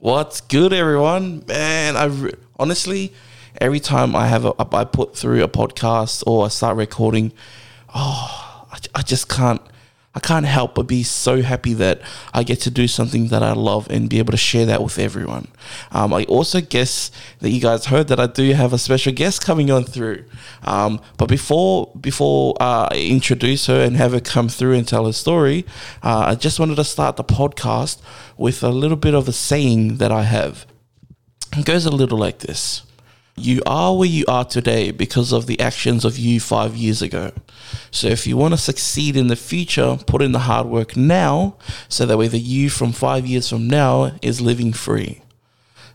What's 0.00 0.40
good, 0.42 0.72
everyone? 0.72 1.42
Man, 1.48 1.96
I 1.96 2.04
re- 2.04 2.34
honestly, 2.56 3.12
every 3.60 3.80
time 3.80 4.14
I 4.14 4.28
have 4.28 4.44
a, 4.44 4.54
I 4.56 4.84
put 4.84 5.16
through 5.16 5.42
a 5.42 5.48
podcast 5.48 6.22
or 6.24 6.44
I 6.44 6.48
start 6.50 6.76
recording, 6.76 7.32
oh, 7.92 8.64
I, 8.70 8.78
I 8.94 9.02
just 9.02 9.28
can't. 9.28 9.60
I 10.14 10.20
can't 10.20 10.46
help 10.46 10.74
but 10.74 10.86
be 10.88 11.02
so 11.02 11.42
happy 11.42 11.74
that 11.74 12.00
I 12.32 12.42
get 12.42 12.60
to 12.62 12.70
do 12.70 12.88
something 12.88 13.28
that 13.28 13.42
I 13.42 13.52
love 13.52 13.88
and 13.90 14.08
be 14.08 14.18
able 14.18 14.32
to 14.32 14.38
share 14.38 14.66
that 14.66 14.82
with 14.82 14.98
everyone. 14.98 15.48
Um, 15.92 16.14
I 16.14 16.24
also 16.24 16.60
guess 16.60 17.10
that 17.40 17.50
you 17.50 17.60
guys 17.60 17.86
heard 17.86 18.08
that 18.08 18.18
I 18.18 18.26
do 18.26 18.52
have 18.52 18.72
a 18.72 18.78
special 18.78 19.12
guest 19.12 19.44
coming 19.44 19.70
on 19.70 19.84
through. 19.84 20.24
Um, 20.64 21.00
but 21.18 21.28
before 21.28 21.92
before 22.00 22.56
uh, 22.58 22.88
I 22.90 22.98
introduce 22.98 23.66
her 23.66 23.80
and 23.82 23.96
have 23.96 24.12
her 24.12 24.20
come 24.20 24.48
through 24.48 24.74
and 24.74 24.88
tell 24.88 25.06
her 25.06 25.12
story, 25.12 25.66
uh, 26.02 26.24
I 26.28 26.34
just 26.34 26.58
wanted 26.58 26.76
to 26.76 26.84
start 26.84 27.16
the 27.16 27.24
podcast 27.24 28.00
with 28.36 28.62
a 28.62 28.70
little 28.70 28.96
bit 28.96 29.14
of 29.14 29.28
a 29.28 29.32
saying 29.32 29.98
that 29.98 30.10
I 30.10 30.22
have. 30.22 30.66
It 31.56 31.66
goes 31.66 31.84
a 31.86 31.90
little 31.90 32.18
like 32.18 32.40
this. 32.40 32.82
You 33.38 33.62
are 33.66 33.96
where 33.96 34.08
you 34.08 34.24
are 34.28 34.44
today 34.44 34.90
because 34.90 35.32
of 35.32 35.46
the 35.46 35.58
actions 35.60 36.04
of 36.04 36.18
you 36.18 36.40
five 36.40 36.76
years 36.76 37.02
ago. 37.02 37.32
So, 37.90 38.08
if 38.08 38.26
you 38.26 38.36
want 38.36 38.54
to 38.54 38.58
succeed 38.58 39.16
in 39.16 39.28
the 39.28 39.36
future, 39.36 39.98
put 40.06 40.22
in 40.22 40.32
the 40.32 40.40
hard 40.40 40.66
work 40.66 40.96
now 40.96 41.56
so 41.88 42.06
that 42.06 42.18
way 42.18 42.28
the 42.28 42.38
you 42.38 42.70
from 42.70 42.92
five 42.92 43.26
years 43.26 43.48
from 43.48 43.68
now 43.68 44.12
is 44.22 44.40
living 44.40 44.72
free. 44.72 45.22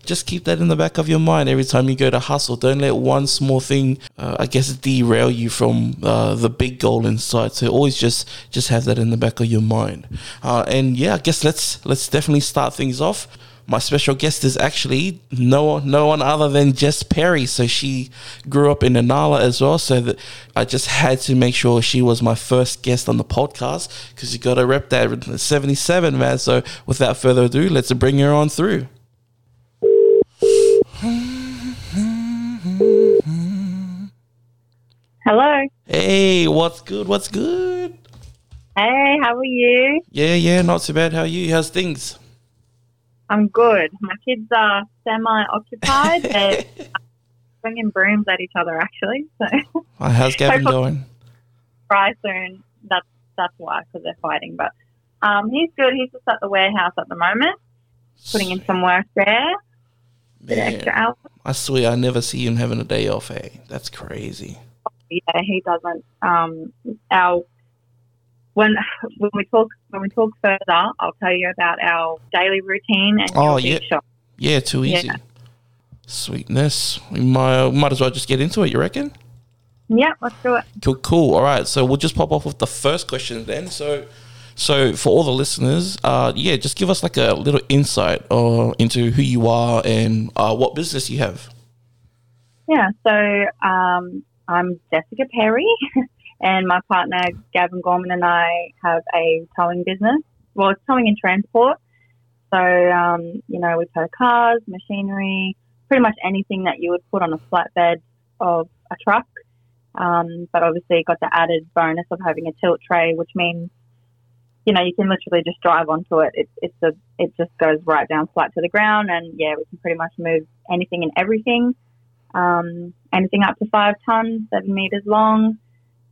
Just 0.06 0.26
keep 0.26 0.44
that 0.44 0.60
in 0.60 0.68
the 0.68 0.76
back 0.76 0.98
of 0.98 1.08
your 1.08 1.20
mind 1.20 1.48
every 1.48 1.64
time 1.64 1.88
you 1.88 1.96
go 1.96 2.10
to 2.10 2.20
hustle. 2.20 2.58
Don't 2.58 2.80
let 2.80 2.96
one 2.96 3.26
small 3.26 3.62
thing, 3.62 3.98
uh, 4.18 4.36
I 4.38 4.48
guess, 4.48 4.74
derail 4.74 5.32
you 5.32 5.50
from 5.50 5.96
uh, 6.04 6.36
the 6.36 6.50
big 6.50 6.80
goal 6.80 7.06
inside. 7.06 7.54
So 7.54 7.68
always 7.68 7.96
just 7.96 8.30
just 8.52 8.68
have 8.68 8.84
that 8.86 9.00
in 9.00 9.12
the 9.12 9.18
back 9.18 9.40
of 9.40 9.46
your 9.46 9.62
mind. 9.62 10.08
Uh, 10.42 10.66
and 10.68 10.98
yeah, 10.98 11.16
I 11.16 11.20
guess 11.20 11.46
let's 11.46 11.84
let's 11.86 12.10
definitely 12.10 12.42
start 12.42 12.74
things 12.74 13.00
off 13.00 13.28
my 13.66 13.80
special 13.80 14.14
guest 14.16 14.44
is 14.44 14.58
actually 14.58 15.22
no 15.32 15.80
no 15.80 16.08
one 16.08 16.22
other 16.22 16.50
than 16.50 16.74
Jess 16.74 17.04
Perry. 17.04 17.46
So 17.46 17.66
she 17.68 18.10
grew 18.50 18.72
up 18.72 18.84
in 18.84 18.94
Inala 18.94 19.42
as 19.42 19.62
well. 19.62 19.78
So 19.78 20.02
that 20.02 20.20
I 20.56 20.66
just 20.66 20.88
had 20.88 21.22
to 21.22 21.36
make 21.36 21.56
sure 21.56 21.82
she 21.82 22.02
was 22.02 22.22
my 22.22 22.36
first 22.36 22.84
guest 22.84 23.08
on 23.08 23.18
the 23.18 23.24
podcast 23.24 24.12
because 24.12 24.34
you 24.34 24.40
got 24.40 24.56
to 24.56 24.66
rep 24.66 24.90
that 24.90 25.40
77, 25.40 26.18
man. 26.18 26.38
So 26.38 26.62
without 26.86 27.18
further 27.18 27.44
ado, 27.44 27.70
let's 27.70 27.92
bring 27.94 28.20
her 28.20 28.34
on 28.34 28.50
through. 28.50 28.88
Hello. 35.26 35.68
Hey, 35.86 36.48
what's 36.50 36.82
good? 36.82 37.08
What's 37.08 37.30
good? 37.30 37.98
Hey, 38.76 39.18
how 39.22 39.38
are 39.38 39.46
you? 39.46 40.02
Yeah, 40.10 40.34
yeah, 40.34 40.62
not 40.64 40.82
too 40.82 40.94
bad. 40.94 41.14
How 41.14 41.22
are 41.22 41.28
you? 41.28 41.54
How's 41.54 41.70
things? 41.70 42.20
I'm 43.34 43.48
good. 43.48 43.90
My 44.00 44.14
kids 44.24 44.48
are 44.56 44.84
semi-occupied. 45.04 46.22
They're 46.22 46.64
swinging 47.62 47.90
brooms 47.90 48.26
at 48.32 48.40
each 48.40 48.52
other, 48.56 48.80
actually. 48.80 49.26
So, 49.40 49.86
how's 49.98 50.36
Gavin 50.36 50.64
doing? 50.64 51.06
Fry 51.88 52.14
soon. 52.24 52.64
That's 52.88 53.08
that's 53.36 53.54
why, 53.58 53.82
because 53.82 54.04
they're 54.04 54.18
fighting. 54.22 54.56
But 54.56 54.72
um, 55.24 55.50
he's 55.50 55.72
good. 55.76 55.96
He's 55.96 56.12
just 56.12 56.28
at 56.28 56.42
the 56.44 56.50
warehouse 56.50 56.94
at 57.00 57.10
the 57.10 57.16
moment, 57.16 57.60
putting 58.32 58.52
in 58.52 58.64
some 58.66 58.84
work 58.84 59.08
there. 59.16 59.56
Man, 60.40 61.16
I 61.44 61.54
swear, 61.54 61.90
I 61.90 61.96
never 61.96 62.22
see 62.22 62.46
him 62.46 62.58
having 62.58 62.80
a 62.80 62.84
day 62.84 63.08
off. 63.08 63.30
Hey, 63.30 63.62
that's 63.68 63.90
crazy. 63.90 64.60
Yeah, 65.10 65.42
he 65.42 65.64
doesn't. 65.66 66.06
Um, 66.22 66.72
our 67.10 67.44
when 68.54 68.76
when 69.18 69.32
we 69.34 69.46
talk 69.46 69.70
when 69.90 70.02
we 70.02 70.10
talk 70.10 70.32
further, 70.42 70.90
I'll 71.00 71.14
tell 71.20 71.32
you 71.34 71.50
about 71.50 71.82
our 71.82 72.18
daily 72.32 72.62
routine 72.62 73.20
and 73.20 73.32
oh 73.36 73.58
yeah, 73.58 73.80
shop. 73.90 74.06
yeah, 74.38 74.60
too 74.60 74.86
easy. 74.86 75.08
Yeah. 75.08 75.16
Sweetness. 76.06 77.00
We 77.12 77.22
might 77.22 77.72
might 77.72 77.92
as 77.92 78.02
well 78.02 78.12
just 78.12 78.28
get 78.28 78.42
into 78.42 78.64
it. 78.64 78.72
You 78.72 78.80
reckon? 78.80 79.14
Yeah, 79.90 80.14
let's 80.22 80.36
do 80.42 80.56
it. 80.56 80.64
Cool, 80.82 80.96
cool. 80.96 81.36
All 81.36 81.44
right, 81.44 81.68
so 81.68 81.86
we'll 81.86 81.98
just 81.98 82.16
pop 82.16 82.32
off 82.32 82.46
with 82.46 82.58
the 82.58 82.68
first 82.68 83.08
question 83.08 83.46
then. 83.46 83.68
So, 83.68 84.06
so 84.56 84.94
for 84.94 85.10
all 85.10 85.24
the 85.24 85.32
listeners, 85.32 85.98
uh, 86.04 86.34
yeah, 86.36 86.56
just 86.56 86.78
give 86.78 86.90
us 86.90 87.04
like 87.04 87.18
a 87.18 87.34
little 87.34 87.62
insight 87.70 88.24
uh, 88.32 88.72
into 88.80 89.12
who 89.12 89.22
you 89.22 89.48
are 89.48 89.82
and 89.86 90.32
uh, 90.36 90.56
what 90.56 90.74
business 90.74 91.10
you 91.10 91.20
have. 91.20 91.50
Yeah, 92.68 92.90
so 93.06 93.68
um, 93.68 94.24
I'm 94.48 94.80
Jessica 94.92 95.26
Perry. 95.34 95.68
And 96.44 96.68
my 96.68 96.82
partner, 96.92 97.22
Gavin 97.54 97.80
Gorman, 97.80 98.12
and 98.12 98.24
I 98.24 98.74
have 98.84 99.02
a 99.16 99.48
towing 99.58 99.86
business. 99.86 100.22
Well, 100.54 100.72
it's 100.72 100.82
towing 100.86 101.08
and 101.08 101.18
transport. 101.18 101.78
So, 102.54 102.60
um, 102.60 103.42
you 103.48 103.62
know, 103.62 103.78
we 103.78 103.86
tow 103.96 104.08
cars, 104.16 104.62
machinery, 104.68 105.56
pretty 105.88 106.02
much 106.02 106.16
anything 106.22 106.66
that 106.66 106.80
you 106.80 106.92
would 106.92 107.10
put 107.10 107.22
on 107.22 107.32
a 107.32 107.38
flatbed 107.50 108.02
of 108.42 108.68
a 108.92 108.96
truck. 109.02 109.26
Um, 109.96 110.50
but 110.52 110.64
obviously, 110.64 111.06
got 111.08 111.22
the 111.22 111.30
added 111.32 111.66
bonus 111.74 112.06
of 112.12 112.20
having 112.24 112.48
a 112.48 112.52
tilt 112.60 112.82
tray, 112.86 113.14
which 113.16 113.32
means, 113.36 113.70
you 114.66 114.74
know, 114.74 114.82
you 114.84 114.94
can 114.94 115.08
literally 115.08 115.44
just 115.46 115.62
drive 115.62 115.88
onto 115.88 116.20
it. 116.20 116.32
it 116.34 116.50
it's 116.62 116.76
a, 116.84 116.90
it 117.20 117.32
just 117.38 117.52
goes 117.58 117.80
right 117.86 118.08
down 118.10 118.28
flat 118.34 118.52
to 118.56 118.62
the 118.62 118.70
ground, 118.70 119.08
and 119.10 119.34
yeah, 119.38 119.54
we 119.58 119.64
can 119.70 119.78
pretty 119.78 119.98
much 119.98 120.12
move 120.18 120.46
anything 120.70 121.04
and 121.04 121.14
everything. 121.16 121.74
Um, 122.34 122.94
anything 123.14 123.44
up 123.44 123.58
to 123.60 123.66
five 123.72 123.96
tons, 124.06 124.42
seven 124.52 124.74
meters 124.74 125.04
long 125.06 125.60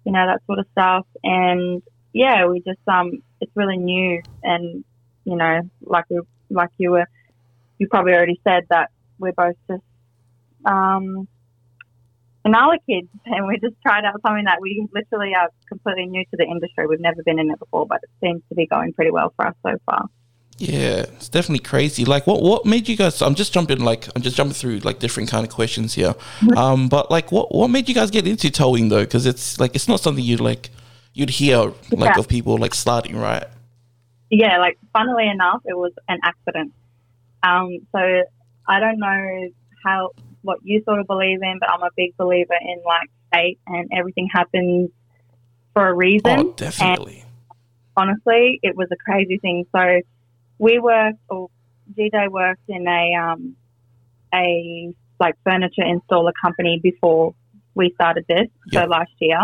you 0.06 0.12
know, 0.12 0.26
that 0.26 0.42
sort 0.46 0.60
of 0.60 0.66
stuff. 0.72 1.06
And 1.24 1.82
yeah, 2.14 2.48
we 2.48 2.62
just, 2.62 2.80
um, 2.88 3.22
it's 3.40 3.52
really 3.56 3.78
new. 3.78 4.22
And, 4.44 4.84
you 5.26 5.36
know, 5.36 5.62
like 5.82 6.06
we, 6.10 6.22
like 6.50 6.70
you 6.78 6.92
were, 6.92 7.08
you 7.78 7.88
probably 7.88 8.14
already 8.14 8.40
said 8.44 8.66
that 8.70 8.92
we're 9.20 9.34
both 9.34 9.56
just, 9.70 9.84
um, 10.66 11.28
Inala 12.46 12.78
kids, 12.90 13.08
and 13.26 13.48
we 13.48 13.60
just 13.60 13.76
tried 13.82 14.06
out 14.06 14.20
something 14.26 14.46
that 14.46 14.60
we 14.62 14.88
literally 14.94 15.34
are 15.36 15.50
completely 15.68 16.08
new 16.08 16.24
to 16.26 16.38
the 16.38 16.44
industry. 16.44 16.88
We've 16.88 17.00
never 17.00 17.22
been 17.24 17.40
in 17.40 17.52
it 17.52 17.60
before, 17.60 17.86
but 17.86 18.00
it 18.04 18.10
seems 18.24 18.42
to 18.50 18.56
be 18.56 18.66
going 18.68 18.94
pretty 18.94 19.12
well 19.12 19.34
for 19.36 19.48
us 19.48 19.56
so 19.64 19.76
far. 19.86 20.08
Yeah, 20.62 21.06
it's 21.16 21.28
definitely 21.28 21.64
crazy. 21.64 22.06
Like, 22.06 22.28
what 22.28 22.44
what 22.44 22.68
made 22.68 22.88
you 22.88 22.96
guys? 22.96 23.20
I'm 23.24 23.34
just 23.34 23.52
jumping 23.52 23.80
like 23.80 24.08
I'm 24.16 24.22
just 24.22 24.38
jumping 24.38 24.54
through 24.54 24.80
like 24.80 25.00
different 25.00 25.28
kind 25.28 25.44
of 25.44 25.52
questions 25.52 25.96
here. 25.96 26.14
Um, 26.56 26.88
but 26.88 27.10
like, 27.10 27.32
what 27.32 27.54
what 27.54 27.70
made 27.70 27.90
you 27.90 27.96
guys 27.96 28.12
get 28.12 28.28
into 28.28 28.52
towing 28.52 28.90
though? 28.90 29.04
Because 29.04 29.26
it's 29.26 29.60
like 29.60 29.74
it's 29.74 29.88
not 29.88 30.02
something 30.02 30.24
you'd 30.24 30.40
like 30.40 30.70
you'd 31.14 31.32
hear 31.32 31.74
like 31.92 32.14
yeah. 32.14 32.20
of 32.20 32.28
people 32.28 32.60
like 32.60 32.76
starting 32.76 33.18
right. 33.18 33.46
Yeah, 34.30 34.60
like 34.60 34.78
funnily 34.94 35.28
enough, 35.28 35.62
it 35.66 35.76
was 35.76 35.94
an 36.08 36.20
accident. 36.24 36.74
Um, 37.42 37.80
so 37.92 38.24
I 38.68 38.80
don't 38.80 39.00
know 39.00 39.50
how 39.84 40.12
what 40.44 40.60
you 40.64 40.84
sort 40.84 41.00
of 41.00 41.08
believe 41.08 41.42
in, 41.42 41.58
but 41.60 41.72
I'm 41.72 41.82
a 41.82 41.90
big 41.98 42.16
believer 42.18 42.54
in 42.62 42.84
like 42.86 43.10
fate 43.34 43.60
and 43.66 43.90
everything 43.98 44.30
happens 44.32 44.92
for 45.74 45.88
a 45.88 45.94
reason. 45.94 46.40
Oh, 46.40 46.54
definitely. 46.54 47.24
And 47.24 47.60
honestly, 47.98 48.60
it 48.62 48.76
was 48.76 48.90
a 48.92 48.96
crazy 48.98 49.40
thing. 49.40 49.66
So 49.76 50.02
we 50.62 50.78
worked, 50.78 51.18
or 51.28 51.50
GJ 51.98 52.30
worked 52.30 52.70
in 52.70 52.88
a 52.88 53.16
um, 53.16 53.56
a 54.34 54.94
like 55.20 55.36
furniture 55.44 55.82
installer 55.84 56.32
company 56.40 56.80
before 56.82 57.34
we 57.74 57.92
started 57.96 58.26
this, 58.30 58.48
yep. 58.72 58.84
so 58.84 58.90
last 58.90 59.12
year, 59.20 59.40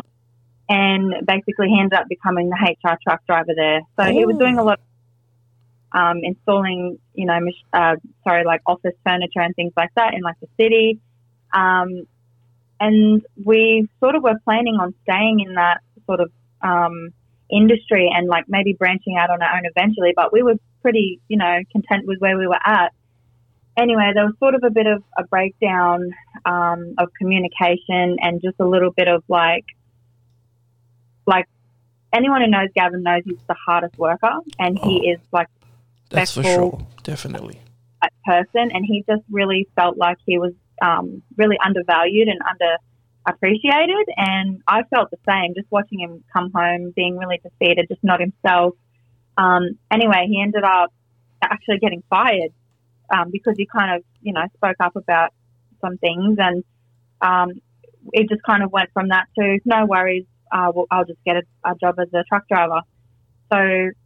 and 0.69 1.25
basically 1.25 1.69
he 1.69 1.79
ended 1.79 1.97
up 1.97 2.05
becoming 2.07 2.49
the 2.49 2.55
HR 2.55 2.97
truck 3.03 3.25
driver 3.25 3.53
there. 3.55 3.81
So 3.99 4.11
he 4.11 4.25
was 4.25 4.37
doing 4.37 4.59
a 4.59 4.63
lot. 4.63 4.79
Of, 4.79 4.85
um, 5.93 6.19
installing, 6.21 6.99
you 7.13 7.25
know, 7.25 7.39
uh, 7.73 7.95
sorry, 8.23 8.43
like 8.43 8.61
office 8.67 8.93
furniture 9.05 9.39
and 9.39 9.55
things 9.55 9.71
like 9.77 9.89
that 9.95 10.13
in 10.13 10.21
like 10.21 10.35
the 10.41 10.47
city. 10.61 10.99
Um, 11.53 12.05
and 12.79 13.25
we 13.43 13.87
sort 14.01 14.15
of 14.15 14.21
were 14.21 14.35
planning 14.43 14.75
on 14.75 14.93
staying 15.03 15.39
in 15.39 15.55
that 15.55 15.79
sort 16.05 16.19
of 16.19 16.29
um, 16.61 17.13
industry 17.49 18.11
and 18.13 18.27
like 18.27 18.45
maybe 18.47 18.73
branching 18.73 19.17
out 19.17 19.29
on 19.29 19.41
our 19.41 19.57
own 19.57 19.63
eventually. 19.65 20.13
But 20.15 20.33
we 20.33 20.43
were 20.43 20.59
pretty, 20.87 21.19
you 21.27 21.37
know, 21.37 21.59
content 21.73 22.07
with 22.07 22.17
where 22.19 22.37
we 22.37 22.47
were 22.47 22.59
at. 22.65 22.93
Anyway, 23.77 24.09
there 24.15 24.23
was 24.23 24.33
sort 24.39 24.55
of 24.55 24.63
a 24.63 24.69
bit 24.69 24.87
of 24.87 25.03
a 25.17 25.23
breakdown 25.25 26.11
um, 26.45 26.95
of 26.97 27.09
communication 27.19 28.15
and 28.21 28.41
just 28.41 28.55
a 28.59 28.65
little 28.65 28.91
bit 28.91 29.09
of 29.09 29.21
like, 29.27 29.65
like 31.25 31.45
anyone 32.13 32.39
who 32.41 32.47
knows 32.47 32.69
Gavin 32.73 33.03
knows 33.03 33.23
he's 33.25 33.37
the 33.49 33.55
hardest 33.65 33.97
worker 33.97 34.31
and 34.57 34.79
he 34.79 35.01
oh, 35.05 35.13
is 35.13 35.19
like 35.33 35.47
that's 36.09 36.35
for 36.35 36.43
sure, 36.43 36.87
definitely 37.03 37.59
person, 38.25 38.71
and 38.73 38.85
he 38.85 39.03
just 39.09 39.23
really 39.29 39.67
felt 39.75 39.97
like 39.97 40.17
he 40.25 40.37
was 40.37 40.53
um, 40.81 41.21
really 41.35 41.57
undervalued 41.65 42.29
and 42.29 42.39
under 42.49 42.77
appreciated. 43.27 44.05
And 44.15 44.61
I 44.67 44.83
felt 44.83 45.11
the 45.11 45.17
same, 45.27 45.53
just 45.53 45.67
watching 45.69 45.99
him 45.99 46.23
come 46.31 46.51
home, 46.53 46.93
being 46.95 47.17
really 47.17 47.41
defeated, 47.43 47.87
just 47.89 48.03
not 48.03 48.19
himself. 48.21 48.75
Um, 49.37 49.77
anyway, 49.91 50.25
he 50.27 50.41
ended 50.41 50.63
up 50.63 50.91
actually 51.41 51.77
getting 51.79 52.03
fired 52.09 52.51
um, 53.13 53.29
because 53.31 53.53
he 53.57 53.65
kind 53.65 53.95
of, 53.95 54.03
you 54.21 54.33
know, 54.33 54.43
spoke 54.55 54.77
up 54.79 54.95
about 54.95 55.33
some 55.81 55.97
things, 55.97 56.37
and 56.39 56.63
um, 57.21 57.51
it 58.13 58.29
just 58.29 58.41
kind 58.43 58.63
of 58.63 58.71
went 58.71 58.89
from 58.93 59.09
that 59.09 59.27
to 59.37 59.59
no 59.65 59.85
worries, 59.85 60.25
uh, 60.51 60.71
well, 60.73 60.85
I'll 60.89 61.05
just 61.05 61.19
get 61.25 61.37
a, 61.37 61.43
a, 61.69 61.75
job 61.75 61.95
as 61.99 62.07
a 62.13 62.23
truck 62.27 62.47
driver. 62.47 62.81
So 63.51 63.57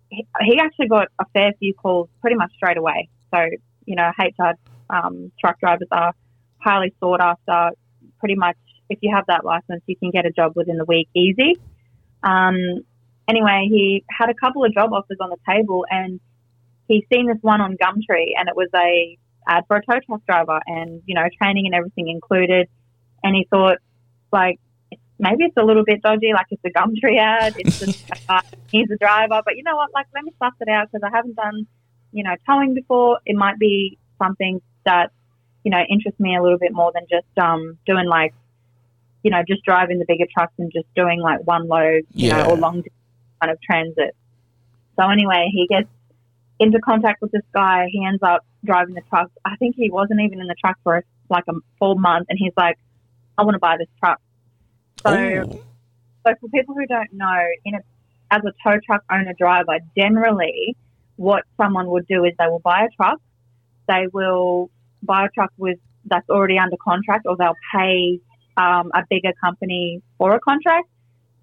he, 0.10 0.28
he, 0.42 0.60
actually 0.60 0.88
got 0.88 1.08
a 1.20 1.26
fair 1.34 1.54
few 1.60 1.74
calls 1.74 2.10
pretty 2.20 2.36
much 2.36 2.52
straight 2.56 2.78
away. 2.78 3.10
So 3.34 3.46
You 3.86 3.96
know, 3.96 4.12
HR 4.20 4.54
um, 4.90 5.32
truck 5.40 5.60
drivers 5.60 5.88
are 5.92 6.14
highly 6.60 6.94
sought 7.00 7.22
after. 7.22 7.76
Pretty 8.20 8.36
much, 8.36 8.58
if 8.90 9.00
you 9.02 9.14
have 9.16 9.26
that 9.28 9.46
license, 9.46 9.84
you 9.88 9.96
can 9.96 10.12
get 10.12 10.26
a 10.26 10.32
job 10.32 10.54
within 10.56 10.78
the 10.78 10.86
week 10.86 11.10
easy. 11.16 11.60
Um, 12.24 12.82
anyway, 13.28 13.68
he 13.70 14.04
had 14.10 14.30
a 14.30 14.34
couple 14.34 14.64
of 14.66 14.74
job 14.74 14.92
offers 14.94 15.18
on 15.20 15.30
the 15.30 15.38
table, 15.48 15.86
and 15.90 16.20
he's 16.88 17.04
seen 17.12 17.28
this 17.28 17.38
one 17.42 17.62
on 17.62 17.78
Gumtree, 17.78 18.34
and 18.38 18.48
it 18.48 18.56
was 18.56 18.70
a 18.76 19.18
ad 19.48 19.64
for 19.68 19.78
a 19.78 19.82
tow 19.86 20.00
truck 20.06 20.22
driver, 20.28 20.60
and 20.68 21.02
you 21.06 21.16
know, 21.16 21.28
training 21.42 21.66
and 21.66 21.76
everything 21.76 22.08
included. 22.08 22.68
And 23.24 23.36
he 23.36 23.48
thought, 23.52 23.78
like, 24.32 24.60
maybe 25.20 25.44
it's 25.46 25.58
a 25.58 25.64
little 25.66 25.84
bit 25.86 26.02
dodgy, 26.02 26.32
like 26.34 26.48
it's 26.50 26.62
a 26.66 26.70
Gumtree 26.70 27.20
ad. 27.20 27.54
It's 27.56 27.72
just 27.80 27.94
uh, 28.30 28.42
he's 28.72 28.88
a 28.92 28.98
driver, 28.98 29.42
but 29.46 29.56
you 29.56 29.64
know 29.64 29.76
what? 29.76 29.90
Like, 29.94 30.08
let 30.14 30.24
me 30.24 30.32
suss 30.42 30.54
it 30.60 30.70
out 30.70 30.88
because 30.92 31.08
I 31.08 31.16
haven't 31.16 31.36
done, 31.36 31.68
you 32.12 32.24
know, 32.24 32.36
towing 32.48 32.74
before. 32.74 33.20
It 33.26 33.36
might 33.36 33.60
be 33.60 33.98
something 34.22 34.62
that 34.86 35.12
you 35.64 35.72
know 35.72 35.82
interests 35.90 36.20
me 36.20 36.36
a 36.36 36.42
little 36.42 36.58
bit 36.58 36.74
more 36.74 36.92
than 36.94 37.04
just 37.10 37.28
um 37.40 37.78
doing 37.86 38.08
like, 38.08 38.34
you 39.24 39.32
know, 39.32 39.42
just 39.48 39.64
driving 39.64 40.00
the 40.00 40.06
bigger 40.08 40.26
trucks 40.36 40.54
and 40.58 40.72
just 40.74 40.88
doing 40.96 41.22
like 41.22 41.40
one 41.46 41.68
load, 41.68 42.04
you 42.16 42.28
Yeah. 42.28 42.38
know, 42.38 42.52
or 42.52 42.58
long 42.58 42.84
kind 43.42 43.52
of 43.52 43.60
transit. 43.62 44.16
So 45.00 45.10
anyway, 45.10 45.50
he 45.52 45.68
gets 45.68 45.90
into 46.60 46.80
contact 46.80 47.22
with 47.22 47.32
this 47.32 47.44
guy. 47.54 47.88
He 47.92 48.06
ends 48.06 48.22
up 48.22 48.46
driving 48.64 48.94
the 48.94 49.02
truck. 49.10 49.32
I 49.44 49.56
think 49.58 49.76
he 49.76 49.90
wasn't 49.90 50.22
even 50.22 50.40
in 50.40 50.48
the 50.48 50.56
truck 50.64 50.78
for 50.84 51.04
like 51.30 51.46
a 51.50 51.54
full 51.80 51.96
month, 51.96 52.28
and 52.30 52.38
he's 52.40 52.54
like, 52.56 52.78
"I 53.38 53.44
want 53.44 53.56
to 53.56 53.60
buy 53.60 53.78
this 53.78 53.88
truck." 54.00 54.20
So, 55.06 55.14
Ooh. 55.14 55.64
so 56.26 56.34
for 56.40 56.50
people 56.50 56.76
who 56.76 56.86
don't 56.86 57.12
know, 57.14 57.40
in 57.66 57.76
a, 57.76 57.80
as 58.30 58.42
a 58.46 58.52
tow 58.64 58.78
truck 58.86 59.04
owner 59.12 59.34
driver, 59.38 59.80
generally, 59.98 60.76
what 61.16 61.44
someone 61.58 61.88
would 61.88 62.08
do 62.08 62.24
is 62.26 62.34
they 62.38 62.48
will 62.48 62.60
buy 62.60 62.86
a 62.86 62.90
truck. 62.96 63.20
They 63.88 64.08
will 64.14 64.70
buy 65.02 65.26
a 65.26 65.30
truck 65.30 65.52
with 65.58 65.80
that's 66.06 66.30
already 66.30 66.58
under 66.58 66.78
contract, 66.78 67.26
or 67.26 67.36
they'll 67.38 67.58
pay 67.76 68.20
um, 68.58 68.92
a 68.94 69.04
bigger 69.10 69.34
company 69.42 70.02
for 70.18 70.36
a 70.36 70.40
contract. 70.40 70.88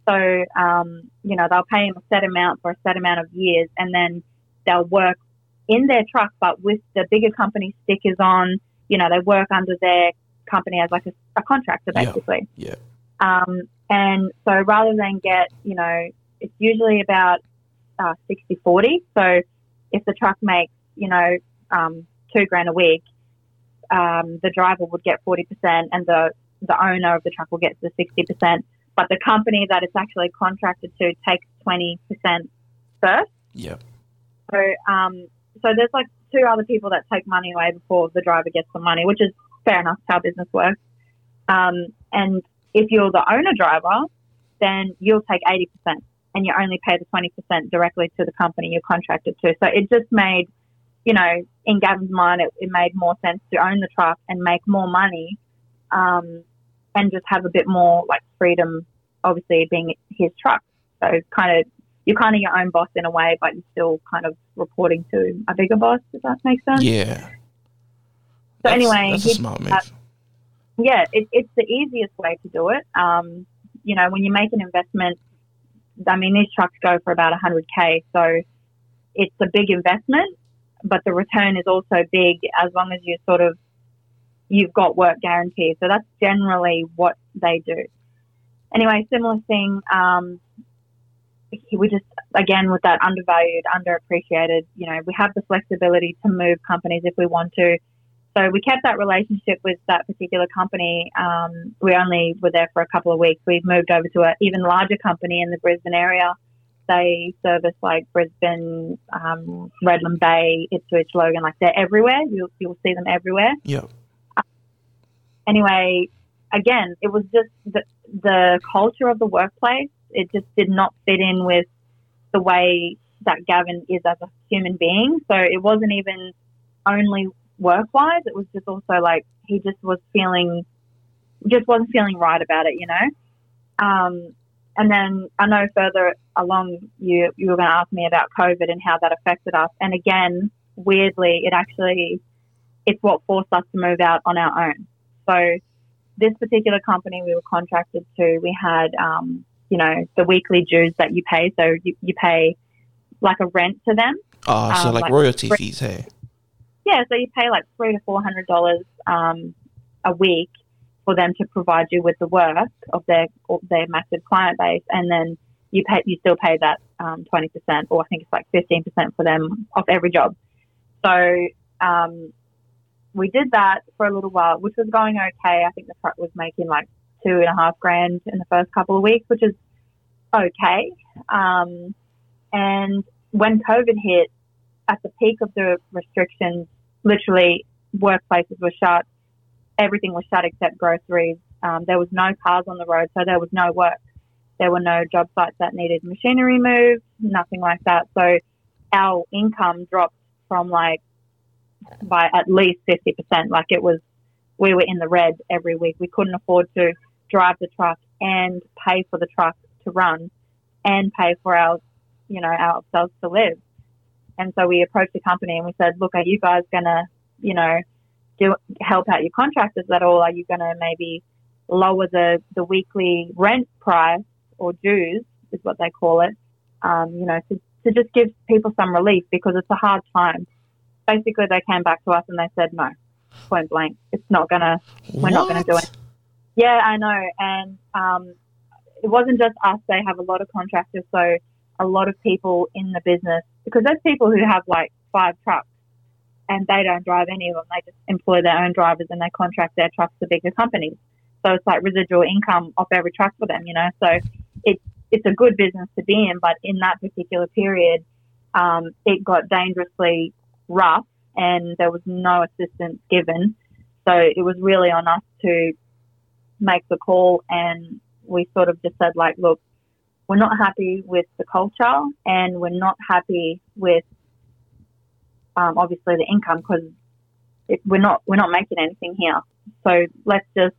So, 0.09 0.45
um, 0.59 1.11
you 1.23 1.37
know, 1.37 1.47
they'll 1.51 1.65
pay 1.71 1.87
him 1.87 1.97
a 1.97 2.03
set 2.09 2.25
amount 2.25 2.63
for 2.63 2.71
a 2.71 2.77
set 2.83 2.97
amount 2.97 3.21
of 3.21 3.27
years, 3.33 3.69
and 3.77 3.93
then 3.93 4.23
they'll 4.67 4.85
work 4.85 5.19
in 5.69 5.87
their 5.87 6.03
truck, 6.11 6.33
but 6.41 6.63
with 6.63 6.81
the 6.95 7.07
bigger 7.11 7.31
company 7.31 7.75
stickers 7.85 8.17
on. 8.19 8.57
You 8.89 8.97
know, 8.97 9.09
they 9.11 9.19
work 9.19 9.49
under 9.51 9.75
their 9.83 10.13
company 10.51 10.81
as 10.81 10.91
like 10.91 11.05
a, 11.05 11.13
a 11.37 11.43
contractor, 11.43 11.93
Yeah. 11.95 12.07
basically. 12.07 12.49
Yeah. 12.57 12.77
Um, 13.21 13.63
and 13.91 14.33
so 14.47 14.53
rather 14.53 14.95
than 14.97 15.19
get, 15.19 15.49
you 15.63 15.75
know, 15.75 16.09
it's 16.41 16.55
usually 16.59 17.03
about 17.03 17.41
uh, 17.99 18.15
60 18.29 18.59
40. 18.65 19.03
So 19.17 19.41
if 19.93 20.05
the 20.07 20.15
truck 20.15 20.39
makes, 20.41 20.73
you 20.97 21.09
know, 21.09 21.37
um, 21.71 22.07
two 22.35 22.47
grand 22.47 22.69
a 22.69 22.73
week, 22.73 23.03
um, 23.91 24.39
the 24.43 24.51
driver 24.55 24.85
would 24.85 25.03
get 25.03 25.23
40% 25.27 25.45
and 25.93 26.07
the, 26.07 26.31
the 26.63 26.83
owner 26.83 27.17
of 27.17 27.23
the 27.25 27.31
truck 27.31 27.51
will 27.51 27.59
get 27.59 27.77
the 27.81 27.91
60%. 27.99 28.63
But 28.99 29.07
the 29.11 29.19
company 29.25 29.65
that 29.71 29.85
it's 29.85 29.95
actually 29.95 30.29
contracted 30.31 30.91
to 31.01 31.15
takes 31.29 31.47
20% 31.65 31.99
first. 33.01 33.31
Yeah. 33.53 33.77
So, 34.51 34.59
um, 34.93 35.29
so 35.63 35.69
there's 35.77 35.95
like 35.95 36.07
two 36.35 36.43
other 36.51 36.65
people 36.65 36.91
that 36.91 37.05
take 37.13 37.25
money 37.25 37.53
away 37.53 37.71
before 37.75 38.11
the 38.13 38.23
driver 38.23 38.51
gets 38.53 38.67
the 38.75 38.81
money, 38.81 39.07
which 39.07 39.21
is 39.21 39.31
fair 39.65 39.83
enough. 39.83 39.99
How 40.09 40.19
business 40.19 40.49
works. 40.53 40.81
Um, 41.49 41.75
and 42.13 42.43
if 42.75 42.91
you're 42.91 43.13
the 43.13 43.25
owner 43.31 43.53
driver, 43.57 44.07
then 44.61 44.97
you'll 44.99 45.23
take 45.31 45.43
80% 45.47 45.69
and 46.35 46.45
you 46.45 46.53
only 46.61 46.81
pay 46.85 46.99
the 46.99 47.07
20% 47.15 47.71
directly 47.71 48.11
to 48.19 48.25
the 48.25 48.33
company 48.33 48.71
you're 48.73 48.83
contracted 48.85 49.37
to. 49.45 49.55
So 49.63 49.69
it 49.73 49.89
just 49.93 50.11
made, 50.11 50.49
you 51.05 51.15
know, 51.15 51.47
in 51.67 51.79
Gavin's 51.79 52.11
mind, 52.11 52.41
it, 52.41 52.53
it 52.59 52.69
made 52.73 52.97
more 52.97 53.15
sense 53.25 53.39
to 53.53 53.61
own 53.65 53.79
the 53.79 53.89
truck 53.95 54.19
and 54.29 54.41
make 54.41 54.63
more 54.67 54.89
money 54.89 55.39
um, 55.93 56.43
and 56.95 57.11
just 57.13 57.25
have 57.27 57.45
a 57.45 57.51
bit 57.51 57.67
more 57.67 58.05
like 58.09 58.23
freedom, 58.39 58.87
obviously 59.25 59.67
being 59.71 59.95
his 60.11 60.31
truck. 60.41 60.63
So 61.03 61.09
kind 61.35 61.61
of, 61.61 61.67
you're 62.07 62.17
kind 62.17 62.35
of 62.35 62.41
your 62.41 62.59
own 62.59 62.71
boss 62.71 62.89
in 62.97 63.05
a 63.05 63.11
way, 63.11 63.37
but 63.41 63.55
you're 63.55 63.63
still 63.73 64.01
kind 64.11 64.27
of 64.27 64.37
reporting 64.57 65.05
to 65.13 65.35
a 65.49 65.55
bigger 65.55 65.77
boss, 65.77 66.01
Does 66.13 66.23
that 66.23 66.39
make 66.45 66.63
sense. 66.65 66.83
Yeah. 66.83 67.29
So 67.29 68.71
That's- 68.71 68.77
anyway, 68.81 69.11
that's 69.13 69.27
a 69.27 69.35
smart 69.35 69.61
move. 69.61 69.73
uh, 69.73 69.81
yeah, 70.79 71.05
it, 71.13 71.29
it's 71.33 71.51
the 71.57 71.65
easiest 71.65 72.17
way 72.19 72.39
to 72.43 72.49
do 72.49 72.71
it. 72.71 72.85
Um, 72.99 73.47
you 73.85 73.95
know, 73.95 74.09
when 74.11 74.25
you 74.25 74.33
make 74.33 74.53
an 74.53 74.61
investment, 74.61 75.19
I 76.07 76.17
mean, 76.17 76.35
these 76.35 76.49
trucks 76.55 76.75
go 76.83 76.99
for 77.05 77.13
about 77.13 77.33
100k, 77.33 78.05
so 78.15 78.41
it's 79.15 79.35
a 79.43 79.47
big 79.53 79.71
investment, 79.71 80.37
but 80.85 81.01
the 81.05 81.13
return 81.13 81.57
is 81.57 81.65
also 81.67 82.05
big 82.13 82.39
as 82.63 82.73
long 82.75 82.93
as 82.93 83.01
you 83.03 83.17
sort 83.29 83.41
of 83.41 83.59
you've 84.49 84.73
got 84.73 84.97
work 84.97 85.17
guaranteed. 85.21 85.77
So 85.81 85.89
that's 85.89 86.07
generally 86.23 86.85
what 86.97 87.17
they 87.35 87.63
do. 87.65 87.85
Anyway, 88.75 89.07
similar 89.11 89.39
thing. 89.47 89.81
Um, 89.93 90.41
we 91.73 91.89
just 91.89 92.05
again 92.35 92.71
with 92.71 92.83
that 92.83 93.01
undervalued, 93.03 93.65
underappreciated. 93.75 94.67
You 94.77 94.87
know, 94.87 94.99
we 95.07 95.15
have 95.17 95.33
the 95.35 95.43
flexibility 95.43 96.17
to 96.25 96.31
move 96.31 96.59
companies 96.67 97.03
if 97.05 97.15
we 97.17 97.27
want 97.27 97.53
to. 97.55 97.79
So 98.37 98.51
we 98.53 98.61
kept 98.61 98.83
that 98.85 98.99
relationship 98.99 99.59
with 99.65 99.79
that 99.89 100.07
particular 100.07 100.47
company. 100.55 101.11
Um, 101.19 101.75
we 101.81 101.95
only 101.95 102.37
were 102.41 102.51
there 102.53 102.69
for 102.73 102.83
a 102.83 102.87
couple 102.87 103.11
of 103.13 103.19
weeks. 103.19 103.41
We've 103.47 103.65
moved 103.65 103.91
over 103.91 104.07
to 104.13 104.23
an 104.23 104.35
even 104.41 104.63
larger 104.63 104.97
company 105.03 105.41
in 105.43 105.51
the 105.51 105.59
Brisbane 105.59 105.95
area. 105.95 106.35
They 106.89 107.35
service 107.45 107.75
like 107.83 108.07
Brisbane, 108.13 108.99
um, 109.13 109.73
Redland 109.85 110.21
Bay, 110.21 110.69
Ipswich, 110.71 111.11
Logan. 111.15 111.43
Like 111.43 111.55
they're 111.61 111.77
everywhere. 111.77 112.21
You'll, 112.31 112.51
you'll 112.59 112.79
see 112.85 112.95
them 112.95 113.05
everywhere. 113.09 113.53
Yeah. 113.65 113.87
Anyway, 115.49 116.09
again, 116.53 116.95
it 117.01 117.11
was 117.11 117.25
just 117.33 117.49
the, 117.65 117.83
the 118.23 118.61
culture 118.71 119.09
of 119.09 119.19
the 119.19 119.27
workplace. 119.27 119.89
It 120.11 120.31
just 120.33 120.47
did 120.57 120.69
not 120.69 120.95
fit 121.07 121.21
in 121.21 121.45
with 121.45 121.67
the 122.33 122.41
way 122.41 122.97
that 123.23 123.39
Gavin 123.47 123.85
is 123.89 124.01
as 124.07 124.17
a 124.23 124.27
human 124.51 124.77
being. 124.77 125.19
So 125.31 125.37
it 125.37 125.63
wasn't 125.63 125.93
even 125.93 126.33
only 126.87 127.29
work 127.59 127.87
wise, 127.93 128.23
it 128.25 128.35
was 128.35 128.47
just 128.55 128.69
also 128.69 129.03
like 129.03 129.27
he 129.47 129.59
just 129.59 129.83
was 129.83 129.99
feeling, 130.13 130.65
just 131.49 131.67
wasn't 131.67 131.91
feeling 131.91 132.17
right 132.17 132.41
about 132.41 132.67
it, 132.67 132.75
you 132.79 132.87
know? 132.87 133.85
Um, 133.85 134.35
and 134.77 134.91
then 134.91 135.29
I 135.39 135.47
know 135.47 135.67
further 135.75 136.15
along, 136.37 136.79
you, 136.99 137.33
you 137.37 137.51
were 137.51 137.57
going 137.57 137.69
to 137.69 137.75
ask 137.75 137.93
me 137.93 138.07
about 138.07 138.29
COVID 138.39 138.71
and 138.71 138.81
how 138.85 138.99
that 139.03 139.13
affected 139.13 139.55
us. 139.55 139.71
And 139.81 139.93
again, 139.93 140.51
weirdly, 140.77 141.43
it 141.45 141.53
actually, 141.53 142.21
it's 142.87 143.03
what 143.03 143.23
forced 143.27 143.49
us 143.53 143.65
to 143.73 143.81
move 143.81 144.01
out 144.01 144.21
on 144.25 144.39
our 144.39 144.69
own. 144.69 144.87
So 145.29 145.59
this 146.17 146.33
particular 146.41 146.81
company 146.81 147.23
we 147.25 147.35
were 147.35 147.43
contracted 147.49 148.05
to, 148.17 148.39
we 148.43 148.57
had, 148.61 148.89
um, 148.97 149.45
you 149.71 149.79
know, 149.79 150.05
the 150.17 150.25
weekly 150.25 150.65
dues 150.69 150.95
that 150.99 151.13
you 151.15 151.23
pay. 151.31 151.53
So 151.59 151.75
you, 151.83 151.95
you 152.01 152.15
pay 152.15 152.57
like 153.21 153.37
a 153.41 153.47
rent 153.47 153.81
to 153.89 153.95
them. 153.95 154.15
Oh, 154.47 154.73
so 154.83 154.89
Um, 154.89 154.95
like 154.95 155.03
like- 155.03 155.13
royalty 155.13 155.49
fees, 155.51 155.81
hey. 155.81 156.07
Yeah, 156.87 157.03
so 157.11 157.17
you 157.17 157.27
pay 157.37 157.51
like 157.51 157.65
three 157.77 157.93
to 157.93 157.99
four 158.07 158.23
hundred 158.23 158.47
dollars 158.47 158.83
um, 159.07 159.55
a 160.07 160.13
week 160.15 160.49
for 161.05 161.15
them 161.15 161.35
to 161.39 161.47
provide 161.49 161.87
you 161.91 162.01
with 162.03 162.17
the 162.19 162.27
work 162.27 162.57
of 162.95 163.05
their 163.07 163.27
of 163.51 163.61
their 163.69 163.87
massive 163.89 164.25
client 164.25 164.57
base, 164.59 164.83
and 164.89 165.11
then 165.11 165.37
you 165.71 165.85
pay 165.87 166.03
you 166.07 166.17
still 166.21 166.37
pay 166.43 166.57
that 166.63 166.81
um, 166.99 167.27
twenty 167.27 167.49
percent, 167.49 167.89
or 167.91 168.01
I 168.01 168.07
think 168.09 168.23
it's 168.23 168.33
like 168.33 168.47
fifteen 168.53 168.85
percent 168.85 169.15
for 169.17 169.23
them 169.23 169.69
off 169.75 169.85
every 169.87 170.11
job. 170.11 170.35
So 171.05 171.47
um, 171.83 172.33
we 173.19 173.29
did 173.29 173.51
that 173.53 173.81
for 173.97 174.07
a 174.07 174.15
little 174.15 174.31
while, 174.31 174.59
which 174.59 174.75
was 174.77 174.89
going 174.91 175.17
okay. 175.17 175.65
I 175.67 175.71
think 175.75 175.87
the 175.89 175.95
truck 176.01 176.15
was 176.19 176.31
making 176.35 176.69
like 176.69 176.89
two 177.27 177.33
and 177.33 177.45
a 177.45 177.55
half 177.57 177.79
grand 177.81 178.21
in 178.27 178.39
the 178.39 178.45
first 178.51 178.73
couple 178.73 178.97
of 178.97 179.03
weeks, 179.03 179.25
which 179.29 179.43
is 179.43 179.55
okay. 180.35 180.93
Um, 181.29 181.95
and 182.53 183.05
when 183.31 183.61
COVID 183.61 183.97
hit, 184.03 184.31
at 184.89 185.01
the 185.03 185.11
peak 185.21 185.39
of 185.43 185.51
the 185.55 185.77
restrictions, 185.93 186.67
literally 187.05 187.67
workplaces 187.97 188.59
were 188.59 188.73
shut. 188.83 189.05
Everything 189.79 190.13
was 190.15 190.25
shut 190.33 190.45
except 190.45 190.79
groceries. 190.79 191.37
Um, 191.63 191.85
there 191.87 191.99
was 191.99 192.09
no 192.11 192.31
cars 192.47 192.65
on 192.67 192.79
the 192.79 192.87
road, 192.87 193.09
so 193.17 193.25
there 193.27 193.39
was 193.39 193.51
no 193.53 193.73
work. 193.73 194.01
There 194.59 194.71
were 194.71 194.81
no 194.81 195.03
job 195.13 195.29
sites 195.39 195.57
that 195.61 195.75
needed 195.75 196.03
machinery 196.03 196.59
moved, 196.59 197.03
nothing 197.21 197.61
like 197.61 197.81
that. 197.85 198.07
So 198.17 198.39
our 198.93 199.25
income 199.33 199.87
dropped 199.91 200.15
from 200.49 200.69
like 200.69 201.01
by 202.03 202.29
at 202.35 202.49
least 202.49 202.81
50%. 202.89 203.15
Like 203.51 203.67
it 203.71 203.83
was, 203.83 204.01
we 204.59 204.75
were 204.75 204.85
in 204.87 204.99
the 204.99 205.09
red 205.09 205.35
every 205.51 205.77
week. 205.77 205.97
We 205.99 206.09
couldn't 206.09 206.35
afford 206.35 206.69
to 206.77 206.93
drive 207.31 207.57
the 207.61 207.69
truck 207.77 207.99
and 208.21 208.63
pay 208.87 209.05
for 209.11 209.19
the 209.19 209.27
truck 209.27 209.57
to 209.85 209.91
run 209.91 210.31
and 210.85 211.13
pay 211.13 211.35
for 211.43 211.57
our, 211.57 211.79
you 212.29 212.41
know, 212.41 212.49
ourselves 212.49 213.13
to 213.23 213.29
live. 213.29 213.59
And 214.39 214.53
so 214.59 214.67
we 214.67 214.83
approached 214.83 215.13
the 215.13 215.21
company 215.21 215.57
and 215.57 215.67
we 215.67 215.75
said, 215.81 215.95
look, 216.01 216.15
are 216.15 216.23
you 216.23 216.39
guys 216.39 216.63
going 216.71 216.85
to, 216.85 217.05
you 217.41 217.55
know, 217.55 217.81
do 218.39 218.55
help 218.81 219.09
out 219.09 219.23
your 219.23 219.33
contractors 219.35 219.87
at 219.93 220.03
all? 220.03 220.23
Are 220.23 220.33
you 220.33 220.45
going 220.45 220.61
to 220.61 220.75
maybe 220.79 221.23
lower 221.69 222.07
the, 222.07 222.43
the 222.55 222.65
weekly 222.65 223.31
rent 223.35 223.69
price 223.81 224.21
or 224.59 224.73
dues 224.73 225.25
is 225.53 225.61
what 225.63 225.77
they 225.79 225.91
call 225.91 226.21
it, 226.21 226.37
um, 226.83 227.15
you 227.15 227.27
know, 227.27 227.41
to, 227.49 227.61
to 227.85 227.93
just 227.93 228.13
give 228.15 228.29
people 228.49 228.73
some 228.77 228.95
relief 228.95 229.25
because 229.31 229.55
it's 229.57 229.71
a 229.71 229.75
hard 229.75 230.03
time. 230.17 230.47
Basically 231.09 231.47
they 231.49 231.63
came 231.69 231.83
back 231.83 232.05
to 232.05 232.13
us 232.13 232.25
and 232.29 232.39
they 232.39 232.49
said 232.55 232.73
no, 232.73 232.91
point 233.49 233.69
blank. 233.71 233.97
It's 234.13 234.31
not 234.31 234.49
gonna. 234.49 234.79
We're 235.13 235.31
not 235.31 235.49
gonna 235.49 235.65
do 235.65 235.77
it. 235.77 235.91
Yeah, 236.55 236.81
I 236.85 236.97
know. 236.97 237.21
And 237.39 237.79
um, 237.95 238.35
it 239.03 239.09
wasn't 239.09 239.41
just 239.41 239.55
us. 239.65 239.79
They 239.89 240.01
have 240.07 240.19
a 240.19 240.23
lot 240.23 240.41
of 240.41 240.49
contractors, 240.55 241.05
so 241.11 241.37
a 241.81 241.87
lot 241.87 242.09
of 242.09 242.21
people 242.23 242.69
in 242.75 242.93
the 242.93 243.01
business 243.05 243.43
because 243.65 243.83
there's 243.85 244.01
people 244.05 244.31
who 244.31 244.45
have 244.45 244.63
like 244.67 244.93
five 245.13 245.35
trucks 245.45 245.69
and 246.49 246.67
they 246.67 246.83
don't 246.83 247.05
drive 247.05 247.29
any 247.31 247.51
of 247.51 247.55
them. 247.55 247.65
They 247.71 247.83
just 247.91 247.99
employ 248.09 248.43
their 248.43 248.59
own 248.59 248.73
drivers 248.73 249.07
and 249.11 249.21
they 249.21 249.31
contract 249.31 249.77
their 249.77 249.91
trucks 249.95 250.15
to 250.21 250.27
bigger 250.29 250.51
companies. 250.51 250.97
So 251.45 251.53
it's 251.53 251.67
like 251.67 251.83
residual 251.83 252.23
income 252.23 252.73
off 252.77 252.89
every 252.93 253.13
truck 253.13 253.33
for 253.39 253.47
them, 253.47 253.63
you 253.65 253.75
know. 253.75 253.89
So 254.03 254.19
it's 254.65 254.83
it's 255.11 255.25
a 255.25 255.33
good 255.33 255.57
business 255.57 255.89
to 255.99 256.05
be 256.05 256.29
in, 256.29 256.39
but 256.41 256.57
in 256.63 256.79
that 256.81 257.01
particular 257.01 257.47
period, 257.47 258.05
um, 258.55 258.91
it 259.07 259.25
got 259.25 259.49
dangerously 259.49 260.35
rough 260.69 261.07
and 261.37 261.77
there 261.79 261.91
was 261.91 262.01
no 262.07 262.45
assistance 262.45 262.99
given. 263.11 263.55
So 264.07 264.15
it 264.15 264.45
was 264.45 264.57
really 264.61 264.89
on 264.89 265.07
us 265.07 265.23
to 265.43 265.73
make 266.61 266.83
the 266.89 266.97
call 266.97 267.43
and 267.49 268.01
we 268.25 268.49
sort 268.55 268.69
of 268.69 268.81
just 268.83 268.97
said 268.99 269.13
like, 269.15 269.37
look, 269.39 269.61
we're 270.29 270.37
not 270.37 270.57
happy 270.59 271.03
with 271.07 271.27
the 271.39 271.45
culture 271.51 272.03
and 272.27 272.61
we're 272.61 272.69
not 272.71 272.97
happy 273.09 273.61
with 273.77 274.05
um, 275.57 275.79
obviously 275.79 276.17
the 276.17 276.27
income 276.31 276.59
because 276.59 276.83
we're 277.85 278.01
not 278.01 278.23
we're 278.27 278.37
not 278.37 278.51
making 278.51 278.79
anything 278.79 279.15
here. 279.19 279.41
So 279.85 280.07
let's 280.25 280.47
just 280.57 280.77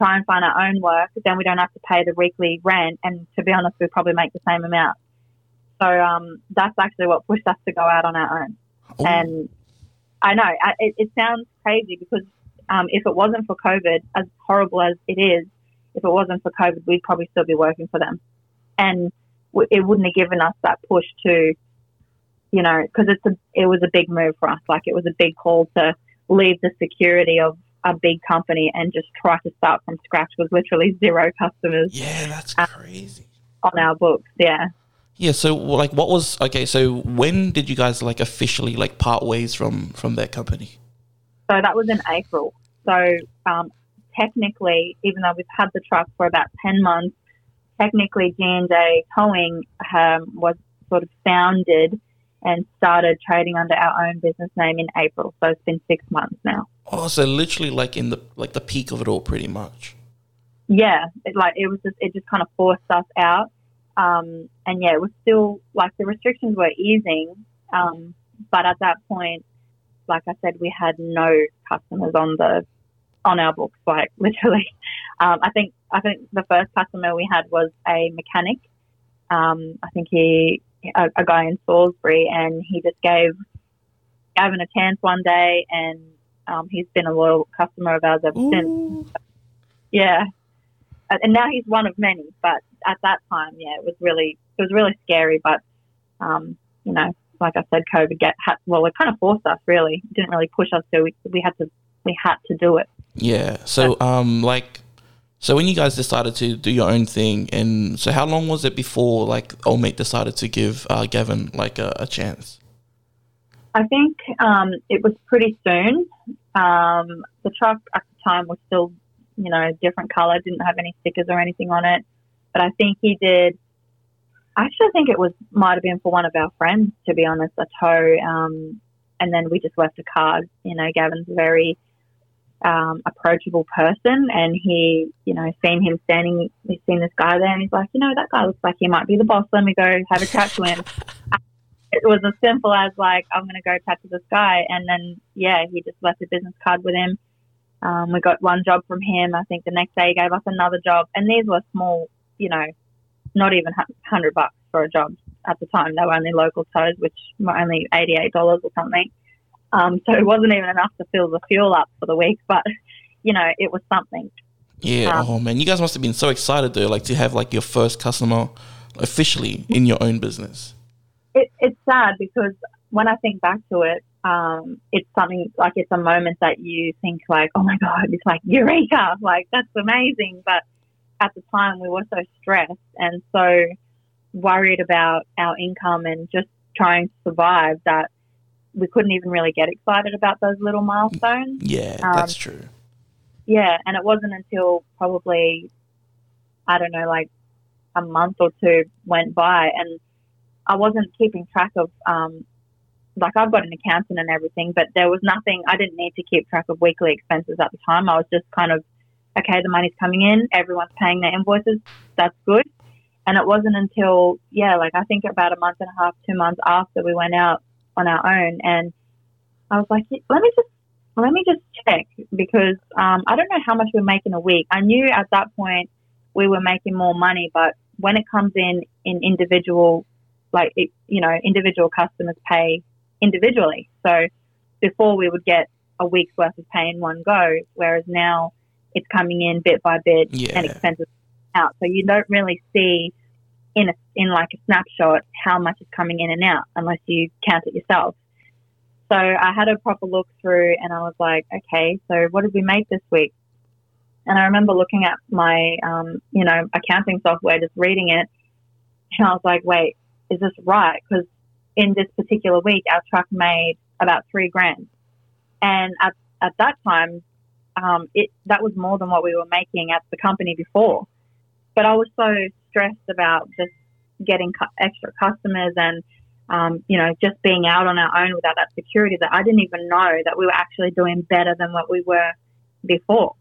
try 0.00 0.16
and 0.16 0.24
find 0.24 0.44
our 0.44 0.68
own 0.68 0.80
work. 0.80 1.10
Then 1.24 1.36
we 1.36 1.44
don't 1.44 1.58
have 1.58 1.72
to 1.72 1.80
pay 1.86 2.04
the 2.04 2.14
weekly 2.16 2.60
rent, 2.62 2.98
and 3.04 3.26
to 3.36 3.44
be 3.44 3.52
honest, 3.52 3.76
we 3.80 3.86
probably 3.88 4.14
make 4.14 4.32
the 4.32 4.40
same 4.48 4.64
amount. 4.64 4.96
So 5.80 5.86
um, 5.86 6.42
that's 6.50 6.74
actually 6.78 7.06
what 7.06 7.26
pushed 7.26 7.46
us 7.46 7.56
to 7.66 7.72
go 7.72 7.82
out 7.82 8.04
on 8.04 8.16
our 8.16 8.42
own. 8.42 8.56
Oh, 8.98 9.04
And 9.06 9.48
I 10.22 10.34
know 10.34 10.42
I, 10.42 10.72
it, 10.78 10.94
it 10.98 11.10
sounds 11.18 11.46
crazy 11.62 11.96
because 11.98 12.24
um, 12.68 12.86
if 12.88 13.02
it 13.06 13.14
wasn't 13.14 13.46
for 13.46 13.56
COVID, 13.64 14.00
as 14.16 14.26
horrible 14.46 14.80
as 14.82 14.96
it 15.08 15.14
is, 15.20 15.46
if 15.94 16.04
it 16.04 16.10
wasn't 16.10 16.42
for 16.42 16.52
COVID, 16.60 16.82
we'd 16.86 17.02
probably 17.02 17.28
still 17.32 17.44
be 17.44 17.54
working 17.54 17.88
for 17.88 17.98
them, 17.98 18.20
and 18.78 19.10
w- 19.52 19.66
it 19.70 19.80
wouldn't 19.84 20.06
have 20.06 20.14
given 20.14 20.40
us 20.40 20.54
that 20.62 20.78
push 20.88 21.04
to, 21.26 21.52
you 22.52 22.62
know, 22.62 22.82
because 22.82 23.06
it's 23.08 23.24
a 23.26 23.36
it 23.54 23.66
was 23.66 23.80
a 23.82 23.88
big 23.92 24.08
move 24.08 24.34
for 24.38 24.48
us. 24.48 24.60
Like 24.68 24.82
it 24.86 24.94
was 24.94 25.04
a 25.06 25.14
big 25.18 25.34
call 25.36 25.68
to 25.76 25.94
leave 26.28 26.60
the 26.62 26.70
security 26.80 27.40
of 27.40 27.58
a 27.82 27.96
big 28.00 28.18
company 28.28 28.70
and 28.74 28.92
just 28.92 29.08
try 29.20 29.38
to 29.42 29.50
start 29.56 29.82
from 29.84 29.96
scratch 30.04 30.30
with 30.38 30.52
literally 30.52 30.96
zero 31.02 31.32
customers 31.38 31.88
yeah, 31.98 32.26
that's 32.28 32.54
Uh, 32.58 32.66
crazy. 32.66 33.24
on 33.64 33.76
our 33.78 33.96
books. 33.96 34.30
Yeah. 34.38 34.66
Yeah, 35.20 35.32
so 35.32 35.54
like, 35.54 35.92
what 35.92 36.08
was 36.08 36.40
okay? 36.40 36.64
So 36.64 36.94
when 37.02 37.50
did 37.50 37.68
you 37.68 37.76
guys 37.76 38.02
like 38.02 38.20
officially 38.20 38.74
like 38.74 38.96
part 38.96 39.22
ways 39.22 39.52
from 39.52 39.90
from 39.90 40.14
that 40.14 40.32
company? 40.32 40.78
So 41.50 41.60
that 41.60 41.76
was 41.76 41.90
in 41.90 42.00
April. 42.08 42.54
So 42.86 43.18
um, 43.44 43.70
technically, 44.18 44.96
even 45.04 45.20
though 45.20 45.34
we've 45.36 45.44
had 45.54 45.68
the 45.74 45.82
truck 45.86 46.08
for 46.16 46.24
about 46.24 46.46
10 46.64 46.80
months, 46.80 47.14
technically 47.78 48.34
G&J 48.38 49.04
Towing 49.14 49.64
um, 49.94 50.24
was 50.34 50.56
sort 50.88 51.02
of 51.02 51.10
founded 51.22 52.00
and 52.42 52.64
started 52.78 53.18
trading 53.20 53.58
under 53.58 53.74
our 53.74 54.06
own 54.06 54.20
business 54.20 54.50
name 54.56 54.78
in 54.78 54.86
April. 54.96 55.34
So 55.42 55.50
it's 55.50 55.62
been 55.66 55.82
six 55.86 56.02
months 56.10 56.38
now. 56.46 56.64
Oh, 56.90 57.08
so 57.08 57.24
literally 57.24 57.68
like 57.70 57.94
in 57.94 58.08
the 58.08 58.22
like 58.36 58.54
the 58.54 58.60
peak 58.62 58.90
of 58.90 59.02
it 59.02 59.08
all, 59.08 59.20
pretty 59.20 59.48
much. 59.48 59.96
Yeah, 60.66 61.04
it, 61.26 61.36
like 61.36 61.52
it 61.56 61.68
was 61.68 61.78
just 61.84 61.96
it 62.00 62.14
just 62.14 62.26
kind 62.26 62.42
of 62.42 62.48
forced 62.56 62.80
us 62.88 63.04
out. 63.18 63.50
Um, 63.96 64.48
and 64.66 64.82
yeah, 64.82 64.94
it 64.94 65.00
was 65.00 65.10
still 65.22 65.60
like 65.74 65.92
the 65.98 66.06
restrictions 66.06 66.56
were 66.56 66.70
easing, 66.76 67.34
um, 67.72 68.14
but 68.50 68.66
at 68.66 68.78
that 68.80 68.96
point, 69.08 69.44
like 70.08 70.22
I 70.28 70.32
said, 70.42 70.54
we 70.60 70.72
had 70.78 70.96
no 70.98 71.30
customers 71.68 72.12
on 72.14 72.36
the 72.38 72.66
on 73.24 73.38
our 73.40 73.52
books. 73.52 73.78
Like 73.86 74.10
literally, 74.18 74.66
um, 75.20 75.38
I 75.42 75.50
think 75.50 75.74
I 75.92 76.00
think 76.00 76.28
the 76.32 76.44
first 76.48 76.70
customer 76.76 77.14
we 77.14 77.28
had 77.30 77.50
was 77.50 77.70
a 77.86 78.10
mechanic. 78.10 78.58
Um, 79.30 79.78
I 79.82 79.88
think 79.90 80.08
he 80.10 80.62
a, 80.94 81.08
a 81.16 81.24
guy 81.24 81.44
in 81.44 81.58
Salisbury, 81.66 82.28
and 82.30 82.62
he 82.66 82.80
just 82.80 83.00
gave 83.02 83.30
Gavin 84.36 84.60
a 84.60 84.66
chance 84.76 84.98
one 85.00 85.22
day, 85.24 85.66
and 85.70 86.00
um, 86.46 86.68
he's 86.70 86.86
been 86.94 87.06
a 87.06 87.12
loyal 87.12 87.48
customer 87.56 87.96
of 87.96 88.04
ours 88.04 88.20
ever 88.24 88.50
since. 88.50 89.10
Yeah. 89.90 90.24
And 91.10 91.32
now 91.32 91.46
he's 91.50 91.64
one 91.66 91.86
of 91.86 91.98
many, 91.98 92.24
but 92.42 92.60
at 92.86 92.98
that 93.02 93.18
time, 93.32 93.52
yeah, 93.58 93.74
it 93.78 93.84
was 93.84 93.94
really, 94.00 94.38
it 94.58 94.62
was 94.62 94.70
really 94.72 94.98
scary. 95.04 95.40
But, 95.42 95.60
um, 96.20 96.56
you 96.84 96.92
know, 96.92 97.14
like 97.40 97.54
I 97.56 97.64
said, 97.72 97.82
COVID 97.94 98.18
get 98.18 98.34
had, 98.44 98.56
well, 98.66 98.84
it 98.86 98.94
kind 98.98 99.10
of 99.10 99.18
forced 99.18 99.46
us. 99.46 99.58
Really, 99.66 100.02
it 100.04 100.14
didn't 100.14 100.30
really 100.30 100.50
push 100.54 100.68
us 100.72 100.82
so 100.94 101.02
We, 101.02 101.14
we 101.30 101.40
had 101.40 101.56
to, 101.58 101.70
we 102.04 102.16
had 102.22 102.36
to 102.46 102.56
do 102.56 102.78
it. 102.78 102.88
Yeah. 103.14 103.58
So 103.64 103.96
um, 104.00 104.42
like, 104.42 104.80
so 105.38 105.56
when 105.56 105.66
you 105.66 105.74
guys 105.74 105.96
decided 105.96 106.34
to 106.36 106.56
do 106.56 106.70
your 106.70 106.90
own 106.90 107.06
thing, 107.06 107.48
and 107.52 107.98
so 107.98 108.12
how 108.12 108.26
long 108.26 108.46
was 108.46 108.64
it 108.64 108.76
before 108.76 109.26
like 109.26 109.54
Old 109.66 109.80
Mate 109.80 109.96
decided 109.96 110.36
to 110.36 110.48
give 110.48 110.86
uh, 110.90 111.06
Gavin 111.06 111.50
like 111.54 111.78
a, 111.78 111.92
a 111.96 112.06
chance? 112.06 112.58
I 113.74 113.84
think 113.84 114.16
um, 114.38 114.72
it 114.88 115.02
was 115.02 115.14
pretty 115.26 115.58
soon. 115.66 116.06
Um, 116.54 117.24
the 117.42 117.50
truck 117.56 117.78
at 117.94 118.02
the 118.02 118.30
time 118.30 118.48
was 118.48 118.58
still, 118.66 118.92
you 119.36 119.48
know, 119.48 119.70
different 119.80 120.12
color, 120.12 120.38
didn't 120.44 120.60
have 120.60 120.76
any 120.78 120.94
stickers 121.00 121.26
or 121.28 121.38
anything 121.40 121.70
on 121.70 121.84
it. 121.84 122.04
But 122.52 122.62
I 122.62 122.70
think 122.78 122.98
he 123.00 123.16
did. 123.20 123.58
I 124.56 124.64
actually 124.64 124.88
think 124.92 125.08
it 125.08 125.18
was 125.18 125.32
might 125.50 125.74
have 125.74 125.82
been 125.82 126.00
for 126.00 126.12
one 126.12 126.24
of 126.24 126.32
our 126.36 126.50
friends, 126.58 126.92
to 127.06 127.14
be 127.14 127.24
honest, 127.24 127.54
a 127.58 127.66
tow. 127.80 128.16
Um, 128.26 128.80
and 129.20 129.32
then 129.32 129.50
we 129.50 129.60
just 129.60 129.76
left 129.76 129.98
a 129.98 130.04
card. 130.16 130.48
You 130.64 130.74
know, 130.74 130.86
Gavin's 130.94 131.28
a 131.28 131.34
very 131.34 131.78
um, 132.64 133.02
approachable 133.06 133.66
person, 133.74 134.28
and 134.32 134.54
he, 134.54 135.10
you 135.24 135.34
know, 135.34 135.52
seen 135.64 135.82
him 135.82 136.00
standing, 136.04 136.50
he's 136.66 136.80
seen 136.86 137.00
this 137.00 137.12
guy 137.16 137.38
there, 137.38 137.52
and 137.52 137.62
he's 137.62 137.72
like, 137.72 137.88
you 137.92 138.00
know, 138.00 138.12
that 138.14 138.28
guy 138.30 138.46
looks 138.46 138.58
like 138.62 138.76
he 138.78 138.88
might 138.88 139.06
be 139.06 139.16
the 139.16 139.24
boss. 139.24 139.46
Let 139.52 139.64
me 139.64 139.74
go 139.74 139.84
have 140.10 140.22
a 140.22 140.26
chat 140.26 140.50
to 140.52 140.62
him 140.64 140.84
it 141.92 142.02
was 142.04 142.20
as 142.24 142.34
simple 142.42 142.72
as 142.72 142.92
like 142.96 143.26
I'm 143.32 143.42
going 143.42 143.56
to 143.56 143.62
go 143.62 143.76
chat 143.84 144.00
to 144.02 144.08
this 144.08 144.22
guy, 144.30 144.64
and 144.68 144.88
then 144.88 145.20
yeah, 145.34 145.64
he 145.70 145.82
just 145.82 145.96
left 146.02 146.22
a 146.22 146.26
business 146.30 146.54
card 146.62 146.84
with 146.84 146.94
him. 146.94 147.18
Um, 147.82 148.12
we 148.12 148.20
got 148.20 148.42
one 148.42 148.62
job 148.64 148.82
from 148.86 149.00
him. 149.00 149.34
I 149.34 149.42
think 149.48 149.64
the 149.64 149.70
next 149.70 149.94
day 149.96 150.08
he 150.08 150.14
gave 150.14 150.32
us 150.32 150.42
another 150.46 150.80
job, 150.84 151.08
and 151.14 151.28
these 151.28 151.46
were 151.46 151.62
small, 151.72 152.08
you 152.40 152.48
know, 152.48 152.64
not 153.34 153.52
even 153.52 153.72
hundred 154.04 154.34
bucks 154.34 154.54
for 154.70 154.82
a 154.82 154.88
job 154.88 155.14
at 155.46 155.60
the 155.60 155.66
time. 155.66 155.94
They 155.94 156.04
were 156.04 156.14
only 156.14 156.32
local 156.32 156.66
tows, 156.74 156.94
which 156.98 157.16
were 157.38 157.56
only 157.56 157.86
eighty 157.92 158.16
eight 158.20 158.32
dollars 158.32 158.60
or 158.64 158.70
something. 158.74 159.10
Um, 159.72 160.00
so 160.06 160.14
it 160.14 160.24
wasn't 160.24 160.52
even 160.52 160.68
enough 160.68 160.90
to 160.98 161.04
fill 161.12 161.28
the 161.28 161.38
fuel 161.46 161.74
up 161.74 161.88
for 162.00 162.06
the 162.06 162.16
week, 162.16 162.40
but 162.48 162.64
you 163.22 163.32
know, 163.32 163.48
it 163.58 163.70
was 163.70 163.82
something. 163.92 164.30
Yeah. 164.80 165.20
Um, 165.20 165.26
oh 165.28 165.38
man, 165.38 165.58
you 165.60 165.66
guys 165.66 165.80
must 165.80 165.94
have 165.94 166.02
been 166.02 166.14
so 166.14 166.30
excited 166.30 166.72
though, 166.72 166.88
like 166.88 167.04
to 167.04 167.14
have 167.14 167.34
like 167.34 167.52
your 167.52 167.62
first 167.62 168.00
customer 168.00 168.48
officially 168.98 169.66
in 169.68 169.86
your 169.86 169.98
own 170.02 170.18
business. 170.18 170.74
it, 171.34 171.50
it's 171.60 171.76
sad 171.88 172.14
because 172.18 172.54
when 172.90 173.06
I 173.06 173.16
think 173.16 173.40
back 173.40 173.58
to 173.72 173.82
it, 173.82 174.02
um, 174.24 174.80
it's 174.92 175.08
something 175.18 175.52
like 175.56 175.74
it's 175.76 175.90
a 175.92 175.98
moment 175.98 176.38
that 176.40 176.58
you 176.58 176.92
think 177.00 177.22
like, 177.28 177.50
oh 177.54 177.62
my 177.62 177.76
god, 177.78 178.06
it's 178.10 178.24
like 178.26 178.40
eureka, 178.44 179.16
like 179.20 179.48
that's 179.52 179.68
amazing. 179.76 180.42
But 180.44 180.62
at 181.20 181.34
the 181.34 181.42
time, 181.54 181.78
we 181.80 181.88
were 181.88 182.04
so 182.12 182.20
stressed 182.40 182.72
and 182.96 183.22
so 183.32 183.64
worried 184.32 184.80
about 184.80 185.26
our 185.38 185.56
income 185.58 186.06
and 186.06 186.28
just 186.32 186.48
trying 186.76 187.08
to 187.08 187.14
survive 187.24 187.76
that 187.84 188.10
we 188.74 188.86
couldn't 188.86 189.12
even 189.12 189.28
really 189.30 189.52
get 189.52 189.68
excited 189.68 190.14
about 190.14 190.40
those 190.40 190.56
little 190.60 190.82
milestones. 190.82 191.62
Yeah, 191.62 191.98
Um, 192.02 192.12
that's 192.16 192.34
true. 192.34 192.62
Yeah, 193.46 193.78
and 193.84 193.96
it 193.96 194.04
wasn't 194.04 194.32
until 194.32 194.84
probably 194.96 195.70
I 196.66 196.78
don't 196.78 196.92
know, 196.92 197.08
like 197.08 197.28
a 197.96 198.02
month 198.02 198.36
or 198.38 198.50
two 198.62 198.84
went 199.04 199.34
by, 199.34 199.70
and 199.74 199.98
I 200.66 200.76
wasn't 200.76 201.10
keeping 201.18 201.48
track 201.52 201.72
of 201.76 201.90
um, 202.06 202.44
like 203.16 203.32
I've 203.36 203.50
got 203.50 203.64
an 203.64 203.72
accountant 203.72 204.18
and 204.18 204.30
everything, 204.30 204.72
but 204.72 204.86
there 204.94 205.10
was 205.10 205.20
nothing. 205.22 205.62
I 205.66 205.76
didn't 205.76 205.96
need 205.96 206.14
to 206.14 206.22
keep 206.22 206.48
track 206.48 206.66
of 206.68 206.80
weekly 206.80 207.12
expenses 207.12 207.56
at 207.60 207.72
the 207.72 207.78
time. 207.84 208.08
I 208.08 208.16
was 208.16 208.26
just 208.32 208.48
kind 208.52 208.70
of 208.70 208.84
okay, 209.38 209.60
the 209.62 209.68
money's 209.68 209.94
coming 209.98 210.22
in, 210.22 210.48
everyone's 210.52 210.90
paying 210.98 211.20
their 211.20 211.34
invoices, 211.34 211.78
that's 212.16 212.34
good. 212.46 212.68
And 213.26 213.36
it 213.36 213.46
wasn't 213.46 213.76
until 213.76 214.38
yeah, 214.50 214.76
like 214.76 214.94
I 214.94 215.04
think 215.04 215.24
about 215.28 215.52
a 215.52 215.60
month 215.60 215.76
and 215.80 215.88
a 215.88 216.02
half, 216.02 216.14
two 216.28 216.36
months 216.36 216.60
after 216.66 217.02
we 217.04 217.14
went 217.14 217.34
out 217.34 217.62
on 217.96 218.08
our 218.08 218.26
own, 218.26 218.58
and 218.62 218.92
I 219.70 219.78
was 219.78 219.86
like, 219.90 220.04
let 220.10 220.42
me 220.42 220.50
just 220.56 220.68
let 221.16 221.32
me 221.32 221.44
just 221.46 221.60
check 221.86 222.06
because 222.34 222.76
um, 222.96 223.22
I 223.26 223.36
don't 223.36 223.48
know 223.50 223.60
how 223.64 223.74
much 223.74 223.88
we're 223.92 224.02
making 224.02 224.32
a 224.32 224.40
week. 224.40 224.66
I 224.70 224.80
knew 224.80 225.06
at 225.06 225.26
that 225.32 225.54
point 225.54 225.90
we 226.34 226.48
were 226.48 226.60
making 226.60 226.94
more 226.94 227.14
money, 227.14 227.50
but 227.52 227.74
when 227.98 228.16
it 228.16 228.24
comes 228.30 228.52
in 228.56 228.82
in 229.04 229.20
individual, 229.22 230.06
like 230.52 230.72
it, 230.76 230.90
you 231.06 231.20
know, 231.20 231.34
individual 231.44 231.90
customers 231.90 232.36
pay 232.50 232.82
individually. 233.20 233.88
So 234.06 234.26
before 234.80 235.16
we 235.16 235.28
would 235.28 235.44
get 235.44 235.68
a 235.98 236.06
week's 236.06 236.36
worth 236.36 236.56
of 236.56 236.64
pay 236.70 236.88
in 236.88 237.00
one 237.00 237.22
go, 237.24 237.56
whereas 237.74 238.04
now 238.06 238.52
it's 238.94 239.06
coming 239.08 239.42
in 239.42 239.60
bit 239.60 239.82
by 239.82 239.98
bit 240.04 240.28
Yeah. 240.32 240.52
and 240.56 240.66
expenses 240.66 241.06
out. 241.54 241.76
So 241.80 241.86
you 241.86 242.04
don't 242.04 242.26
really 242.28 242.62
see 242.72 243.12
in 243.74 243.88
a, 243.88 243.92
in 244.16 244.30
like 244.30 244.48
a 244.54 244.58
snapshot 244.66 245.22
how 245.44 245.58
much 245.58 245.80
is 245.80 245.86
coming 245.94 246.20
in 246.20 246.30
and 246.30 246.42
out 246.42 246.64
unless 246.76 246.98
you 247.06 247.30
count 247.48 247.64
it 247.66 247.74
yourself. 247.74 248.14
So 249.10 249.16
I 249.16 249.52
had 249.54 249.68
a 249.68 249.78
proper 249.78 250.06
look 250.06 250.28
through 250.40 250.76
and 250.80 250.92
I 250.92 251.00
was 251.00 251.14
like, 251.18 251.46
okay, 251.54 251.98
so 252.08 252.28
what 252.30 252.42
did 252.42 252.54
we 252.54 252.62
make 252.62 252.88
this 252.88 253.00
week? 253.10 253.32
And 254.26 254.38
I 254.38 254.44
remember 254.44 254.72
looking 254.72 255.04
at 255.04 255.14
my, 255.30 255.76
um, 255.84 256.18
you 256.30 256.44
know, 256.44 256.68
accounting 256.72 257.20
software, 257.26 257.58
just 257.58 257.72
reading 257.74 258.10
it. 258.10 258.28
And 259.18 259.26
I 259.26 259.32
was 259.32 259.40
like, 259.42 259.62
wait, 259.64 259.96
is 260.30 260.38
this 260.38 260.52
right? 260.64 261.02
Because 261.08 261.24
in 261.74 261.94
this 261.96 262.06
particular 262.16 262.60
week, 262.60 262.84
our 262.92 263.02
truck 263.10 263.26
made 263.32 263.78
about 263.98 264.24
three 264.30 264.48
grand. 264.48 264.86
And 265.60 265.94
at, 266.00 266.12
at 266.40 266.52
that 266.58 266.76
time, 266.86 267.22
um, 267.82 268.06
it 268.14 268.30
that 268.46 268.62
was 268.62 268.72
more 268.76 268.98
than 268.98 269.10
what 269.10 269.22
we 269.22 269.34
were 269.34 269.48
making 269.50 269.90
at 269.94 270.02
the 270.10 270.16
company 270.16 270.54
before. 270.56 271.06
But 271.74 271.86
I 271.86 271.94
was 271.94 272.08
so 272.16 272.34
stressed 272.68 273.08
about 273.10 273.48
just 273.58 273.72
getting 274.24 274.52
cu- 274.52 274.66
extra 274.78 275.12
customers 275.18 275.72
and 275.76 276.02
um, 276.48 276.84
you 276.88 276.98
know 276.98 277.14
just 277.22 277.40
being 277.42 277.64
out 277.66 277.86
on 277.86 277.98
our 277.98 278.24
own 278.24 278.34
without 278.34 278.56
that 278.56 278.68
security 278.74 279.16
that 279.20 279.30
I 279.32 279.42
didn't 279.42 279.60
even 279.60 279.88
know 279.88 280.10
that 280.24 280.36
we 280.36 280.46
were 280.46 280.54
actually 280.54 280.90
doing 280.90 281.22
better 281.28 281.54
than 281.58 281.72
what 281.72 281.88
we 281.88 282.02
were 282.06 282.32
before. 282.84 283.34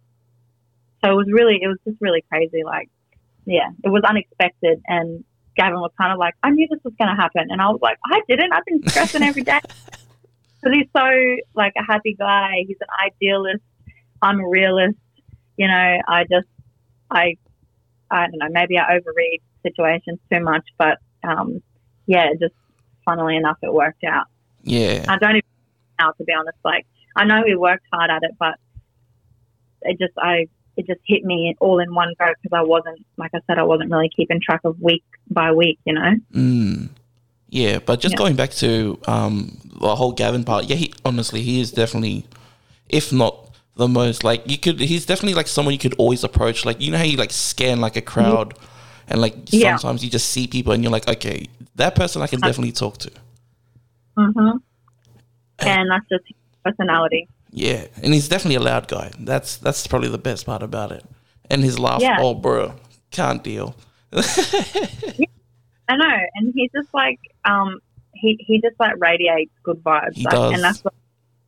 So 1.03 1.11
it 1.11 1.15
was 1.15 1.27
really 1.31 1.59
it 1.61 1.67
was 1.67 1.77
just 1.85 1.97
really 1.99 2.23
crazy. 2.29 2.63
Like 2.63 2.89
yeah, 3.45 3.69
it 3.83 3.89
was 3.89 4.03
unexpected 4.07 4.81
and. 4.87 5.23
Gavin 5.57 5.81
was 5.81 5.91
kind 5.99 6.13
of 6.13 6.19
like, 6.19 6.35
I 6.41 6.51
knew 6.51 6.67
this 6.71 6.79
was 6.85 6.93
going 6.97 7.13
to 7.13 7.21
happen. 7.21 7.47
And 7.49 7.61
I 7.61 7.67
was 7.67 7.79
like, 7.81 7.97
I 8.05 8.21
didn't. 8.29 8.53
I've 8.53 8.63
been 8.63 8.87
stressing 8.87 9.23
every 9.23 9.43
day. 9.43 9.59
Because 10.61 10.77
he's 10.77 10.87
so, 10.95 11.09
like, 11.53 11.73
a 11.77 11.83
happy 11.83 12.15
guy. 12.17 12.63
He's 12.67 12.77
an 12.81 12.87
idealist 13.05 13.63
I'm 14.21 14.39
a 14.39 14.47
realist. 14.47 14.97
You 15.57 15.67
know, 15.67 16.01
I 16.07 16.23
just, 16.23 16.47
I, 17.11 17.35
I 18.09 18.27
don't 18.27 18.37
know, 18.37 18.47
maybe 18.49 18.77
I 18.77 18.97
overread 18.97 19.41
situations 19.63 20.19
too 20.31 20.39
much, 20.39 20.65
but 20.77 20.99
um, 21.23 21.61
yeah, 22.05 22.29
just 22.39 22.53
funnily 23.05 23.35
enough, 23.35 23.57
it 23.61 23.73
worked 23.73 24.03
out. 24.03 24.27
Yeah. 24.63 25.05
I 25.07 25.17
don't 25.17 25.31
even 25.31 25.43
know, 25.99 26.11
to 26.17 26.23
be 26.23 26.33
honest. 26.33 26.57
Like, 26.63 26.85
I 27.15 27.25
know 27.25 27.43
we 27.45 27.55
worked 27.55 27.85
hard 27.91 28.09
at 28.09 28.23
it, 28.23 28.31
but 28.39 28.55
it 29.81 29.99
just, 29.99 30.13
I, 30.17 30.47
it 30.77 30.87
just 30.87 31.01
hit 31.05 31.25
me 31.25 31.55
all 31.59 31.79
in 31.79 31.93
one 31.93 32.13
go 32.17 32.27
because 32.41 32.57
I 32.57 32.63
wasn't, 32.63 33.05
like 33.17 33.31
I 33.33 33.39
said, 33.47 33.57
I 33.57 33.63
wasn't 33.63 33.91
really 33.91 34.09
keeping 34.15 34.39
track 34.41 34.61
of 34.63 34.79
week 34.79 35.03
by 35.29 35.51
week, 35.51 35.79
you 35.83 35.93
know? 35.93 36.15
Mm. 36.33 36.89
Yeah, 37.49 37.79
but 37.79 37.99
just 37.99 38.13
Yeah. 38.13 38.17
going 38.17 38.35
back 38.35 38.51
to 38.51 38.99
um, 39.07 39.57
the 39.65 39.95
whole 39.95 40.13
Gavin 40.13 40.43
part, 40.45 40.65
yeah, 40.65 40.75
he 40.77 40.93
honestly 41.03 41.41
he 41.41 41.59
is 41.59 41.71
definitely, 41.71 42.25
if 42.87 43.11
not 43.11 43.48
the 43.79 43.87
most 43.87 44.23
like 44.23 44.41
you 44.45 44.57
could, 44.57 44.79
he's 44.79 45.05
definitely 45.05 45.33
like 45.35 45.47
someone 45.47 45.73
you 45.73 45.79
could 45.79 45.95
always 45.97 46.23
approach. 46.23 46.65
Like 46.65 46.79
you 46.81 46.91
know 46.91 46.97
how 46.97 47.03
you 47.05 47.17
like 47.17 47.31
scan 47.31 47.81
like 47.81 47.95
a 47.95 48.01
crowd, 48.01 48.53
and 49.07 49.21
like 49.21 49.35
Yeah. 49.51 49.77
sometimes 49.77 50.03
you 50.03 50.09
just 50.11 50.29
see 50.29 50.45
people 50.47 50.73
and 50.73 50.83
you're 50.83 50.91
like, 50.91 51.07
okay, 51.07 51.47
that 51.75 51.95
person 51.95 52.21
I 52.21 52.27
can 52.27 52.39
definitely 52.41 52.73
talk 52.73 52.97
to. 52.99 53.11
hmm 54.17 54.57
And 55.59 55.89
that's 55.91 56.05
just 56.09 56.25
personality. 56.63 57.27
Yeah, 57.51 57.87
and 58.03 58.13
he's 58.13 58.27
definitely 58.29 58.55
a 58.55 58.65
loud 58.71 58.87
guy. 58.87 59.11
That's 59.19 59.57
that's 59.57 59.87
probably 59.87 60.09
the 60.09 60.19
best 60.29 60.45
part 60.45 60.61
about 60.61 60.91
it. 60.91 61.03
And 61.49 61.63
his 61.63 61.79
laugh, 61.79 62.01
Yeah. 62.01 62.17
oh 62.19 62.35
bro, 62.35 62.73
can't 63.11 63.43
deal. 63.43 63.75
I 64.13 65.95
know, 65.95 66.17
and 66.35 66.53
he's 66.55 66.71
just 66.71 66.89
like 66.93 67.19
um, 67.45 67.79
he 68.13 68.37
he 68.47 68.61
just 68.61 68.79
like 68.79 68.93
radiates 68.97 69.51
good 69.63 69.81
vibes, 69.83 70.23
like, 70.23 70.53
and 70.53 70.63
that's 70.63 70.83
what, 70.83 70.93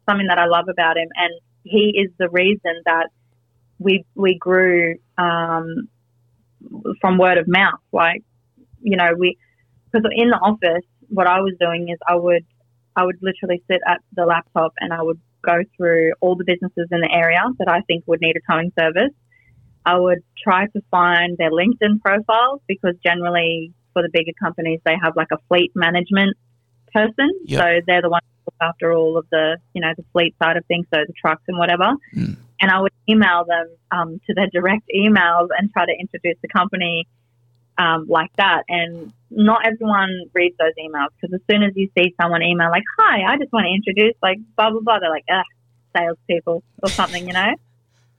something 0.10 0.28
that 0.28 0.40
I 0.40 0.46
love 0.46 0.68
about 0.70 0.98
him. 0.98 1.10
And 1.16 1.34
he 1.64 1.94
is 1.96 2.12
the 2.18 2.30
reason 2.30 2.82
that 2.86 3.10
we 3.80 4.06
we 4.16 4.38
grew 4.38 4.96
um, 5.18 5.90
from 7.00 7.18
word 7.18 7.38
of 7.38 7.48
mouth. 7.48 7.80
Like 7.92 8.24
you 8.82 8.98
know, 8.98 9.14
we 9.18 9.38
because 9.92 10.10
in 10.16 10.30
the 10.30 10.38
office, 10.38 10.86
what 11.10 11.28
I 11.28 11.42
was 11.42 11.54
doing 11.60 11.90
is 11.90 11.98
I 12.08 12.16
would 12.16 12.46
I 12.96 13.06
would 13.06 13.18
literally 13.22 13.64
sit 13.70 13.82
at 13.88 14.02
the 14.16 14.26
laptop 14.26 14.74
and 14.80 14.94
I 14.94 15.02
would 15.02 15.20
go 15.44 15.62
through 15.76 16.14
all 16.22 16.36
the 16.36 16.44
businesses 16.46 16.88
in 16.92 17.02
the 17.02 17.10
area 17.12 17.42
that 17.60 17.68
I 17.68 17.82
think 17.82 18.04
would 18.08 18.22
need 18.22 18.36
a 18.36 18.52
towing 18.52 18.72
service. 18.78 19.12
I 19.86 19.98
would 19.98 20.20
try 20.44 20.68
to 20.68 20.82
find 20.92 21.38
their 21.38 21.50
LinkedIn 21.50 22.02
profiles 22.02 22.62
because 22.68 22.94
generally 23.04 23.74
for 23.94 24.04
the 24.04 24.10
bigger 24.14 24.34
companies 24.40 24.80
they 24.86 24.96
have 25.02 25.16
like 25.16 25.30
a 25.32 25.38
fleet 25.48 25.72
management 25.74 26.38
person. 26.94 27.30
Yep. 27.46 27.60
So 27.60 27.82
they're 27.88 28.02
the 28.02 28.10
ones 28.10 28.24
look 28.46 28.56
after 28.62 28.94
all 28.94 29.18
of 29.18 29.26
the 29.32 29.58
you 29.74 29.82
know 29.82 29.92
the 29.96 30.04
fleet 30.12 30.36
side 30.42 30.58
of 30.58 30.66
things, 30.66 30.86
so 30.94 31.02
the 31.06 31.14
trucks 31.14 31.44
and 31.48 31.58
whatever. 31.58 31.94
Mm. 32.16 32.38
And 32.62 32.72
I 32.72 32.80
would 32.80 32.92
email 33.10 33.44
them 33.48 33.68
um, 33.92 34.22
to 34.28 34.34
their 34.36 34.48
direct 34.48 34.90
emails 34.96 35.48
and 35.58 35.72
try 35.72 35.86
to 35.86 35.96
introduce 36.00 36.38
the 36.44 36.48
company 36.48 37.08
um, 37.78 38.06
like 38.08 38.30
that. 38.38 38.64
And 38.70 39.12
not 39.32 39.66
everyone 39.66 40.26
reads 40.34 40.56
those 40.60 40.74
emails 40.80 41.10
because 41.20 41.34
as 41.34 41.42
soon 41.50 41.64
as 41.64 41.72
you 41.76 41.90
see 41.98 42.14
someone 42.22 42.44
email 42.44 42.70
like, 42.70 42.84
"Hi, 43.00 43.34
I 43.34 43.38
just 43.38 43.52
want 43.52 43.66
to 43.66 43.74
introduce 43.74 44.16
like 44.22 44.38
blah 44.56 44.70
blah 44.72 44.82
blah," 44.82 45.00
they're 45.00 45.10
like, 45.10 45.26
"Ugh, 45.32 45.46
salespeople" 45.96 46.64
or 46.84 46.90
something, 46.90 47.28
you 47.28 47.34
know. 47.34 47.54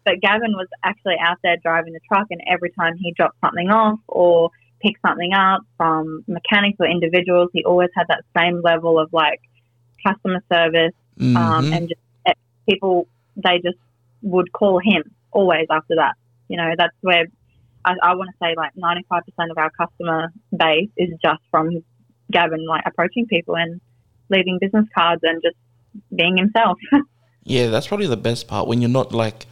But 0.04 0.20
Gavin 0.20 0.54
was 0.56 0.66
actually 0.82 1.14
out 1.24 1.38
there 1.44 1.56
driving 1.62 1.92
the 1.92 2.00
truck, 2.08 2.26
and 2.30 2.40
every 2.50 2.70
time 2.72 2.96
he 2.98 3.12
dropped 3.16 3.36
something 3.40 3.70
off 3.70 4.00
or 4.08 4.50
picked 4.82 5.00
something 5.00 5.32
up 5.32 5.62
from 5.76 6.24
mechanics 6.26 6.76
or 6.80 6.86
individuals, 6.86 7.50
he 7.52 7.64
always 7.64 7.90
had 7.94 8.08
that 8.08 8.24
same 8.36 8.60
level 8.62 8.98
of 8.98 9.12
like 9.12 9.40
customer 10.06 10.42
service 10.52 10.94
um, 11.20 11.34
Mhm. 11.34 11.76
and 11.76 11.88
just 11.88 12.00
eh, 12.26 12.32
people 12.68 13.06
they 13.36 13.58
just 13.58 13.78
would 14.22 14.52
call 14.52 14.78
him 14.78 15.02
always 15.32 15.66
after 15.70 15.94
that. 15.96 16.14
You 16.48 16.56
know, 16.56 16.74
that's 16.76 16.94
where 17.00 17.26
I, 17.84 17.94
I 18.02 18.14
want 18.14 18.30
to 18.30 18.36
say 18.42 18.54
like 18.56 18.72
ninety 18.76 19.04
five 19.08 19.22
percent 19.24 19.50
of 19.50 19.58
our 19.58 19.70
customer 19.70 20.32
base 20.56 20.90
is 20.96 21.10
just 21.24 21.42
from 21.50 21.82
Gavin 22.30 22.66
like 22.66 22.84
approaching 22.86 23.26
people 23.26 23.56
and 23.56 23.80
leaving 24.28 24.58
business 24.60 24.86
cards 24.94 25.20
and 25.24 25.42
just 25.42 25.56
being 26.14 26.36
himself. 26.36 26.78
Yeah, 27.44 27.70
that's 27.70 27.88
probably 27.88 28.06
the 28.06 28.16
best 28.16 28.46
part 28.46 28.68
when 28.68 28.80
you're 28.80 28.88
not 28.88 29.12
like 29.12 29.46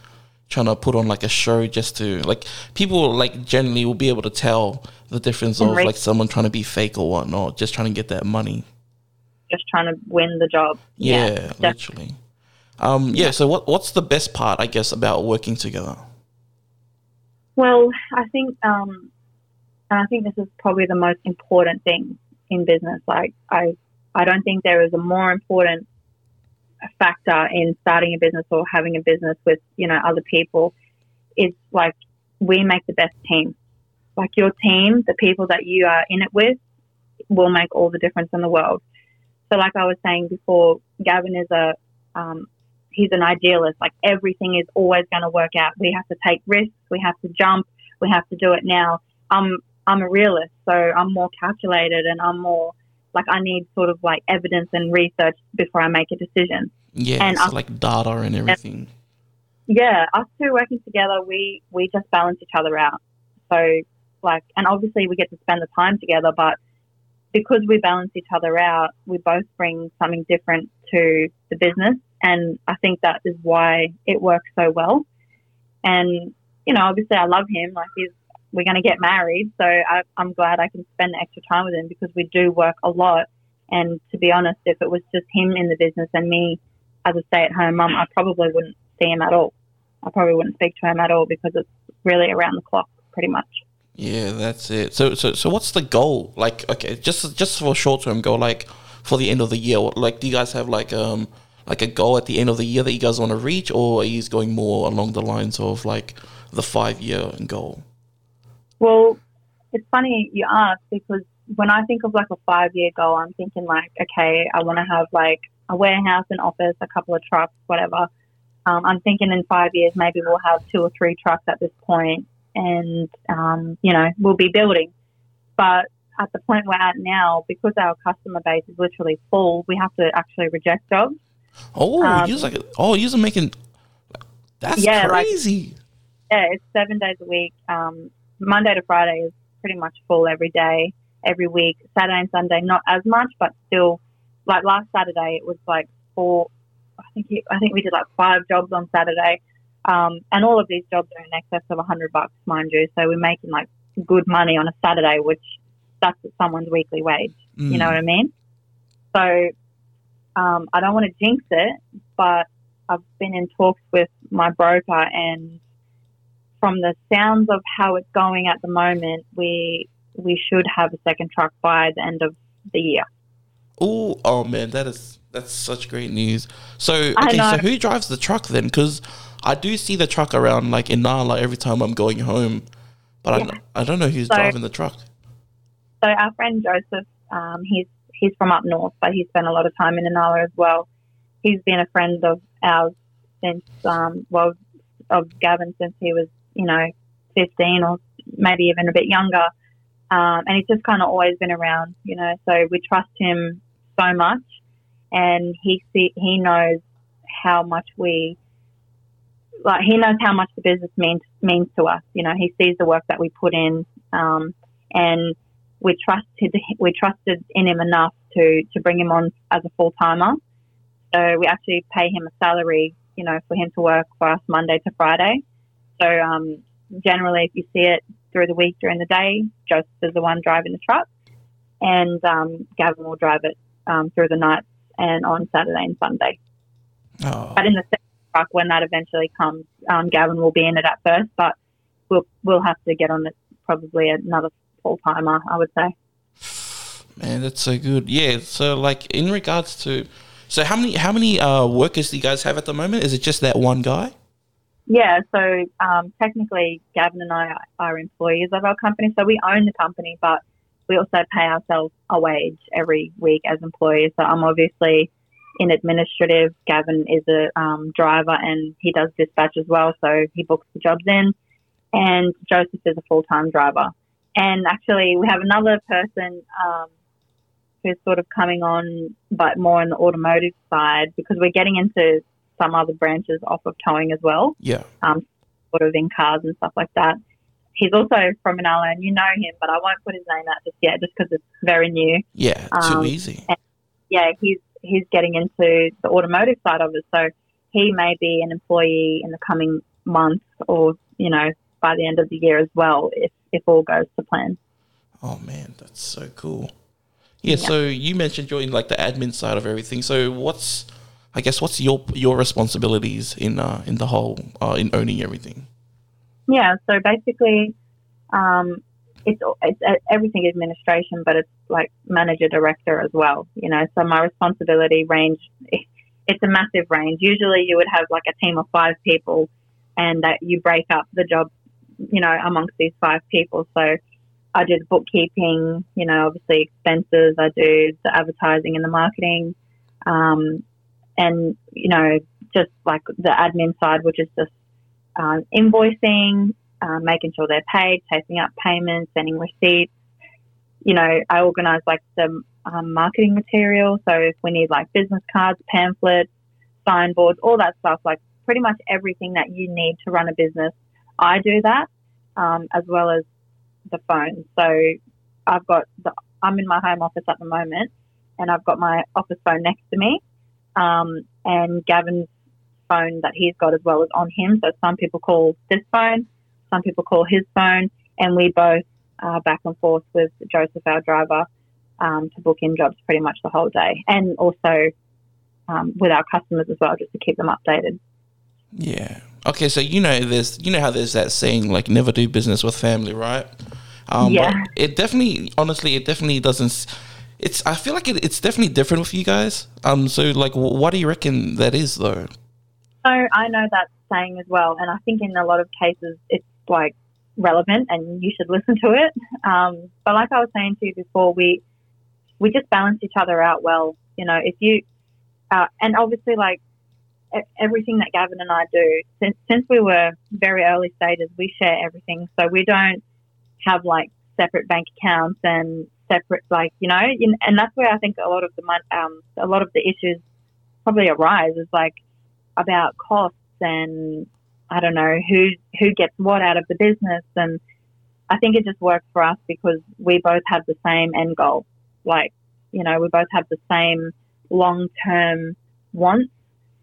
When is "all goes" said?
303.65-304.05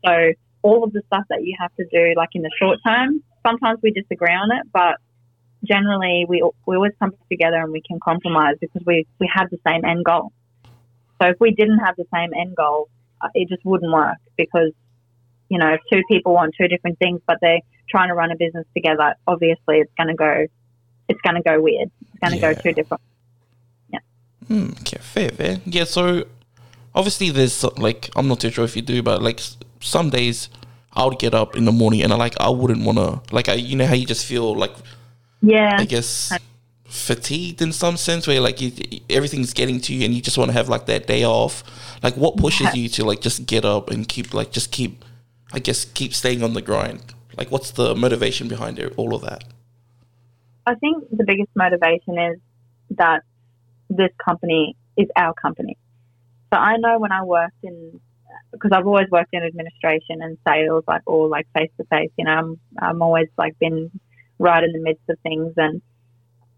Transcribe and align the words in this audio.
So 0.04 0.32
all 0.60 0.84
of 0.84 0.92
the 0.92 1.00
stuff 1.06 1.24
that 1.30 1.42
you 1.44 1.56
have 1.58 1.74
to 1.76 1.86
do 1.90 2.12
like 2.18 2.28
in 2.34 2.42
the 2.42 2.50
short 2.60 2.80
term, 2.86 3.22
sometimes 3.46 3.78
we 3.82 3.92
disagree 3.92 4.34
on 4.34 4.50
it, 4.52 4.66
but 4.74 4.96
generally 5.64 6.26
we 6.28 6.46
we 6.66 6.76
always 6.76 6.92
come 7.00 7.12
together 7.30 7.56
and 7.56 7.72
we 7.72 7.80
can 7.80 7.98
compromise 7.98 8.56
because 8.60 8.82
we 8.84 9.06
we 9.18 9.30
have 9.34 9.48
the 9.48 9.58
same 9.66 9.86
end 9.86 10.04
goal. 10.04 10.32
So 11.22 11.28
if 11.28 11.36
we 11.40 11.52
didn't 11.52 11.78
have 11.78 11.96
the 11.96 12.06
same 12.12 12.34
end 12.38 12.56
goal, 12.56 12.90
it 13.34 13.48
just 13.48 13.64
wouldn't 13.64 13.90
work 13.90 14.18
because 14.36 14.72
you 15.48 15.58
know 15.58 15.72
if 15.72 15.80
two 15.90 16.02
people 16.10 16.34
want 16.34 16.54
two 16.60 16.68
different 16.68 16.98
things 16.98 17.20
but 17.26 17.38
they're 17.40 17.60
trying 17.90 18.08
to 18.08 18.14
run 18.14 18.30
a 18.30 18.36
business 18.36 18.66
together, 18.74 19.14
obviously 19.26 19.78
it's 19.78 19.92
going 19.96 20.08
to 20.08 20.14
go 20.14 20.46
it's 21.08 21.20
going 21.22 21.36
to 21.36 21.42
go 21.42 21.60
weird. 21.60 21.90
It's 22.12 22.20
going 22.20 22.32
to 22.32 22.38
Yeah. 22.38 22.52
go 22.54 22.60
two 22.60 22.72
different. 22.74 23.00
Yeah. 23.90 24.00
Hmm, 24.46 24.70
okay, 24.80 24.98
fair, 25.00 25.30
fair. 25.30 25.60
Yeah, 25.64 25.84
so 25.84 26.24
obviously 26.94 27.30
there's 27.30 27.64
like 27.78 28.10
I'm 28.16 28.28
not 28.28 28.40
too 28.40 28.50
sure 28.50 28.64
if 28.64 28.76
you 28.76 28.82
do, 28.82 29.02
but 29.02 29.22
like 29.22 29.40
some 29.80 30.10
days 30.10 30.48
I 30.92 31.04
would 31.06 31.18
get 31.18 31.32
up 31.34 31.56
in 31.56 31.64
the 31.64 31.72
morning 31.72 32.02
and 32.02 32.12
I 32.12 32.16
like 32.16 32.34
I 32.40 32.50
wouldn't 32.50 32.84
want 32.84 32.98
to 32.98 33.34
like 33.34 33.48
I 33.48 33.54
you 33.54 33.76
know 33.76 33.86
how 33.86 33.94
you 33.94 34.06
just 34.06 34.26
feel 34.26 34.54
like 34.54 34.72
Yeah, 35.40 35.76
I 35.78 35.84
guess 35.84 36.32
fatigued 36.84 37.60
in 37.60 37.70
some 37.72 37.96
sense 37.98 38.26
where 38.26 38.40
like 38.40 38.60
you, 38.60 38.72
everything's 39.10 39.52
getting 39.52 39.78
to 39.78 39.94
you 39.94 40.04
and 40.06 40.14
you 40.14 40.22
just 40.22 40.38
want 40.38 40.48
to 40.48 40.52
have 40.54 40.68
like 40.68 40.86
that 40.86 41.06
day 41.06 41.24
off. 41.24 41.62
Like 42.02 42.16
what 42.16 42.36
pushes 42.36 42.74
you 42.74 42.88
to 42.90 43.04
like 43.04 43.20
just 43.20 43.46
get 43.46 43.64
up 43.64 43.90
and 43.90 44.08
keep 44.08 44.34
like 44.34 44.52
just 44.52 44.72
keep 44.72 45.04
I 45.52 45.58
guess 45.58 45.84
keep 45.84 46.12
staying 46.14 46.42
on 46.42 46.52
the 46.54 46.62
grind. 46.62 47.14
Like 47.38 47.52
what's 47.52 47.70
the 47.70 47.94
motivation 47.94 48.48
behind 48.48 48.80
it, 48.80 48.92
all 48.96 49.14
of 49.14 49.22
that? 49.22 49.44
I 50.66 50.74
think 50.74 51.04
the 51.10 51.24
biggest 51.24 51.50
motivation 51.54 52.18
is 52.18 52.38
that 52.90 53.22
this 53.88 54.10
company 54.22 54.76
is 54.96 55.06
our 55.16 55.32
company. 55.34 55.78
So 56.52 56.58
I 56.58 56.76
know 56.78 56.98
when 56.98 57.12
I 57.12 57.22
worked 57.22 57.62
in, 57.62 58.00
because 58.50 58.72
I've 58.72 58.86
always 58.86 59.08
worked 59.10 59.30
in 59.32 59.44
administration 59.44 60.20
and 60.20 60.36
sales, 60.46 60.82
like 60.88 61.02
all 61.06 61.28
like 61.28 61.46
face 61.56 61.70
to 61.78 61.84
face. 61.84 62.10
You 62.18 62.24
know, 62.24 62.32
I'm 62.32 62.60
I'm 62.78 63.02
always 63.02 63.28
like 63.38 63.56
been 63.60 63.90
right 64.40 64.64
in 64.64 64.72
the 64.72 64.80
midst 64.80 65.08
of 65.08 65.16
things, 65.20 65.52
and 65.56 65.80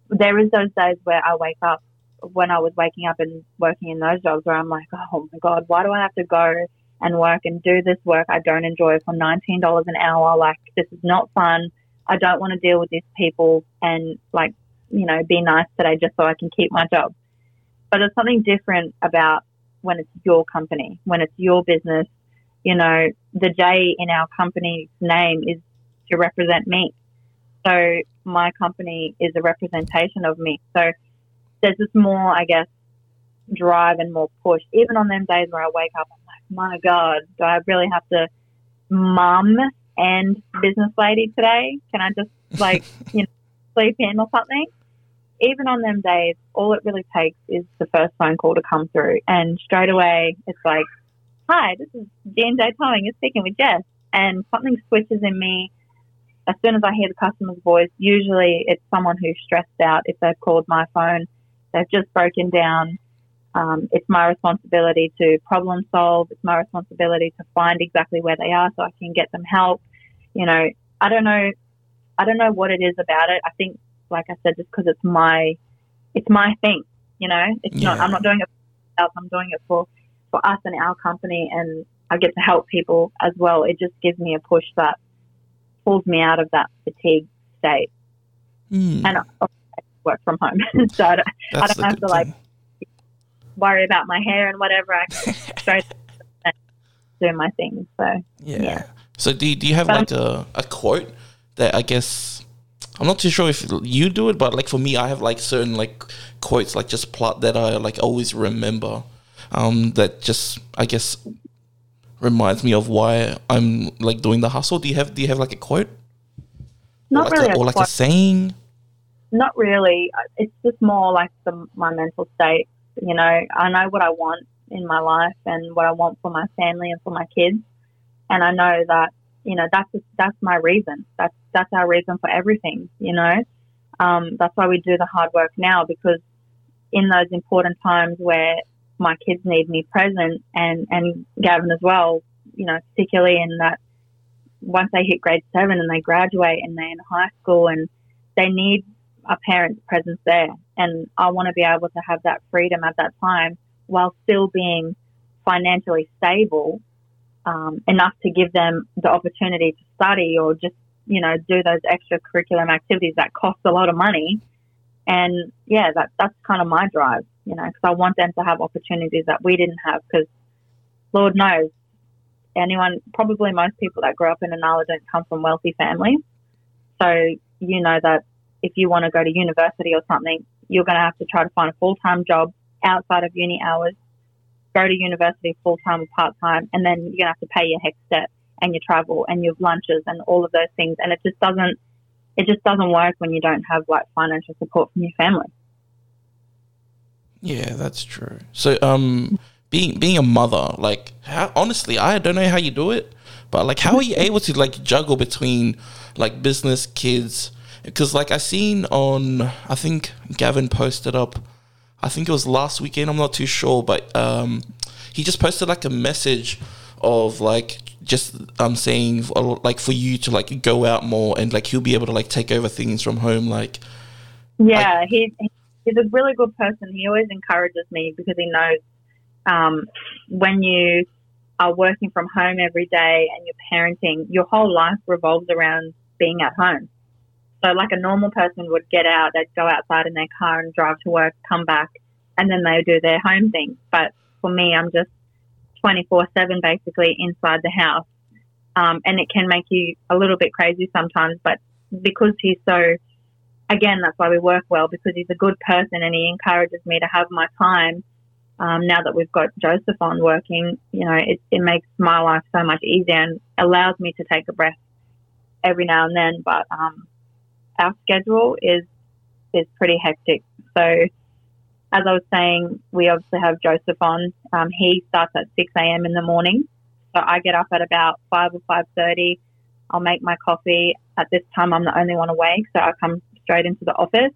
there 0.08 0.38
is 0.38 0.50
those 0.50 0.70
days 0.76 0.96
where 1.04 1.22
I 1.24 1.36
wake 1.36 1.58
up 1.60 1.82
when 2.22 2.50
I 2.50 2.58
was 2.58 2.72
waking 2.76 3.06
up 3.06 3.16
and 3.18 3.44
working 3.58 3.90
in 3.90 3.98
those 3.98 4.22
jobs 4.22 4.44
where 4.44 4.56
I'm 4.56 4.68
like, 4.68 4.86
oh 4.94 5.28
my 5.30 5.38
god, 5.40 5.64
why 5.66 5.82
do 5.82 5.92
I 5.92 6.00
have 6.00 6.14
to 6.14 6.24
go 6.24 6.54
and 7.00 7.18
work 7.18 7.40
and 7.44 7.62
do 7.62 7.82
this 7.82 7.96
work 8.04 8.26
I 8.28 8.40
don't 8.44 8.64
enjoy 8.64 8.98
for 9.04 9.14
nineteen 9.14 9.60
dollars 9.60 9.84
an 9.86 9.96
hour? 9.96 10.36
Like 10.36 10.58
this 10.76 10.86
is 10.92 10.98
not 11.02 11.30
fun. 11.34 11.68
I 12.06 12.16
don't 12.16 12.40
want 12.40 12.52
to 12.52 12.58
deal 12.58 12.80
with 12.80 12.90
these 12.90 13.04
people 13.16 13.64
and 13.80 14.18
like, 14.32 14.52
you 14.90 15.06
know, 15.06 15.18
be 15.28 15.40
nice 15.42 15.66
today 15.78 15.96
just 16.00 16.16
so 16.16 16.24
I 16.24 16.34
can 16.38 16.50
keep 16.56 16.72
my 16.72 16.86
job. 16.92 17.14
But 17.90 17.98
there's 17.98 18.14
something 18.14 18.42
different 18.42 18.94
about 19.02 19.42
when 19.80 19.98
it's 19.98 20.08
your 20.24 20.44
company, 20.44 20.98
when 21.04 21.20
it's 21.20 21.32
your 21.36 21.62
business. 21.64 22.06
You 22.64 22.74
know, 22.74 23.08
the 23.32 23.50
J 23.50 23.94
in 23.98 24.10
our 24.10 24.26
company's 24.36 24.88
name 25.00 25.42
is 25.46 25.58
to 26.10 26.18
represent 26.18 26.66
me. 26.66 26.92
So 27.66 28.00
my 28.24 28.50
company 28.52 29.14
is 29.20 29.32
a 29.36 29.42
representation 29.42 30.24
of 30.24 30.38
me. 30.38 30.60
So 30.76 30.90
there's 31.62 31.76
just 31.76 31.94
more, 31.94 32.36
I 32.36 32.44
guess, 32.44 32.66
drive 33.54 33.98
and 33.98 34.12
more 34.12 34.28
push. 34.42 34.62
Even 34.72 34.96
on 34.96 35.08
them 35.08 35.26
days 35.28 35.48
where 35.50 35.62
I 35.62 35.70
wake 35.74 35.92
up, 35.98 36.08
my 36.50 36.78
God, 36.82 37.20
do 37.38 37.44
I 37.44 37.58
really 37.66 37.88
have 37.92 38.06
to 38.12 38.26
mum 38.90 39.56
and 39.96 40.42
business 40.60 40.90
lady 40.98 41.28
today? 41.28 41.78
Can 41.92 42.00
I 42.00 42.08
just 42.16 42.60
like, 42.60 42.84
you 43.12 43.22
know, 43.22 43.28
sleep 43.74 43.96
in 43.98 44.18
or 44.18 44.28
something? 44.34 44.66
Even 45.40 45.68
on 45.68 45.80
them 45.80 46.02
days, 46.02 46.36
all 46.52 46.74
it 46.74 46.80
really 46.84 47.06
takes 47.16 47.38
is 47.48 47.64
the 47.78 47.86
first 47.86 48.12
phone 48.18 48.36
call 48.36 48.54
to 48.54 48.62
come 48.68 48.88
through, 48.88 49.20
and 49.26 49.58
straight 49.64 49.88
away 49.88 50.36
it's 50.46 50.58
like, 50.66 50.84
"Hi, 51.48 51.76
this 51.78 51.88
is 51.94 52.06
G&J 52.36 52.74
Towing. 52.78 53.06
You're 53.06 53.14
speaking 53.14 53.42
with 53.42 53.56
Jess," 53.56 53.80
and 54.12 54.44
something 54.50 54.76
switches 54.88 55.20
in 55.22 55.38
me 55.38 55.72
as 56.46 56.56
soon 56.64 56.74
as 56.74 56.82
I 56.84 56.92
hear 56.92 57.08
the 57.08 57.14
customer's 57.14 57.62
voice. 57.64 57.88
Usually, 57.96 58.64
it's 58.66 58.82
someone 58.94 59.16
who's 59.18 59.38
stressed 59.44 59.68
out. 59.82 60.02
If 60.04 60.16
they've 60.20 60.38
called 60.40 60.66
my 60.68 60.84
phone, 60.92 61.26
they've 61.72 61.90
just 61.90 62.12
broken 62.12 62.50
down. 62.50 62.98
Um, 63.54 63.88
it's 63.92 64.08
my 64.08 64.28
responsibility 64.28 65.12
to 65.18 65.38
problem 65.46 65.84
solve. 65.90 66.28
It's 66.30 66.42
my 66.44 66.58
responsibility 66.58 67.34
to 67.38 67.44
find 67.54 67.80
exactly 67.80 68.20
where 68.20 68.36
they 68.36 68.52
are 68.52 68.70
so 68.76 68.82
I 68.82 68.90
can 68.98 69.12
get 69.12 69.30
them 69.32 69.42
help. 69.44 69.82
You 70.34 70.46
know, 70.46 70.70
I 71.00 71.08
don't 71.08 71.24
know. 71.24 71.50
I 72.18 72.24
don't 72.24 72.38
know 72.38 72.52
what 72.52 72.70
it 72.70 72.80
is 72.80 72.94
about 72.98 73.30
it. 73.30 73.40
I 73.44 73.50
think, 73.56 73.78
like 74.10 74.26
I 74.30 74.34
said, 74.42 74.54
just 74.56 74.70
because 74.70 74.86
it's 74.86 75.02
my, 75.02 75.56
it's 76.14 76.28
my 76.28 76.54
thing. 76.60 76.82
You 77.18 77.28
know, 77.28 77.44
it's 77.62 77.76
not. 77.82 77.98
I'm 77.98 78.10
not 78.10 78.22
doing 78.22 78.40
it 78.40 78.48
for 78.48 79.02
myself. 79.02 79.12
I'm 79.16 79.28
doing 79.28 79.48
it 79.50 79.60
for 79.66 79.86
for 80.30 80.46
us 80.46 80.58
and 80.64 80.74
our 80.80 80.94
company, 80.94 81.50
and 81.52 81.84
I 82.10 82.18
get 82.18 82.34
to 82.34 82.40
help 82.40 82.68
people 82.68 83.12
as 83.20 83.32
well. 83.36 83.64
It 83.64 83.78
just 83.78 83.94
gives 84.00 84.18
me 84.18 84.34
a 84.34 84.40
push 84.40 84.64
that 84.76 84.98
pulls 85.84 86.06
me 86.06 86.20
out 86.20 86.38
of 86.38 86.48
that 86.52 86.70
fatigue 86.84 87.26
state, 87.58 87.90
Hmm, 88.70 89.04
and 89.04 89.18
I 89.18 89.22
I 89.42 89.46
work 90.04 90.20
from 90.24 90.38
home, 90.40 90.58
so 90.92 91.04
I 91.04 91.16
don't, 91.16 91.26
that's 91.52 91.74
don't 91.74 91.84
have 91.84 92.00
to, 92.00 92.06
like, 92.06 92.26
thing. 92.28 92.34
Worry 93.60 93.84
about 93.84 94.06
my 94.06 94.20
hair 94.24 94.48
and 94.48 94.58
whatever. 94.58 94.94
I 94.94 95.06
can 96.44 96.52
do 97.20 97.32
my 97.32 97.50
thing. 97.50 97.86
So 97.96 98.22
Yeah. 98.38 98.62
Yeah. 98.62 98.86
So 99.18 99.32
do 99.32 99.46
you, 99.46 99.54
do 99.54 99.66
you 99.66 99.74
have 99.74 99.86
But 99.86 100.10
like 100.10 100.18
a, 100.18 100.46
a 100.54 100.62
quote 100.62 101.12
that 101.56 101.74
I 101.74 101.82
guess 101.82 102.44
I'm 102.98 103.06
not 103.06 103.18
too 103.18 103.30
sure 103.30 103.48
if 103.48 103.66
you 103.82 104.08
do 104.08 104.28
it, 104.30 104.38
but 104.38 104.54
like 104.54 104.68
for 104.68 104.78
me, 104.78 104.96
I 104.96 105.08
have 105.08 105.20
like 105.20 105.38
certain 105.38 105.74
like 105.74 106.04
quotes 106.40 106.74
like 106.74 106.88
just 106.88 107.12
plot 107.12 107.42
that 107.42 107.56
I 107.56 107.76
like 107.76 107.98
always 108.02 108.34
remember. 108.34 109.02
Um, 109.52 109.92
that 109.92 110.20
just 110.20 110.58
I 110.78 110.86
guess 110.86 111.16
reminds 112.20 112.62
me 112.62 112.72
of 112.72 112.88
why 112.88 113.36
I'm 113.48 113.90
like 113.98 114.20
doing 114.20 114.40
the 114.40 114.50
hustle. 114.50 114.78
Do 114.78 114.88
you 114.88 114.94
have 114.94 115.14
do 115.14 115.22
you 115.22 115.28
have 115.28 115.38
like 115.38 115.52
a 115.52 115.56
quote? 115.56 115.88
not 117.10 117.26
or 117.26 117.30
like 117.30 117.38
really 117.40 117.52
a 117.52 117.56
or 117.56 117.64
like 117.64 117.74
quote. 117.74 117.86
a 117.86 117.90
saying? 117.90 118.54
Not 119.32 119.56
really. 119.56 120.10
It's 120.36 120.52
just 120.64 120.80
more 120.80 121.12
like 121.12 121.30
the, 121.44 121.66
my 121.74 121.92
mental 121.92 122.28
state. 122.34 122.68
You 123.00 123.14
know, 123.14 123.40
I 123.56 123.70
know 123.70 123.88
what 123.90 124.02
I 124.02 124.10
want 124.10 124.46
in 124.70 124.86
my 124.86 125.00
life 125.00 125.36
and 125.46 125.74
what 125.74 125.86
I 125.86 125.92
want 125.92 126.18
for 126.22 126.30
my 126.30 126.44
family 126.56 126.90
and 126.90 127.00
for 127.02 127.12
my 127.12 127.26
kids, 127.36 127.58
and 128.28 128.44
I 128.44 128.52
know 128.52 128.84
that 128.88 129.10
you 129.44 129.56
know 129.56 129.66
that's 129.72 129.90
that's 130.16 130.36
my 130.40 130.56
reason. 130.56 131.04
That's 131.18 131.34
that's 131.52 131.72
our 131.72 131.88
reason 131.88 132.18
for 132.18 132.30
everything. 132.30 132.88
You 132.98 133.14
know, 133.14 133.44
um, 133.98 134.36
that's 134.38 134.56
why 134.56 134.66
we 134.68 134.80
do 134.80 134.96
the 134.96 135.08
hard 135.12 135.30
work 135.32 135.52
now 135.56 135.84
because 135.86 136.20
in 136.92 137.08
those 137.08 137.26
important 137.30 137.78
times 137.82 138.16
where 138.18 138.56
my 138.98 139.16
kids 139.26 139.40
need 139.44 139.68
me 139.68 139.86
present 139.90 140.42
and 140.54 140.86
and 140.90 141.26
Gavin 141.40 141.70
as 141.70 141.80
well. 141.80 142.22
You 142.54 142.66
know, 142.66 142.78
particularly 142.94 143.36
in 143.36 143.58
that 143.58 143.78
once 144.60 144.90
they 144.92 145.04
hit 145.04 145.20
grade 145.20 145.42
seven 145.52 145.78
and 145.78 145.90
they 145.90 146.00
graduate 146.00 146.60
and 146.62 146.76
they're 146.76 146.90
in 146.90 146.98
high 147.10 147.30
school 147.42 147.68
and 147.68 147.88
they 148.36 148.48
need 148.48 148.84
a 149.28 149.36
parent's 149.48 149.80
presence 149.88 150.20
there. 150.24 150.48
And 150.76 151.08
I 151.16 151.30
want 151.30 151.46
to 151.46 151.52
be 151.52 151.62
able 151.62 151.88
to 151.88 152.00
have 152.06 152.22
that 152.24 152.42
freedom 152.50 152.84
at 152.84 152.96
that 152.96 153.12
time 153.20 153.58
while 153.86 154.14
still 154.24 154.48
being 154.48 154.94
financially 155.44 156.08
stable 156.18 156.80
um, 157.46 157.80
enough 157.88 158.12
to 158.22 158.30
give 158.30 158.52
them 158.52 158.88
the 158.96 159.08
opportunity 159.08 159.72
to 159.72 159.78
study 159.96 160.36
or 160.40 160.54
just, 160.54 160.74
you 161.06 161.20
know, 161.20 161.36
do 161.48 161.62
those 161.62 161.80
extracurricular 161.82 162.68
activities 162.68 163.14
that 163.16 163.32
cost 163.32 163.58
a 163.64 163.70
lot 163.70 163.88
of 163.88 163.96
money. 163.96 164.40
And 165.06 165.52
yeah, 165.66 165.90
that, 165.94 166.10
that's 166.18 166.34
kind 166.46 166.60
of 166.60 166.68
my 166.68 166.86
drive, 166.92 167.24
you 167.44 167.54
know, 167.54 167.64
because 167.64 167.80
I 167.82 167.92
want 167.92 168.16
them 168.16 168.32
to 168.38 168.44
have 168.44 168.60
opportunities 168.60 169.24
that 169.26 169.42
we 169.42 169.56
didn't 169.56 169.78
have 169.84 170.02
because 170.10 170.26
Lord 171.12 171.34
knows 171.34 171.70
anyone, 172.54 173.00
probably 173.14 173.52
most 173.52 173.78
people 173.78 174.02
that 174.02 174.14
grow 174.16 174.32
up 174.32 174.38
in 174.42 174.50
Inala 174.50 174.86
don't 174.86 175.02
come 175.10 175.24
from 175.28 175.42
wealthy 175.42 175.74
families. 175.78 176.20
So 177.00 177.08
you 177.60 177.80
know 177.80 177.98
that 178.02 178.24
if 178.62 178.72
you 178.76 178.88
want 178.88 179.04
to 179.04 179.10
go 179.10 179.22
to 179.22 179.30
university 179.30 179.94
or 179.94 180.02
something, 180.08 180.44
you're 180.68 180.84
going 180.84 180.96
to 180.96 181.02
have 181.02 181.16
to 181.18 181.24
try 181.24 181.44
to 181.44 181.50
find 181.50 181.70
a 181.70 181.74
full 181.78 181.96
time 181.96 182.24
job 182.26 182.52
outside 182.84 183.24
of 183.24 183.30
uni 183.34 183.60
hours, 183.64 183.94
go 184.74 184.86
to 184.86 184.94
university 184.94 185.56
full 185.62 185.78
time 185.86 186.02
or 186.02 186.06
part 186.16 186.34
time, 186.40 186.68
and 186.72 186.84
then 186.84 186.98
you're 187.00 187.26
going 187.26 187.32
to 187.32 187.34
have 187.34 187.40
to 187.40 187.46
pay 187.46 187.66
your 187.66 187.80
HECS 187.80 187.96
debt 188.10 188.30
and 188.62 188.74
your 188.74 188.80
travel 188.84 189.24
and 189.28 189.44
your 189.44 189.54
lunches 189.58 190.02
and 190.06 190.20
all 190.22 190.44
of 190.44 190.52
those 190.52 190.68
things. 190.76 190.96
And 190.98 191.12
it 191.12 191.20
just 191.24 191.38
doesn't, 191.40 191.78
it 192.36 192.46
just 192.46 192.62
doesn't 192.64 192.90
work 192.90 193.14
when 193.18 193.32
you 193.32 193.40
don't 193.40 193.64
have 193.70 193.84
like 193.88 194.04
financial 194.14 194.54
support 194.58 194.92
from 194.92 195.02
your 195.02 195.12
family. 195.16 195.46
Yeah, 197.40 197.74
that's 197.74 198.04
true. 198.04 198.38
So 198.52 198.76
um, 198.82 199.38
being 199.70 199.98
being 199.98 200.18
a 200.18 200.22
mother, 200.22 200.74
like 200.78 201.12
how, 201.22 201.52
honestly, 201.56 201.98
I 201.98 202.18
don't 202.18 202.34
know 202.34 202.48
how 202.48 202.58
you 202.58 202.70
do 202.70 202.90
it, 202.90 203.14
but 203.50 203.64
like 203.64 203.78
how 203.78 203.96
are 203.96 204.02
you 204.02 204.14
able 204.18 204.40
to 204.40 204.58
like 204.58 204.82
juggle 204.82 205.16
between 205.16 205.76
like 206.16 206.42
business, 206.42 206.86
kids? 206.86 207.52
Because 207.82 208.14
like 208.14 208.30
I 208.30 208.38
seen 208.38 208.84
on, 208.86 209.42
I 209.42 209.74
think 209.74 210.12
Gavin 210.36 210.68
posted 210.68 211.14
up, 211.14 211.38
I 212.02 212.08
think 212.08 212.28
it 212.28 212.32
was 212.32 212.46
last 212.46 212.80
weekend. 212.80 213.10
I'm 213.10 213.16
not 213.16 213.32
too 213.32 213.46
sure, 213.46 213.82
but 213.82 214.14
um, 214.16 214.62
he 215.12 215.22
just 215.22 215.40
posted 215.40 215.68
like 215.68 215.84
a 215.84 215.90
message 215.90 216.60
of 217.02 217.40
like 217.40 217.78
just 218.02 218.36
um 218.58 218.74
saying 218.76 219.24
like 219.62 219.78
for 219.78 219.92
you 219.92 220.16
to 220.18 220.30
like 220.30 220.62
go 220.62 220.84
out 220.84 221.04
more 221.04 221.34
and 221.38 221.52
like 221.52 221.66
he'll 221.66 221.80
be 221.80 221.94
able 221.94 222.06
to 222.06 222.12
like 222.12 222.28
take 222.28 222.50
over 222.50 222.68
things 222.68 223.02
from 223.02 223.18
home 223.18 223.46
like 223.46 223.78
yeah 224.58 225.04
he 225.08 225.32
he's 225.84 225.96
a 225.96 226.08
really 226.10 226.34
good 226.34 226.54
person 226.56 226.92
he 226.94 227.06
always 227.06 227.26
encourages 227.30 227.84
me 227.90 228.14
because 228.16 228.34
he 228.36 228.50
knows 228.50 228.78
um, 229.46 229.84
when 230.28 230.62
you 230.62 231.04
are 231.58 231.74
working 231.74 232.10
from 232.10 232.26
home 232.34 232.58
every 232.58 232.86
day 232.86 233.28
and 233.34 233.46
you're 233.46 233.54
parenting 233.72 234.26
your 234.28 234.44
whole 234.44 234.72
life 234.72 234.98
revolves 235.06 235.46
around 235.50 235.92
being 236.18 236.40
at 236.42 236.52
home 236.54 236.88
so 237.64 237.72
like 237.72 237.90
a 237.92 237.98
normal 237.98 238.30
person 238.30 238.66
would 238.68 238.88
get 238.90 239.06
out 239.06 239.30
they'd 239.34 239.54
go 239.56 239.66
outside 239.66 240.06
in 240.06 240.14
their 240.14 240.28
car 240.38 240.60
and 240.60 240.72
drive 240.74 240.98
to 241.00 241.10
work 241.10 241.34
come 241.48 241.64
back 241.64 241.90
and 242.38 242.50
then 242.50 242.62
they 242.64 242.76
would 242.76 242.86
do 242.86 243.00
their 243.00 243.20
home 243.20 243.50
things 243.50 243.76
but 243.90 244.12
for 244.40 244.50
me 244.50 244.74
i'm 244.74 244.90
just 244.92 245.10
24 245.80 246.28
7 246.36 246.60
basically 246.62 247.16
inside 247.18 247.60
the 247.62 247.70
house. 247.70 248.06
Um, 248.76 249.00
and 249.04 249.18
it 249.18 249.28
can 249.28 249.48
make 249.48 249.64
you 249.68 249.96
a 250.08 250.16
little 250.16 250.36
bit 250.38 250.52
crazy 250.52 250.88
sometimes, 250.96 251.40
but 251.42 251.58
because 252.02 252.34
he's 252.38 252.58
so, 252.68 252.96
again, 253.68 253.98
that's 254.02 254.16
why 254.16 254.28
we 254.28 254.38
work 254.38 254.64
well, 254.68 254.86
because 254.88 255.12
he's 255.14 255.26
a 255.28 255.34
good 255.34 255.54
person 255.66 256.02
and 256.02 256.14
he 256.14 256.28
encourages 256.28 256.80
me 256.86 257.00
to 257.00 257.06
have 257.12 257.26
my 257.30 257.46
time. 257.58 258.04
Um, 258.60 258.86
now 258.86 259.02
that 259.02 259.14
we've 259.14 259.32
got 259.32 259.48
Joseph 259.60 259.96
on 260.00 260.22
working, 260.22 260.78
you 260.92 261.04
know, 261.04 261.14
it, 261.14 261.40
it 261.50 261.60
makes 261.60 261.88
my 261.98 262.20
life 262.20 262.42
so 262.54 262.62
much 262.62 262.82
easier 262.84 263.22
and 263.22 263.40
allows 263.58 263.98
me 263.98 264.12
to 264.18 264.24
take 264.30 264.44
a 264.48 264.52
breath 264.52 264.78
every 265.64 265.86
now 265.86 266.04
and 266.04 266.16
then. 266.16 266.42
But 266.44 266.66
um, 266.70 267.08
our 267.80 267.94
schedule 268.02 268.56
is 268.60 268.84
is 269.52 269.66
pretty 269.78 269.98
hectic. 270.02 270.42
So 270.76 270.84
as 271.92 272.02
I 272.06 272.12
was 272.12 272.22
saying, 272.32 272.80
we 272.92 273.08
obviously 273.08 273.40
have 273.40 273.56
Joseph 273.62 274.00
on. 274.00 274.32
Um, 274.52 274.68
he 274.70 275.02
starts 275.08 275.32
at 275.34 275.46
6 275.58 275.72
a.m. 275.76 276.06
in 276.06 276.12
the 276.12 276.22
morning. 276.22 276.68
So 277.14 277.22
I 277.24 277.40
get 277.40 277.56
up 277.56 277.66
at 277.72 277.82
about 277.82 278.20
5 278.30 278.50
or 278.54 278.60
5.30. 278.70 279.38
I'll 279.90 280.00
make 280.00 280.22
my 280.22 280.36
coffee. 280.44 280.94
At 281.18 281.26
this 281.32 281.42
time, 281.54 281.72
I'm 281.72 281.84
the 281.84 281.98
only 281.98 282.14
one 282.14 282.28
awake, 282.28 282.64
so 282.74 282.80
I 282.80 282.92
come 283.00 283.20
straight 283.42 283.66
into 283.66 283.84
the 283.84 283.92
office. 283.92 284.32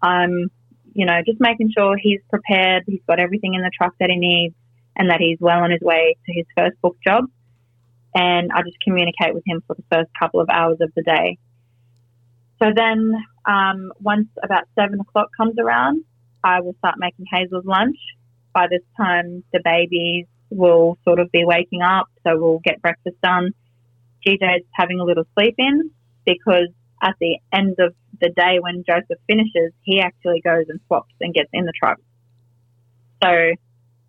I'm, 0.00 0.48
you 0.94 1.04
know, 1.04 1.20
just 1.26 1.40
making 1.40 1.72
sure 1.76 1.96
he's 2.00 2.20
prepared, 2.30 2.84
he's 2.86 3.00
got 3.08 3.18
everything 3.18 3.54
in 3.54 3.62
the 3.62 3.70
truck 3.76 3.94
that 3.98 4.08
he 4.08 4.16
needs, 4.16 4.54
and 4.94 5.10
that 5.10 5.20
he's 5.20 5.38
well 5.40 5.58
on 5.64 5.72
his 5.72 5.80
way 5.80 6.16
to 6.24 6.32
his 6.32 6.46
first 6.56 6.80
book 6.80 6.96
job. 7.04 7.24
And 8.14 8.50
I 8.54 8.62
just 8.62 8.78
communicate 8.80 9.34
with 9.34 9.42
him 9.44 9.62
for 9.66 9.74
the 9.74 9.82
first 9.92 10.10
couple 10.18 10.40
of 10.40 10.48
hours 10.48 10.78
of 10.80 10.92
the 10.94 11.02
day. 11.02 11.38
So 12.62 12.70
then, 12.74 13.12
um, 13.44 13.92
once 14.00 14.28
about 14.42 14.64
seven 14.78 15.00
o'clock 15.00 15.28
comes 15.36 15.54
around, 15.58 16.04
I 16.42 16.60
will 16.60 16.74
start 16.78 16.96
making 16.98 17.26
Hazel's 17.30 17.66
lunch. 17.66 17.96
By 18.54 18.66
this 18.70 18.82
time, 18.96 19.44
the 19.52 19.60
babies 19.62 20.26
will 20.50 20.98
sort 21.04 21.18
of 21.18 21.30
be 21.32 21.44
waking 21.44 21.82
up, 21.82 22.08
so 22.26 22.38
we'll 22.38 22.60
get 22.64 22.80
breakfast 22.80 23.16
done. 23.22 23.50
GJ's 24.26 24.64
having 24.72 25.00
a 25.00 25.04
little 25.04 25.24
sleep 25.34 25.54
in 25.58 25.90
because 26.24 26.68
at 27.02 27.14
the 27.20 27.38
end 27.52 27.76
of 27.78 27.94
the 28.20 28.30
day 28.30 28.58
when 28.60 28.84
Joseph 28.88 29.18
finishes, 29.26 29.72
he 29.82 30.00
actually 30.00 30.40
goes 30.40 30.64
and 30.68 30.80
swaps 30.86 31.14
and 31.20 31.34
gets 31.34 31.50
in 31.52 31.64
the 31.64 31.72
truck. 31.78 31.98
So 33.22 33.52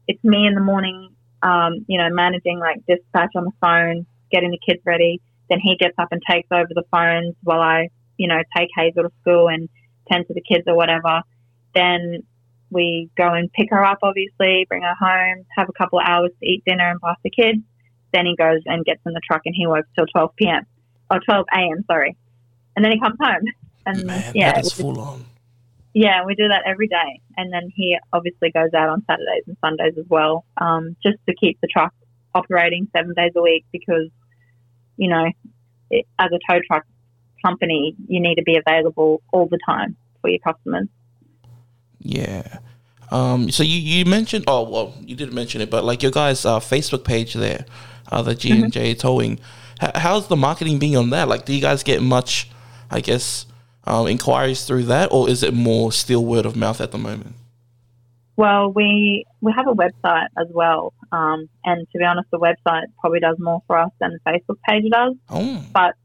it's 0.08 0.24
me 0.24 0.48
in 0.48 0.56
the 0.56 0.62
morning, 0.62 1.10
um, 1.42 1.86
you 1.88 1.98
know, 1.98 2.10
managing 2.10 2.60
like 2.60 2.78
dispatch 2.88 3.32
on 3.36 3.46
the 3.46 3.52
phone, 3.62 4.06
getting 4.32 4.52
the 4.52 4.60
kids 4.66 4.82
ready. 4.86 5.22
Then 5.50 5.60
he 5.62 5.76
gets 5.78 5.96
up 5.98 6.10
and 6.12 6.22
takes 6.30 6.48
over 6.52 6.70
the 6.70 6.84
phones 6.92 7.36
while 7.44 7.62
I, 7.62 7.90
you 8.18 8.28
know, 8.28 8.42
take 8.56 8.70
Hazel 8.76 9.04
to 9.04 9.12
school 9.22 9.48
and 9.48 9.70
tend 10.12 10.28
to 10.28 10.34
the 10.34 10.42
kids 10.42 10.64
or 10.68 10.76
whatever. 10.76 11.22
Then 11.74 12.24
we 12.70 13.10
go 13.18 13.34
and 13.34 13.52
pick 13.54 13.70
her 13.70 13.84
up, 13.84 14.00
obviously, 14.04 14.66
bring 14.68 14.84
her 14.84 14.96
home, 15.00 15.46
have 15.56 15.70
a 15.70 15.74
couple 15.74 16.00
of 16.00 16.06
hours 16.08 16.32
to 16.40 16.46
eat 16.46 16.64
dinner 16.66 16.90
and 16.90 17.00
pass 17.02 17.18
the 17.24 17.30
kids. 17.30 17.60
Then 18.14 18.26
he 18.26 18.36
goes 18.36 18.62
and 18.66 18.84
gets 18.86 19.02
in 19.06 19.14
the 19.14 19.22
truck 19.26 19.42
and 19.46 19.56
he 19.56 19.68
works 19.68 19.90
till 19.96 20.06
12 20.08 20.36
p.m. 20.38 20.66
or 21.12 21.20
12 21.20 21.46
a.m. 21.54 21.84
Sorry, 21.88 22.16
and 22.76 22.84
then 22.84 22.92
he 22.92 23.00
comes 23.00 23.18
home. 23.22 23.44
And 23.86 24.06
Man, 24.06 24.32
yeah, 24.36 24.60
is 24.60 24.74
full 24.74 25.00
on. 25.00 25.26
Yeah, 25.94 26.26
we 26.26 26.36
do 26.36 26.48
that 26.48 26.64
every 26.66 26.88
day, 26.88 27.22
and 27.38 27.52
then 27.52 27.72
he 27.74 27.98
obviously 28.14 28.52
goes 28.52 28.74
out 28.76 28.90
on 28.90 29.04
Saturdays 29.06 29.44
and 29.48 29.58
Sundays 29.62 29.98
as 29.98 30.06
well, 30.10 30.46
um, 30.58 30.96
just 31.02 31.18
to 31.28 31.36
keep 31.36 31.60
the 31.62 31.68
truck 31.68 31.94
operating 32.36 32.88
seven 32.96 33.14
days 33.16 33.32
a 33.36 33.42
week 33.42 33.66
because, 33.72 34.10
you 34.98 35.10
know, 35.10 35.26
it, 35.90 36.06
as 36.20 36.30
a 36.32 36.40
tow 36.52 36.60
truck 36.68 36.86
company, 37.44 37.96
you 38.08 38.20
need 38.20 38.36
to 38.36 38.44
be 38.44 38.58
available 38.58 39.22
all 39.32 39.48
the 39.48 39.60
time 39.68 39.96
for 40.22 40.30
your 40.30 40.40
customers. 40.40 40.88
Yeah. 42.00 42.60
Um, 43.10 43.50
so 43.52 43.64
you, 43.64 43.80
you 43.80 44.04
mentioned 44.04 44.44
oh 44.48 44.64
well 44.70 44.94
you 45.00 45.16
didn't 45.16 45.34
mention 45.34 45.62
it 45.62 45.70
but 45.70 45.86
like 45.86 46.04
your 46.04 46.12
guys 46.12 46.46
uh, 46.46 46.60
Facebook 46.60 47.06
page 47.06 47.36
there, 47.36 47.66
uh, 48.12 48.22
the 48.22 48.36
G 48.36 48.52
and 48.52 48.72
J 48.72 48.94
Towing, 48.96 49.40
H- 49.82 49.92
how's 49.96 50.28
the 50.28 50.36
marketing 50.36 50.80
being 50.80 50.96
on 50.96 51.10
that? 51.12 51.28
Like, 51.28 51.46
do 51.46 51.54
you 51.54 51.62
guys 51.62 51.84
get 51.84 52.02
much, 52.02 52.50
I 52.90 53.02
guess, 53.02 53.46
um, 53.86 54.08
inquiries 54.08 54.66
through 54.66 54.84
that, 54.84 55.12
or 55.12 55.30
is 55.30 55.44
it 55.44 55.54
more 55.54 55.92
still 55.92 56.26
word 56.26 56.46
of 56.46 56.56
mouth 56.56 56.82
at 56.82 56.92
the 56.92 56.98
moment? 56.98 57.36
Well, 58.36 58.72
we 58.72 59.26
we 59.42 59.52
have 59.56 59.68
a 59.68 59.74
website 59.74 60.28
as 60.38 60.48
well, 60.52 60.94
um, 61.12 61.50
and 61.66 61.88
to 61.92 61.98
be 61.98 62.04
honest, 62.04 62.30
the 62.32 62.38
website 62.38 62.84
probably 63.00 63.20
does 63.20 63.38
more 63.40 63.62
for 63.66 63.78
us 63.78 63.90
than 64.00 64.12
the 64.14 64.32
Facebook 64.32 64.58
page 64.68 64.84
does. 64.92 65.16
Oh, 65.30 65.64
But 65.74 65.96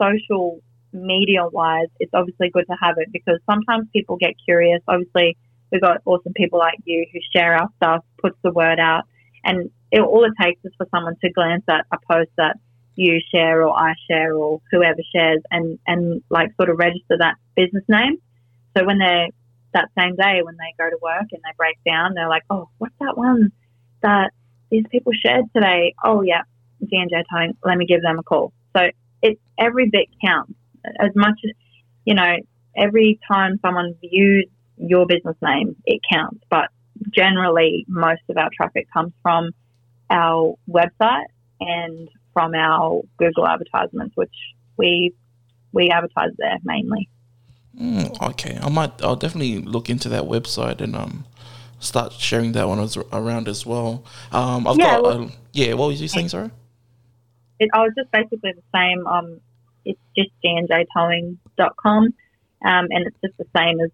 social 0.00 0.60
media 0.92 1.46
wise, 1.46 1.88
it's 2.00 2.12
obviously 2.14 2.50
good 2.50 2.64
to 2.68 2.76
have 2.80 2.96
it 2.98 3.08
because 3.12 3.38
sometimes 3.48 3.88
people 3.92 4.16
get 4.16 4.34
curious. 4.44 4.80
Obviously, 4.88 5.36
we've 5.70 5.80
got 5.80 6.00
awesome 6.04 6.32
people 6.34 6.58
like 6.58 6.78
you 6.84 7.06
who 7.12 7.18
share 7.34 7.54
our 7.54 7.68
stuff, 7.76 8.04
puts 8.18 8.36
the 8.42 8.52
word 8.52 8.78
out, 8.78 9.04
and 9.44 9.70
it, 9.90 10.00
all 10.00 10.24
it 10.24 10.32
takes 10.40 10.60
is 10.64 10.72
for 10.76 10.86
someone 10.90 11.16
to 11.22 11.30
glance 11.30 11.64
at 11.68 11.86
a 11.92 11.98
post 12.10 12.30
that 12.36 12.56
you 12.94 13.20
share 13.32 13.62
or 13.62 13.78
I 13.78 13.94
share 14.10 14.34
or 14.34 14.60
whoever 14.70 15.00
shares, 15.14 15.42
and 15.50 15.78
and 15.86 16.22
like 16.30 16.54
sort 16.56 16.70
of 16.70 16.78
register 16.78 17.16
that 17.18 17.36
business 17.56 17.84
name. 17.88 18.16
So 18.76 18.84
when 18.84 18.98
they're 18.98 19.28
that 19.76 19.90
same 19.98 20.16
day 20.16 20.40
when 20.42 20.56
they 20.56 20.74
go 20.78 20.88
to 20.88 20.98
work 21.02 21.26
and 21.32 21.42
they 21.44 21.54
break 21.56 21.76
down, 21.84 22.14
they're 22.14 22.28
like, 22.28 22.42
oh, 22.50 22.68
what's 22.78 22.94
that 23.00 23.16
one 23.16 23.52
that 24.02 24.32
these 24.70 24.84
people 24.90 25.12
shared 25.12 25.44
today? 25.54 25.94
Oh, 26.02 26.22
yeah, 26.22 26.42
G&J 26.80 27.24
Towing, 27.30 27.56
let 27.64 27.76
me 27.76 27.86
give 27.86 28.02
them 28.02 28.18
a 28.18 28.22
call. 28.22 28.52
So 28.76 28.90
it 29.22 29.38
every 29.58 29.88
bit 29.88 30.08
counts 30.24 30.52
as 31.00 31.10
much 31.14 31.38
as, 31.44 31.50
you 32.04 32.14
know, 32.14 32.36
every 32.76 33.18
time 33.30 33.58
someone 33.62 33.94
views 34.00 34.46
your 34.78 35.06
business 35.06 35.36
name, 35.42 35.74
it 35.84 36.00
counts. 36.10 36.40
But 36.50 36.68
generally, 37.10 37.84
most 37.88 38.22
of 38.28 38.36
our 38.36 38.50
traffic 38.56 38.86
comes 38.92 39.12
from 39.22 39.50
our 40.10 40.54
website 40.68 41.26
and 41.60 42.08
from 42.32 42.54
our 42.54 43.02
Google 43.18 43.46
advertisements, 43.46 44.14
which 44.16 44.34
we 44.76 45.14
we 45.72 45.90
advertise 45.90 46.30
there 46.38 46.58
mainly. 46.64 47.08
Mm, 47.78 48.30
okay. 48.30 48.58
I 48.62 48.68
might. 48.68 49.02
I'll 49.02 49.16
definitely 49.16 49.58
look 49.60 49.90
into 49.90 50.08
that 50.10 50.24
website 50.24 50.80
and 50.80 50.94
um 50.96 51.24
start 51.78 52.12
sharing 52.12 52.52
that 52.52 52.68
one 52.68 52.78
as, 52.80 52.96
around 53.12 53.48
as 53.48 53.66
well. 53.66 54.04
Um, 54.32 54.66
I've 54.66 54.78
Yeah, 54.78 54.96
got. 54.96 55.02
well- 55.02 55.22
uh, 55.24 55.28
yeah. 55.52 55.74
What 55.74 55.88
was 55.88 56.00
you 56.00 56.08
saying, 56.08 56.28
sorry? 56.28 56.50
It, 57.58 57.70
I 57.72 57.80
was 57.80 57.92
just 57.96 58.10
basically 58.10 58.52
the 58.52 58.62
same. 58.74 59.06
Um, 59.06 59.40
it's 59.84 60.00
just 60.16 60.30
gnjtowing.com, 60.44 62.04
um, 62.04 62.12
and 62.62 63.06
it's 63.06 63.16
just 63.22 63.36
the 63.38 63.46
same 63.56 63.80
as 63.80 63.90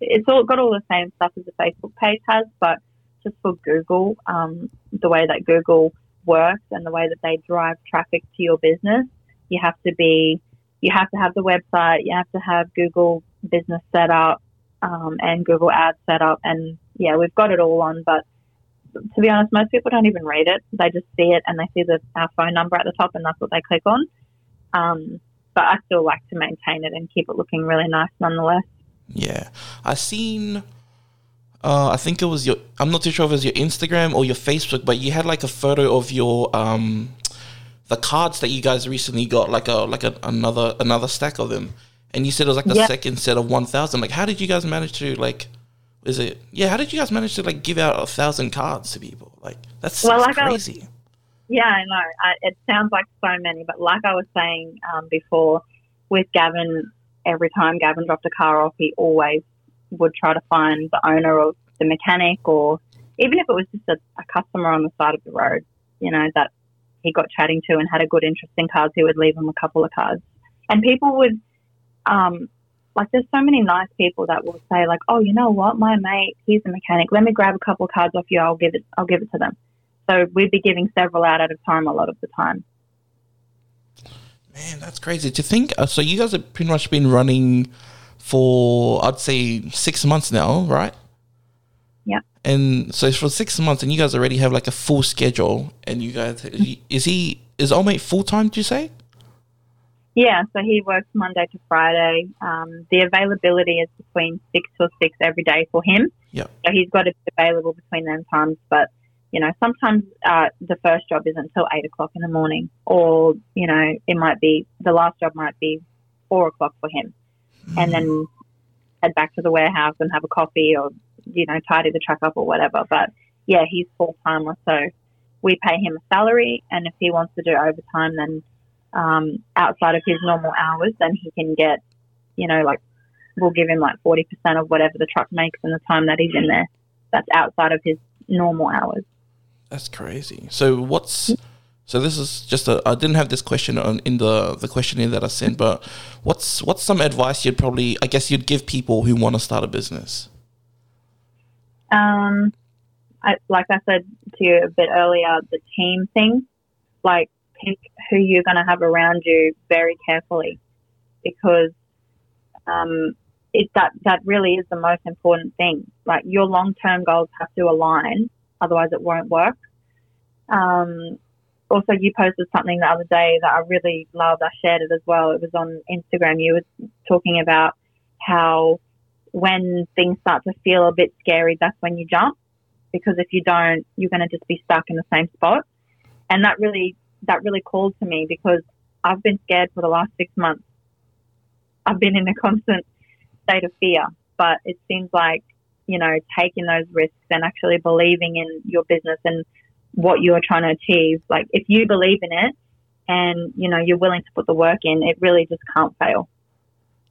it's 0.00 0.24
all 0.28 0.44
got 0.44 0.58
all 0.58 0.70
the 0.70 0.82
same 0.90 1.12
stuff 1.16 1.32
as 1.38 1.44
the 1.44 1.52
Facebook 1.52 1.94
page 1.96 2.20
has, 2.28 2.46
but 2.58 2.78
just 3.22 3.36
for 3.42 3.54
Google, 3.56 4.16
um, 4.26 4.70
the 4.92 5.08
way 5.08 5.26
that 5.26 5.44
Google 5.44 5.92
works 6.24 6.62
and 6.70 6.84
the 6.86 6.90
way 6.90 7.08
that 7.08 7.18
they 7.22 7.38
drive 7.46 7.76
traffic 7.88 8.22
to 8.36 8.42
your 8.42 8.58
business, 8.58 9.06
you 9.48 9.60
have 9.62 9.74
to 9.86 9.94
be, 9.94 10.40
you 10.80 10.90
have 10.94 11.10
to 11.10 11.16
have 11.18 11.34
the 11.34 11.42
website, 11.42 12.00
you 12.04 12.16
have 12.16 12.30
to 12.32 12.38
have 12.38 12.72
Google 12.74 13.22
Business 13.46 13.82
set 13.92 14.10
up, 14.10 14.42
um, 14.82 15.16
and 15.20 15.44
Google 15.44 15.70
Ads 15.70 15.98
set 16.08 16.22
up, 16.22 16.40
and 16.44 16.78
yeah, 16.96 17.16
we've 17.16 17.34
got 17.34 17.52
it 17.52 17.60
all 17.60 17.82
on, 17.82 18.02
but 18.04 18.24
to 18.92 19.20
be 19.20 19.28
honest, 19.28 19.52
most 19.52 19.70
people 19.70 19.90
don't 19.90 20.06
even 20.06 20.24
read 20.24 20.48
it. 20.48 20.62
They 20.72 20.90
just 20.90 21.06
see 21.16 21.30
it 21.32 21.42
and 21.46 21.58
they 21.58 21.66
see 21.74 21.82
the 21.84 22.00
our 22.16 22.28
phone 22.36 22.54
number 22.54 22.76
at 22.76 22.84
the 22.84 22.92
top, 22.92 23.10
and 23.14 23.24
that's 23.24 23.40
what 23.40 23.50
they 23.50 23.60
click 23.60 23.82
on. 23.86 24.04
Um, 24.72 25.20
but 25.54 25.64
I 25.64 25.78
still 25.86 26.04
like 26.04 26.20
to 26.30 26.38
maintain 26.38 26.84
it 26.84 26.92
and 26.94 27.08
keep 27.12 27.28
it 27.28 27.36
looking 27.36 27.62
really 27.64 27.88
nice, 27.88 28.10
nonetheless. 28.20 28.62
Yeah, 29.08 29.48
I 29.84 29.94
seen. 29.94 30.62
Uh, 31.62 31.90
I 31.90 31.96
think 31.96 32.22
it 32.22 32.26
was 32.26 32.46
your. 32.46 32.56
I'm 32.78 32.90
not 32.90 33.02
too 33.02 33.10
sure 33.10 33.26
if 33.26 33.30
it 33.32 33.34
was 33.34 33.44
your 33.44 33.52
Instagram 33.54 34.14
or 34.14 34.24
your 34.24 34.34
Facebook, 34.36 34.84
but 34.84 34.98
you 34.98 35.12
had 35.12 35.26
like 35.26 35.42
a 35.42 35.48
photo 35.48 35.96
of 35.96 36.10
your 36.10 36.54
um, 36.56 37.10
the 37.88 37.96
cards 37.96 38.40
that 38.40 38.48
you 38.48 38.62
guys 38.62 38.88
recently 38.88 39.26
got, 39.26 39.50
like 39.50 39.68
a 39.68 39.74
like 39.78 40.04
a, 40.04 40.16
another 40.22 40.74
another 40.80 41.08
stack 41.08 41.38
of 41.38 41.50
them, 41.50 41.74
and 42.14 42.24
you 42.24 42.32
said 42.32 42.46
it 42.46 42.48
was 42.48 42.56
like 42.56 42.64
the 42.64 42.74
Yeah. 42.76 42.86
second 42.86 43.18
set 43.18 43.36
of 43.36 43.50
one 43.50 43.66
thousand. 43.66 44.00
Like, 44.00 44.12
how 44.12 44.24
did 44.24 44.40
you 44.40 44.46
guys 44.46 44.64
manage 44.64 44.92
to 45.00 45.14
like 45.16 45.48
Is 46.04 46.18
it? 46.18 46.40
Yeah. 46.50 46.68
How 46.68 46.76
did 46.76 46.92
you 46.92 46.98
guys 46.98 47.10
manage 47.10 47.34
to 47.36 47.42
like 47.42 47.62
give 47.62 47.78
out 47.78 48.02
a 48.02 48.06
thousand 48.06 48.50
cards 48.50 48.92
to 48.92 49.00
people? 49.00 49.32
Like 49.42 49.58
that's, 49.80 50.02
Well, 50.04 50.18
like 50.20 50.38
I 50.38 50.50
was- 50.50 50.66
crazy. 50.66 50.86
Yeah, 51.52 51.64
I 51.64 51.84
know. 51.84 51.96
I, 51.96 52.34
it 52.42 52.56
sounds 52.70 52.90
like 52.92 53.06
so 53.20 53.28
many, 53.40 53.64
but 53.64 53.80
like 53.80 54.02
I 54.04 54.14
was 54.14 54.24
saying 54.36 54.78
um, 54.94 55.08
before, 55.10 55.62
with 56.08 56.28
Gavin, 56.32 56.92
every 57.26 57.50
time 57.58 57.76
Gavin 57.78 58.06
dropped 58.06 58.24
a 58.24 58.30
car 58.30 58.62
off, 58.62 58.74
he 58.78 58.94
always 58.96 59.42
would 59.90 60.14
try 60.14 60.32
to 60.32 60.40
find 60.48 60.88
the 60.92 61.04
owner 61.04 61.36
or 61.40 61.54
the 61.80 61.86
mechanic, 61.86 62.46
or 62.48 62.78
even 63.18 63.36
if 63.40 63.46
it 63.48 63.52
was 63.52 63.66
just 63.72 63.82
a, 63.88 63.96
a 64.20 64.24
customer 64.32 64.68
on 64.70 64.84
the 64.84 64.92
side 64.96 65.16
of 65.16 65.24
the 65.24 65.32
road, 65.32 65.64
you 65.98 66.12
know, 66.12 66.28
that 66.36 66.52
he 67.02 67.12
got 67.12 67.26
chatting 67.36 67.60
to 67.68 67.76
and 67.78 67.88
had 67.90 68.00
a 68.00 68.06
good 68.06 68.22
interest 68.22 68.52
in 68.56 68.68
cars, 68.68 68.92
he 68.94 69.02
would 69.02 69.16
leave 69.16 69.34
them 69.34 69.48
a 69.48 69.52
couple 69.60 69.84
of 69.84 69.90
cards. 69.90 70.22
And 70.68 70.80
people 70.82 71.16
would, 71.16 71.40
um, 72.06 72.48
like, 72.94 73.08
there's 73.12 73.26
so 73.34 73.40
many 73.40 73.62
nice 73.62 73.88
people 73.96 74.26
that 74.26 74.44
will 74.44 74.60
say, 74.70 74.86
like, 74.86 75.00
oh, 75.08 75.20
you 75.20 75.32
know 75.32 75.50
what, 75.50 75.78
my 75.78 75.96
mate, 75.96 76.36
he's 76.46 76.62
a 76.66 76.68
mechanic. 76.68 77.12
Let 77.12 77.22
me 77.22 77.32
grab 77.32 77.54
a 77.54 77.58
couple 77.58 77.86
of 77.86 77.92
cards 77.92 78.14
off 78.14 78.26
you. 78.28 78.40
I'll 78.40 78.56
give 78.56 78.74
it. 78.74 78.84
I'll 78.98 79.06
give 79.06 79.22
it 79.22 79.30
to 79.32 79.38
them. 79.38 79.56
So 80.08 80.26
we'd 80.34 80.50
be 80.50 80.60
giving 80.60 80.90
several 80.98 81.24
out 81.24 81.40
at 81.40 81.50
a 81.52 81.56
time 81.66 81.86
a 81.86 81.92
lot 81.92 82.08
of 82.08 82.16
the 82.20 82.26
time. 82.34 82.64
Man, 84.52 84.80
that's 84.80 84.98
crazy 84.98 85.30
to 85.30 85.42
think. 85.42 85.72
Uh, 85.78 85.86
so 85.86 86.02
you 86.02 86.18
guys 86.18 86.32
have 86.32 86.52
pretty 86.52 86.70
much 86.70 86.90
been 86.90 87.10
running 87.10 87.70
for 88.18 89.04
I'd 89.04 89.20
say 89.20 89.68
six 89.70 90.04
months 90.04 90.32
now, 90.32 90.62
right? 90.62 90.92
Yeah. 92.04 92.20
And 92.44 92.92
so 92.94 93.12
for 93.12 93.28
six 93.28 93.60
months, 93.60 93.82
and 93.82 93.92
you 93.92 93.98
guys 93.98 94.14
already 94.14 94.38
have 94.38 94.52
like 94.52 94.66
a 94.66 94.72
full 94.72 95.02
schedule. 95.02 95.72
And 95.84 96.02
you 96.02 96.12
guys, 96.12 96.44
is 96.44 97.04
he 97.04 97.40
is 97.58 97.70
old 97.70 97.86
mate 97.86 98.00
full 98.00 98.24
time? 98.24 98.48
Do 98.48 98.58
you 98.58 98.64
say? 98.64 98.90
Yeah, 100.14 100.42
so 100.52 100.60
he 100.62 100.82
works 100.84 101.06
Monday 101.14 101.46
to 101.52 101.58
Friday. 101.68 102.28
Um, 102.40 102.86
the 102.90 103.02
availability 103.02 103.78
is 103.78 103.88
between 103.96 104.40
six 104.52 104.68
till 104.76 104.88
six 105.00 105.16
every 105.20 105.44
day 105.44 105.68
for 105.70 105.82
him. 105.84 106.10
Yeah. 106.32 106.46
So 106.66 106.72
he's 106.72 106.90
got 106.90 107.02
to 107.02 107.12
be 107.12 107.32
available 107.38 107.74
between 107.74 108.04
them 108.04 108.24
times. 108.32 108.56
But 108.68 108.88
you 109.30 109.40
know, 109.40 109.52
sometimes 109.60 110.04
uh, 110.26 110.46
the 110.60 110.76
first 110.84 111.08
job 111.08 111.22
isn't 111.26 111.38
until 111.38 111.68
eight 111.72 111.84
o'clock 111.84 112.10
in 112.16 112.22
the 112.22 112.28
morning, 112.28 112.70
or 112.84 113.34
you 113.54 113.68
know, 113.68 113.94
it 114.06 114.16
might 114.16 114.40
be 114.40 114.66
the 114.80 114.92
last 114.92 115.20
job 115.20 115.32
might 115.34 115.58
be 115.60 115.80
four 116.28 116.48
o'clock 116.48 116.74
for 116.80 116.88
him, 116.92 117.14
and 117.76 117.92
then 117.92 118.26
head 119.02 119.14
back 119.14 119.34
to 119.36 119.42
the 119.42 119.50
warehouse 119.50 119.94
and 120.00 120.10
have 120.12 120.24
a 120.24 120.28
coffee, 120.28 120.74
or 120.76 120.90
you 121.32 121.46
know, 121.46 121.60
tidy 121.68 121.92
the 121.92 122.00
truck 122.04 122.18
up 122.22 122.32
or 122.36 122.44
whatever. 122.44 122.82
But 122.90 123.10
yeah, 123.46 123.64
he's 123.70 123.86
full 123.96 124.16
timer, 124.26 124.56
so 124.68 124.76
we 125.42 125.56
pay 125.62 125.76
him 125.76 125.96
a 125.96 126.14
salary, 126.14 126.64
and 126.68 126.88
if 126.88 126.94
he 126.98 127.12
wants 127.12 127.32
to 127.36 127.42
do 127.42 127.52
overtime, 127.52 128.16
then 128.16 128.42
um, 128.92 129.42
outside 129.56 129.94
of 129.94 130.02
his 130.06 130.18
normal 130.22 130.52
hours, 130.58 130.92
then 130.98 131.14
he 131.14 131.30
can 131.32 131.54
get, 131.54 131.80
you 132.36 132.46
know, 132.46 132.62
like 132.62 132.80
we'll 133.36 133.50
give 133.50 133.68
him 133.68 133.78
like 133.78 133.96
40% 134.04 134.26
of 134.60 134.68
whatever 134.68 134.94
the 134.98 135.06
truck 135.06 135.28
makes 135.30 135.58
in 135.62 135.70
the 135.70 135.80
time 135.88 136.06
that 136.06 136.18
he's 136.18 136.34
in 136.34 136.46
there. 136.46 136.66
That's 137.12 137.26
outside 137.34 137.72
of 137.72 137.80
his 137.84 137.98
normal 138.28 138.68
hours. 138.68 139.04
That's 139.68 139.88
crazy. 139.88 140.48
So 140.50 140.80
what's 140.80 141.32
so 141.84 142.00
this 142.00 142.18
is 142.18 142.42
just 142.42 142.68
a 142.68 142.82
I 142.86 142.94
didn't 142.94 143.16
have 143.16 143.28
this 143.28 143.42
question 143.42 143.78
on 143.78 144.00
in 144.04 144.18
the 144.18 144.54
the 144.54 144.68
questionnaire 144.68 145.08
that 145.08 145.24
I 145.24 145.28
sent, 145.28 145.56
but 145.58 145.84
what's 146.22 146.62
what's 146.62 146.82
some 146.82 147.00
advice 147.00 147.44
you'd 147.44 147.58
probably 147.58 147.96
I 148.02 148.06
guess 148.06 148.30
you'd 148.30 148.46
give 148.46 148.66
people 148.66 149.04
who 149.04 149.14
want 149.14 149.34
to 149.36 149.40
start 149.40 149.64
a 149.64 149.68
business? 149.68 150.28
Um, 151.92 152.52
I, 153.22 153.36
like 153.48 153.66
I 153.70 153.78
said 153.86 154.04
to 154.36 154.44
you 154.44 154.62
a 154.64 154.70
bit 154.70 154.88
earlier, 154.92 155.38
the 155.50 155.58
team 155.76 156.08
thing, 156.14 156.46
like 157.02 157.28
pick 157.64 157.78
who 158.10 158.16
you're 158.16 158.42
going 158.42 158.56
to 158.56 158.64
have 158.68 158.82
around 158.82 159.22
you 159.24 159.52
very 159.68 159.96
carefully 160.06 160.58
because 161.24 161.70
um, 162.66 163.14
it, 163.52 163.70
that, 163.74 163.92
that 164.04 164.20
really 164.24 164.54
is 164.54 164.66
the 164.70 164.78
most 164.78 165.00
important 165.06 165.54
thing. 165.56 165.90
Like 166.04 166.22
your 166.26 166.44
long 166.44 166.74
term 166.74 167.04
goals 167.04 167.28
have 167.38 167.48
to 167.58 167.64
align, 167.64 168.30
otherwise, 168.60 168.88
it 168.92 169.02
won't 169.02 169.28
work. 169.28 169.56
Um, 170.48 171.18
also, 171.70 171.92
you 171.98 172.12
posted 172.16 172.46
something 172.54 172.80
the 172.80 172.86
other 172.86 173.04
day 173.04 173.38
that 173.42 173.52
I 173.52 173.60
really 173.68 174.08
loved. 174.12 174.42
I 174.42 174.48
shared 174.64 174.82
it 174.82 174.92
as 174.92 175.00
well. 175.06 175.30
It 175.30 175.40
was 175.40 175.50
on 175.54 175.80
Instagram. 175.88 176.36
You 176.38 176.54
were 176.54 176.88
talking 177.08 177.40
about 177.40 177.74
how 178.20 178.80
when 179.32 179.86
things 179.94 180.18
start 180.20 180.42
to 180.44 180.52
feel 180.64 180.88
a 180.88 180.92
bit 180.92 181.14
scary, 181.20 181.56
that's 181.60 181.76
when 181.80 181.96
you 181.96 182.06
jump. 182.06 182.36
Because 182.92 183.14
if 183.18 183.28
you 183.30 183.42
don't, 183.42 183.86
you're 183.96 184.10
going 184.10 184.20
to 184.20 184.28
just 184.28 184.46
be 184.48 184.60
stuck 184.64 184.84
in 184.88 184.96
the 184.96 185.04
same 185.14 185.28
spot. 185.34 185.64
And 186.28 186.44
that 186.44 186.58
really, 186.58 186.96
that 187.22 187.42
really 187.44 187.60
called 187.60 187.94
to 188.00 188.06
me 188.06 188.26
because 188.28 188.60
I've 189.02 189.22
been 189.22 189.38
scared 189.44 189.70
for 189.74 189.80
the 189.80 189.88
last 189.88 190.10
six 190.16 190.32
months. 190.36 190.62
I've 191.86 191.98
been 191.98 192.16
in 192.16 192.28
a 192.28 192.34
constant 192.34 192.84
state 193.48 193.64
of 193.64 193.72
fear, 193.80 194.04
but 194.36 194.58
it 194.64 194.78
seems 194.88 195.10
like, 195.12 195.42
you 195.86 195.98
know, 195.98 196.18
taking 196.38 196.66
those 196.66 196.84
risks 196.92 197.16
and 197.30 197.44
actually 197.44 197.78
believing 197.78 198.36
in 198.36 198.62
your 198.64 198.84
business 198.84 199.18
and 199.24 199.44
what 199.92 200.20
you 200.20 200.34
are 200.34 200.40
trying 200.42 200.62
to 200.62 200.70
achieve. 200.70 201.22
Like 201.28 201.46
if 201.50 201.64
you 201.68 201.86
believe 201.86 202.18
in 202.22 202.32
it 202.32 202.54
and, 203.08 203.52
you 203.56 203.68
know, 203.68 203.78
you're 203.78 203.98
willing 203.98 204.22
to 204.22 204.28
put 204.34 204.46
the 204.46 204.54
work 204.54 204.78
in, 204.82 205.02
it 205.02 205.16
really 205.20 205.46
just 205.48 205.62
can't 205.74 205.94
fail. 205.98 206.28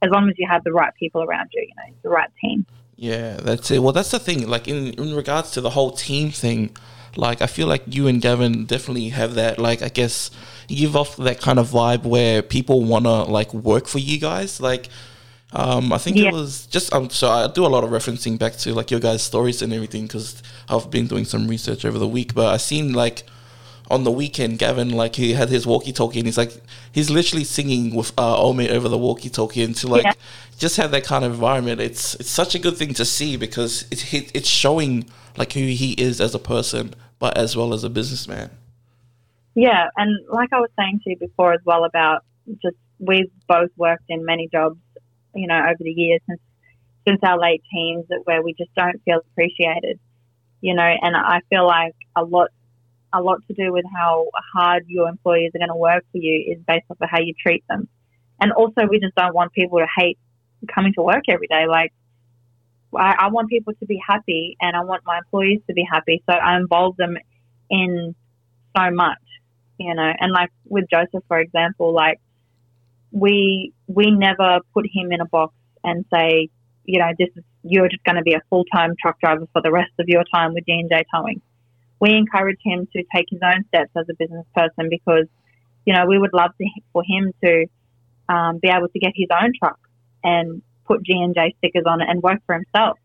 As 0.02 0.10
long 0.10 0.30
as 0.30 0.34
you 0.38 0.46
have 0.48 0.64
the 0.64 0.72
right 0.72 0.94
people 0.98 1.22
around 1.22 1.50
you, 1.52 1.62
you 1.62 1.74
know, 1.76 1.94
the 2.02 2.08
right 2.08 2.30
team. 2.40 2.64
Yeah, 2.96 3.36
that's 3.36 3.70
it. 3.70 3.80
Well, 3.80 3.92
that's 3.92 4.10
the 4.10 4.18
thing. 4.18 4.46
Like 4.46 4.68
in 4.68 4.92
in 4.94 5.14
regards 5.14 5.50
to 5.52 5.60
the 5.60 5.70
whole 5.70 5.90
team 5.90 6.30
thing, 6.30 6.76
like 7.16 7.42
I 7.42 7.46
feel 7.46 7.66
like 7.66 7.82
you 7.86 8.06
and 8.08 8.20
Gavin 8.20 8.64
definitely 8.66 9.08
have 9.10 9.34
that. 9.34 9.58
Like 9.58 9.82
I 9.82 9.88
guess 9.88 10.30
you 10.68 10.76
give 10.86 10.96
off 10.96 11.16
that 11.16 11.40
kind 11.40 11.58
of 11.58 11.68
vibe 11.68 12.04
where 12.04 12.42
people 12.42 12.84
wanna 12.84 13.24
like 13.24 13.52
work 13.52 13.86
for 13.88 13.98
you 13.98 14.18
guys. 14.18 14.60
Like 14.60 14.88
um, 15.52 15.92
I 15.92 15.98
think 15.98 16.16
Yeah. 16.16 16.28
it 16.28 16.32
was 16.32 16.66
just 16.66 16.92
um, 16.94 17.10
so 17.10 17.28
I 17.28 17.48
do 17.48 17.66
a 17.66 17.68
lot 17.68 17.82
of 17.82 17.90
referencing 17.90 18.38
back 18.38 18.52
to 18.58 18.72
like 18.72 18.90
your 18.90 19.00
guys' 19.00 19.22
stories 19.22 19.62
and 19.62 19.72
everything 19.72 20.02
because 20.06 20.42
I've 20.68 20.90
been 20.90 21.08
doing 21.08 21.24
some 21.24 21.48
research 21.48 21.84
over 21.84 21.98
the 21.98 22.06
week. 22.06 22.34
But 22.34 22.54
I 22.54 22.56
seen 22.56 22.92
like 22.92 23.24
on 23.90 24.04
the 24.04 24.10
weekend, 24.10 24.58
Gavin 24.58 24.90
like 24.90 25.16
he 25.16 25.32
had 25.34 25.48
his 25.48 25.66
walkie-talkie 25.66 26.20
and 26.20 26.26
he's 26.26 26.38
like 26.38 26.52
he's 26.92 27.10
literally 27.10 27.44
singing 27.44 27.94
with 27.94 28.12
uh, 28.18 28.52
mate 28.52 28.70
over 28.70 28.88
the 28.88 28.98
walkie-talkie 28.98 29.62
and 29.62 29.74
to 29.76 29.88
like 29.88 30.04
Yeah. 30.04 30.12
just 30.58 30.76
have 30.76 30.90
that 30.92 31.04
kind 31.04 31.24
of 31.24 31.32
environment. 31.32 31.80
It's 31.80 32.14
it's 32.14 32.30
such 32.30 32.54
a 32.54 32.58
good 32.58 32.76
thing 32.76 32.94
to 32.94 33.04
see 33.04 33.36
because 33.36 33.86
it's 33.90 34.12
it's 34.12 34.48
showing 34.48 35.06
like 35.36 35.52
who 35.52 35.60
he 35.60 35.92
is 35.92 36.20
as 36.20 36.34
a 36.34 36.38
person, 36.38 36.94
but 37.18 37.36
as 37.36 37.56
well 37.56 37.74
as 37.74 37.84
a 37.84 37.90
businessman. 37.90 38.50
Yeah, 39.54 39.88
and 39.96 40.10
like 40.28 40.52
I 40.52 40.60
was 40.60 40.70
saying 40.78 41.00
to 41.04 41.10
you 41.10 41.16
before 41.16 41.52
as 41.52 41.60
well 41.64 41.84
about 41.84 42.22
just 42.62 42.76
we've 42.98 43.30
both 43.48 43.70
worked 43.76 44.04
in 44.08 44.24
many 44.24 44.48
jobs, 44.52 44.78
you 45.34 45.46
know, 45.46 45.58
over 45.58 45.78
the 45.80 45.90
years 45.90 46.20
since 46.28 46.40
since 47.06 47.20
our 47.22 47.38
late 47.38 47.62
teens 47.72 48.04
where 48.24 48.42
we 48.42 48.52
just 48.54 48.72
don't 48.76 49.02
feel 49.04 49.18
appreciated, 49.32 49.98
you 50.60 50.74
know, 50.74 50.94
and 51.02 51.16
I 51.16 51.40
feel 51.48 51.66
like 51.66 51.94
a 52.14 52.22
lot 52.24 52.50
a 53.12 53.20
lot 53.20 53.38
to 53.48 53.54
do 53.54 53.72
with 53.72 53.84
how 53.96 54.26
hard 54.54 54.84
your 54.88 55.08
employees 55.08 55.52
are 55.54 55.58
going 55.58 55.70
to 55.70 55.76
work 55.76 56.04
for 56.12 56.18
you 56.18 56.54
is 56.54 56.62
based 56.66 56.84
off 56.90 56.98
of 57.00 57.08
how 57.10 57.20
you 57.20 57.34
treat 57.40 57.64
them. 57.68 57.88
And 58.40 58.52
also 58.52 58.86
we 58.88 59.00
just 59.00 59.14
don't 59.14 59.34
want 59.34 59.52
people 59.52 59.78
to 59.78 59.86
hate 59.96 60.18
coming 60.72 60.92
to 60.94 61.02
work 61.02 61.24
every 61.28 61.46
day. 61.46 61.66
Like 61.68 61.92
I, 62.96 63.14
I 63.18 63.28
want 63.28 63.48
people 63.48 63.72
to 63.74 63.86
be 63.86 64.00
happy 64.06 64.56
and 64.60 64.76
I 64.76 64.84
want 64.84 65.02
my 65.04 65.18
employees 65.18 65.60
to 65.66 65.74
be 65.74 65.84
happy. 65.90 66.22
So 66.28 66.34
I 66.34 66.56
involve 66.56 66.96
them 66.96 67.16
in 67.70 68.14
so 68.76 68.90
much 68.90 69.18
you 69.80 69.94
know 69.94 70.12
and 70.20 70.30
like 70.30 70.50
with 70.66 70.84
joseph 70.90 71.24
for 71.26 71.40
example 71.40 71.92
like 71.92 72.20
we 73.10 73.72
we 73.86 74.10
never 74.10 74.60
put 74.74 74.84
him 74.92 75.10
in 75.10 75.20
a 75.20 75.24
box 75.24 75.54
and 75.82 76.04
say 76.12 76.48
you 76.84 76.98
know 77.00 77.10
this 77.18 77.28
is 77.34 77.44
you're 77.62 77.88
just 77.88 78.04
going 78.04 78.16
to 78.16 78.22
be 78.22 78.34
a 78.34 78.40
full-time 78.48 78.94
truck 79.00 79.18
driver 79.20 79.46
for 79.52 79.60
the 79.62 79.70
rest 79.70 79.92
of 79.98 80.06
your 80.08 80.24
time 80.32 80.54
with 80.54 80.64
g&j 80.66 81.04
towing 81.14 81.40
we 82.00 82.14
encourage 82.14 82.58
him 82.64 82.88
to 82.94 83.04
take 83.14 83.26
his 83.30 83.40
own 83.44 83.64
steps 83.68 83.90
as 83.96 84.06
a 84.10 84.14
business 84.18 84.46
person 84.54 84.88
because 84.88 85.26
you 85.84 85.94
know 85.94 86.06
we 86.06 86.18
would 86.18 86.32
love 86.32 86.50
to, 86.58 86.66
for 86.92 87.02
him 87.06 87.32
to 87.44 87.66
um, 88.28 88.58
be 88.58 88.68
able 88.68 88.88
to 88.88 88.98
get 88.98 89.12
his 89.14 89.28
own 89.30 89.52
truck 89.58 89.78
and 90.22 90.62
put 90.86 91.02
g&j 91.02 91.54
stickers 91.58 91.84
on 91.86 92.00
it 92.00 92.08
and 92.08 92.22
work 92.22 92.40
for 92.46 92.54
himself. 92.54 92.98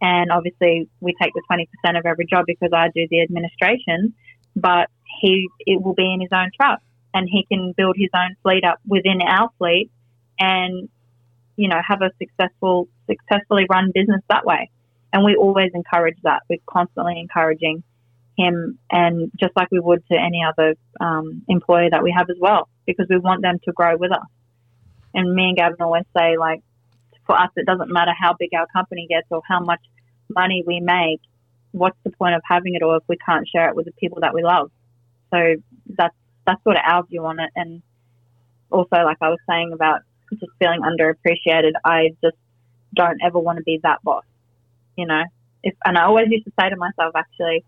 And 0.00 0.30
obviously 0.32 0.88
we 1.00 1.14
take 1.20 1.32
the 1.34 1.42
20% 1.50 1.98
of 1.98 2.06
every 2.06 2.26
job 2.26 2.44
because 2.46 2.70
i 2.72 2.88
do 2.94 3.06
the 3.10 3.22
administration 3.22 4.14
but 4.56 4.88
he 5.20 5.48
it 5.60 5.80
will 5.80 5.94
be 5.94 6.12
in 6.12 6.20
his 6.20 6.30
own 6.32 6.50
truck 6.54 6.80
and 7.14 7.28
he 7.30 7.44
can 7.50 7.72
build 7.76 7.96
his 7.96 8.10
own 8.14 8.34
fleet 8.42 8.64
up 8.64 8.78
within 8.86 9.20
our 9.22 9.50
fleet 9.58 9.90
and 10.38 10.88
you 11.56 11.68
know 11.68 11.80
have 11.86 12.02
a 12.02 12.10
successful 12.18 12.88
successfully 13.08 13.66
run 13.70 13.90
business 13.94 14.22
that 14.28 14.44
way. 14.44 14.70
And 15.12 15.24
we 15.24 15.36
always 15.36 15.70
encourage 15.74 16.16
that. 16.22 16.42
We're 16.48 16.58
constantly 16.66 17.20
encouraging 17.20 17.82
him 18.36 18.78
and 18.90 19.30
just 19.38 19.52
like 19.56 19.68
we 19.70 19.78
would 19.78 20.06
to 20.08 20.16
any 20.18 20.42
other 20.46 20.74
um, 21.00 21.42
employer 21.48 21.90
that 21.90 22.02
we 22.02 22.14
have 22.16 22.30
as 22.30 22.36
well 22.40 22.68
because 22.86 23.06
we 23.10 23.18
want 23.18 23.42
them 23.42 23.58
to 23.64 23.72
grow 23.72 23.96
with 23.96 24.12
us 24.12 24.26
and 25.14 25.34
me 25.34 25.48
and 25.48 25.56
Gavin 25.56 25.76
always 25.80 26.04
say 26.16 26.36
like 26.38 26.62
for 27.26 27.38
us 27.38 27.50
it 27.56 27.66
doesn't 27.66 27.92
matter 27.92 28.12
how 28.18 28.34
big 28.38 28.50
our 28.56 28.66
company 28.72 29.06
gets 29.08 29.26
or 29.30 29.42
how 29.46 29.60
much 29.60 29.80
money 30.30 30.64
we 30.66 30.80
make 30.80 31.20
what's 31.72 31.96
the 32.04 32.10
point 32.10 32.34
of 32.34 32.42
having 32.48 32.74
it 32.74 32.82
all 32.82 32.96
if 32.96 33.02
we 33.08 33.16
can't 33.16 33.48
share 33.48 33.68
it 33.68 33.74
with 33.74 33.86
the 33.86 33.92
people 33.92 34.20
that 34.20 34.34
we 34.34 34.42
love? 34.42 34.70
So 35.32 35.54
that's 35.88 36.14
that's 36.46 36.62
sort 36.62 36.76
of 36.76 36.82
our 36.86 37.04
view 37.04 37.24
on 37.24 37.40
it. 37.40 37.50
And 37.56 37.82
also, 38.70 38.96
like 39.04 39.16
I 39.20 39.28
was 39.28 39.38
saying 39.48 39.72
about 39.72 40.02
just 40.30 40.52
feeling 40.58 40.80
underappreciated, 40.80 41.72
I 41.84 42.10
just 42.22 42.36
don't 42.94 43.18
ever 43.24 43.38
want 43.38 43.58
to 43.58 43.64
be 43.64 43.80
that 43.82 44.02
boss. 44.02 44.24
you 44.96 45.06
know, 45.06 45.22
if 45.62 45.74
and 45.84 45.96
I 45.96 46.04
always 46.04 46.26
used 46.30 46.44
to 46.44 46.52
say 46.60 46.68
to 46.68 46.76
myself, 46.76 47.14
actually, 47.16 47.64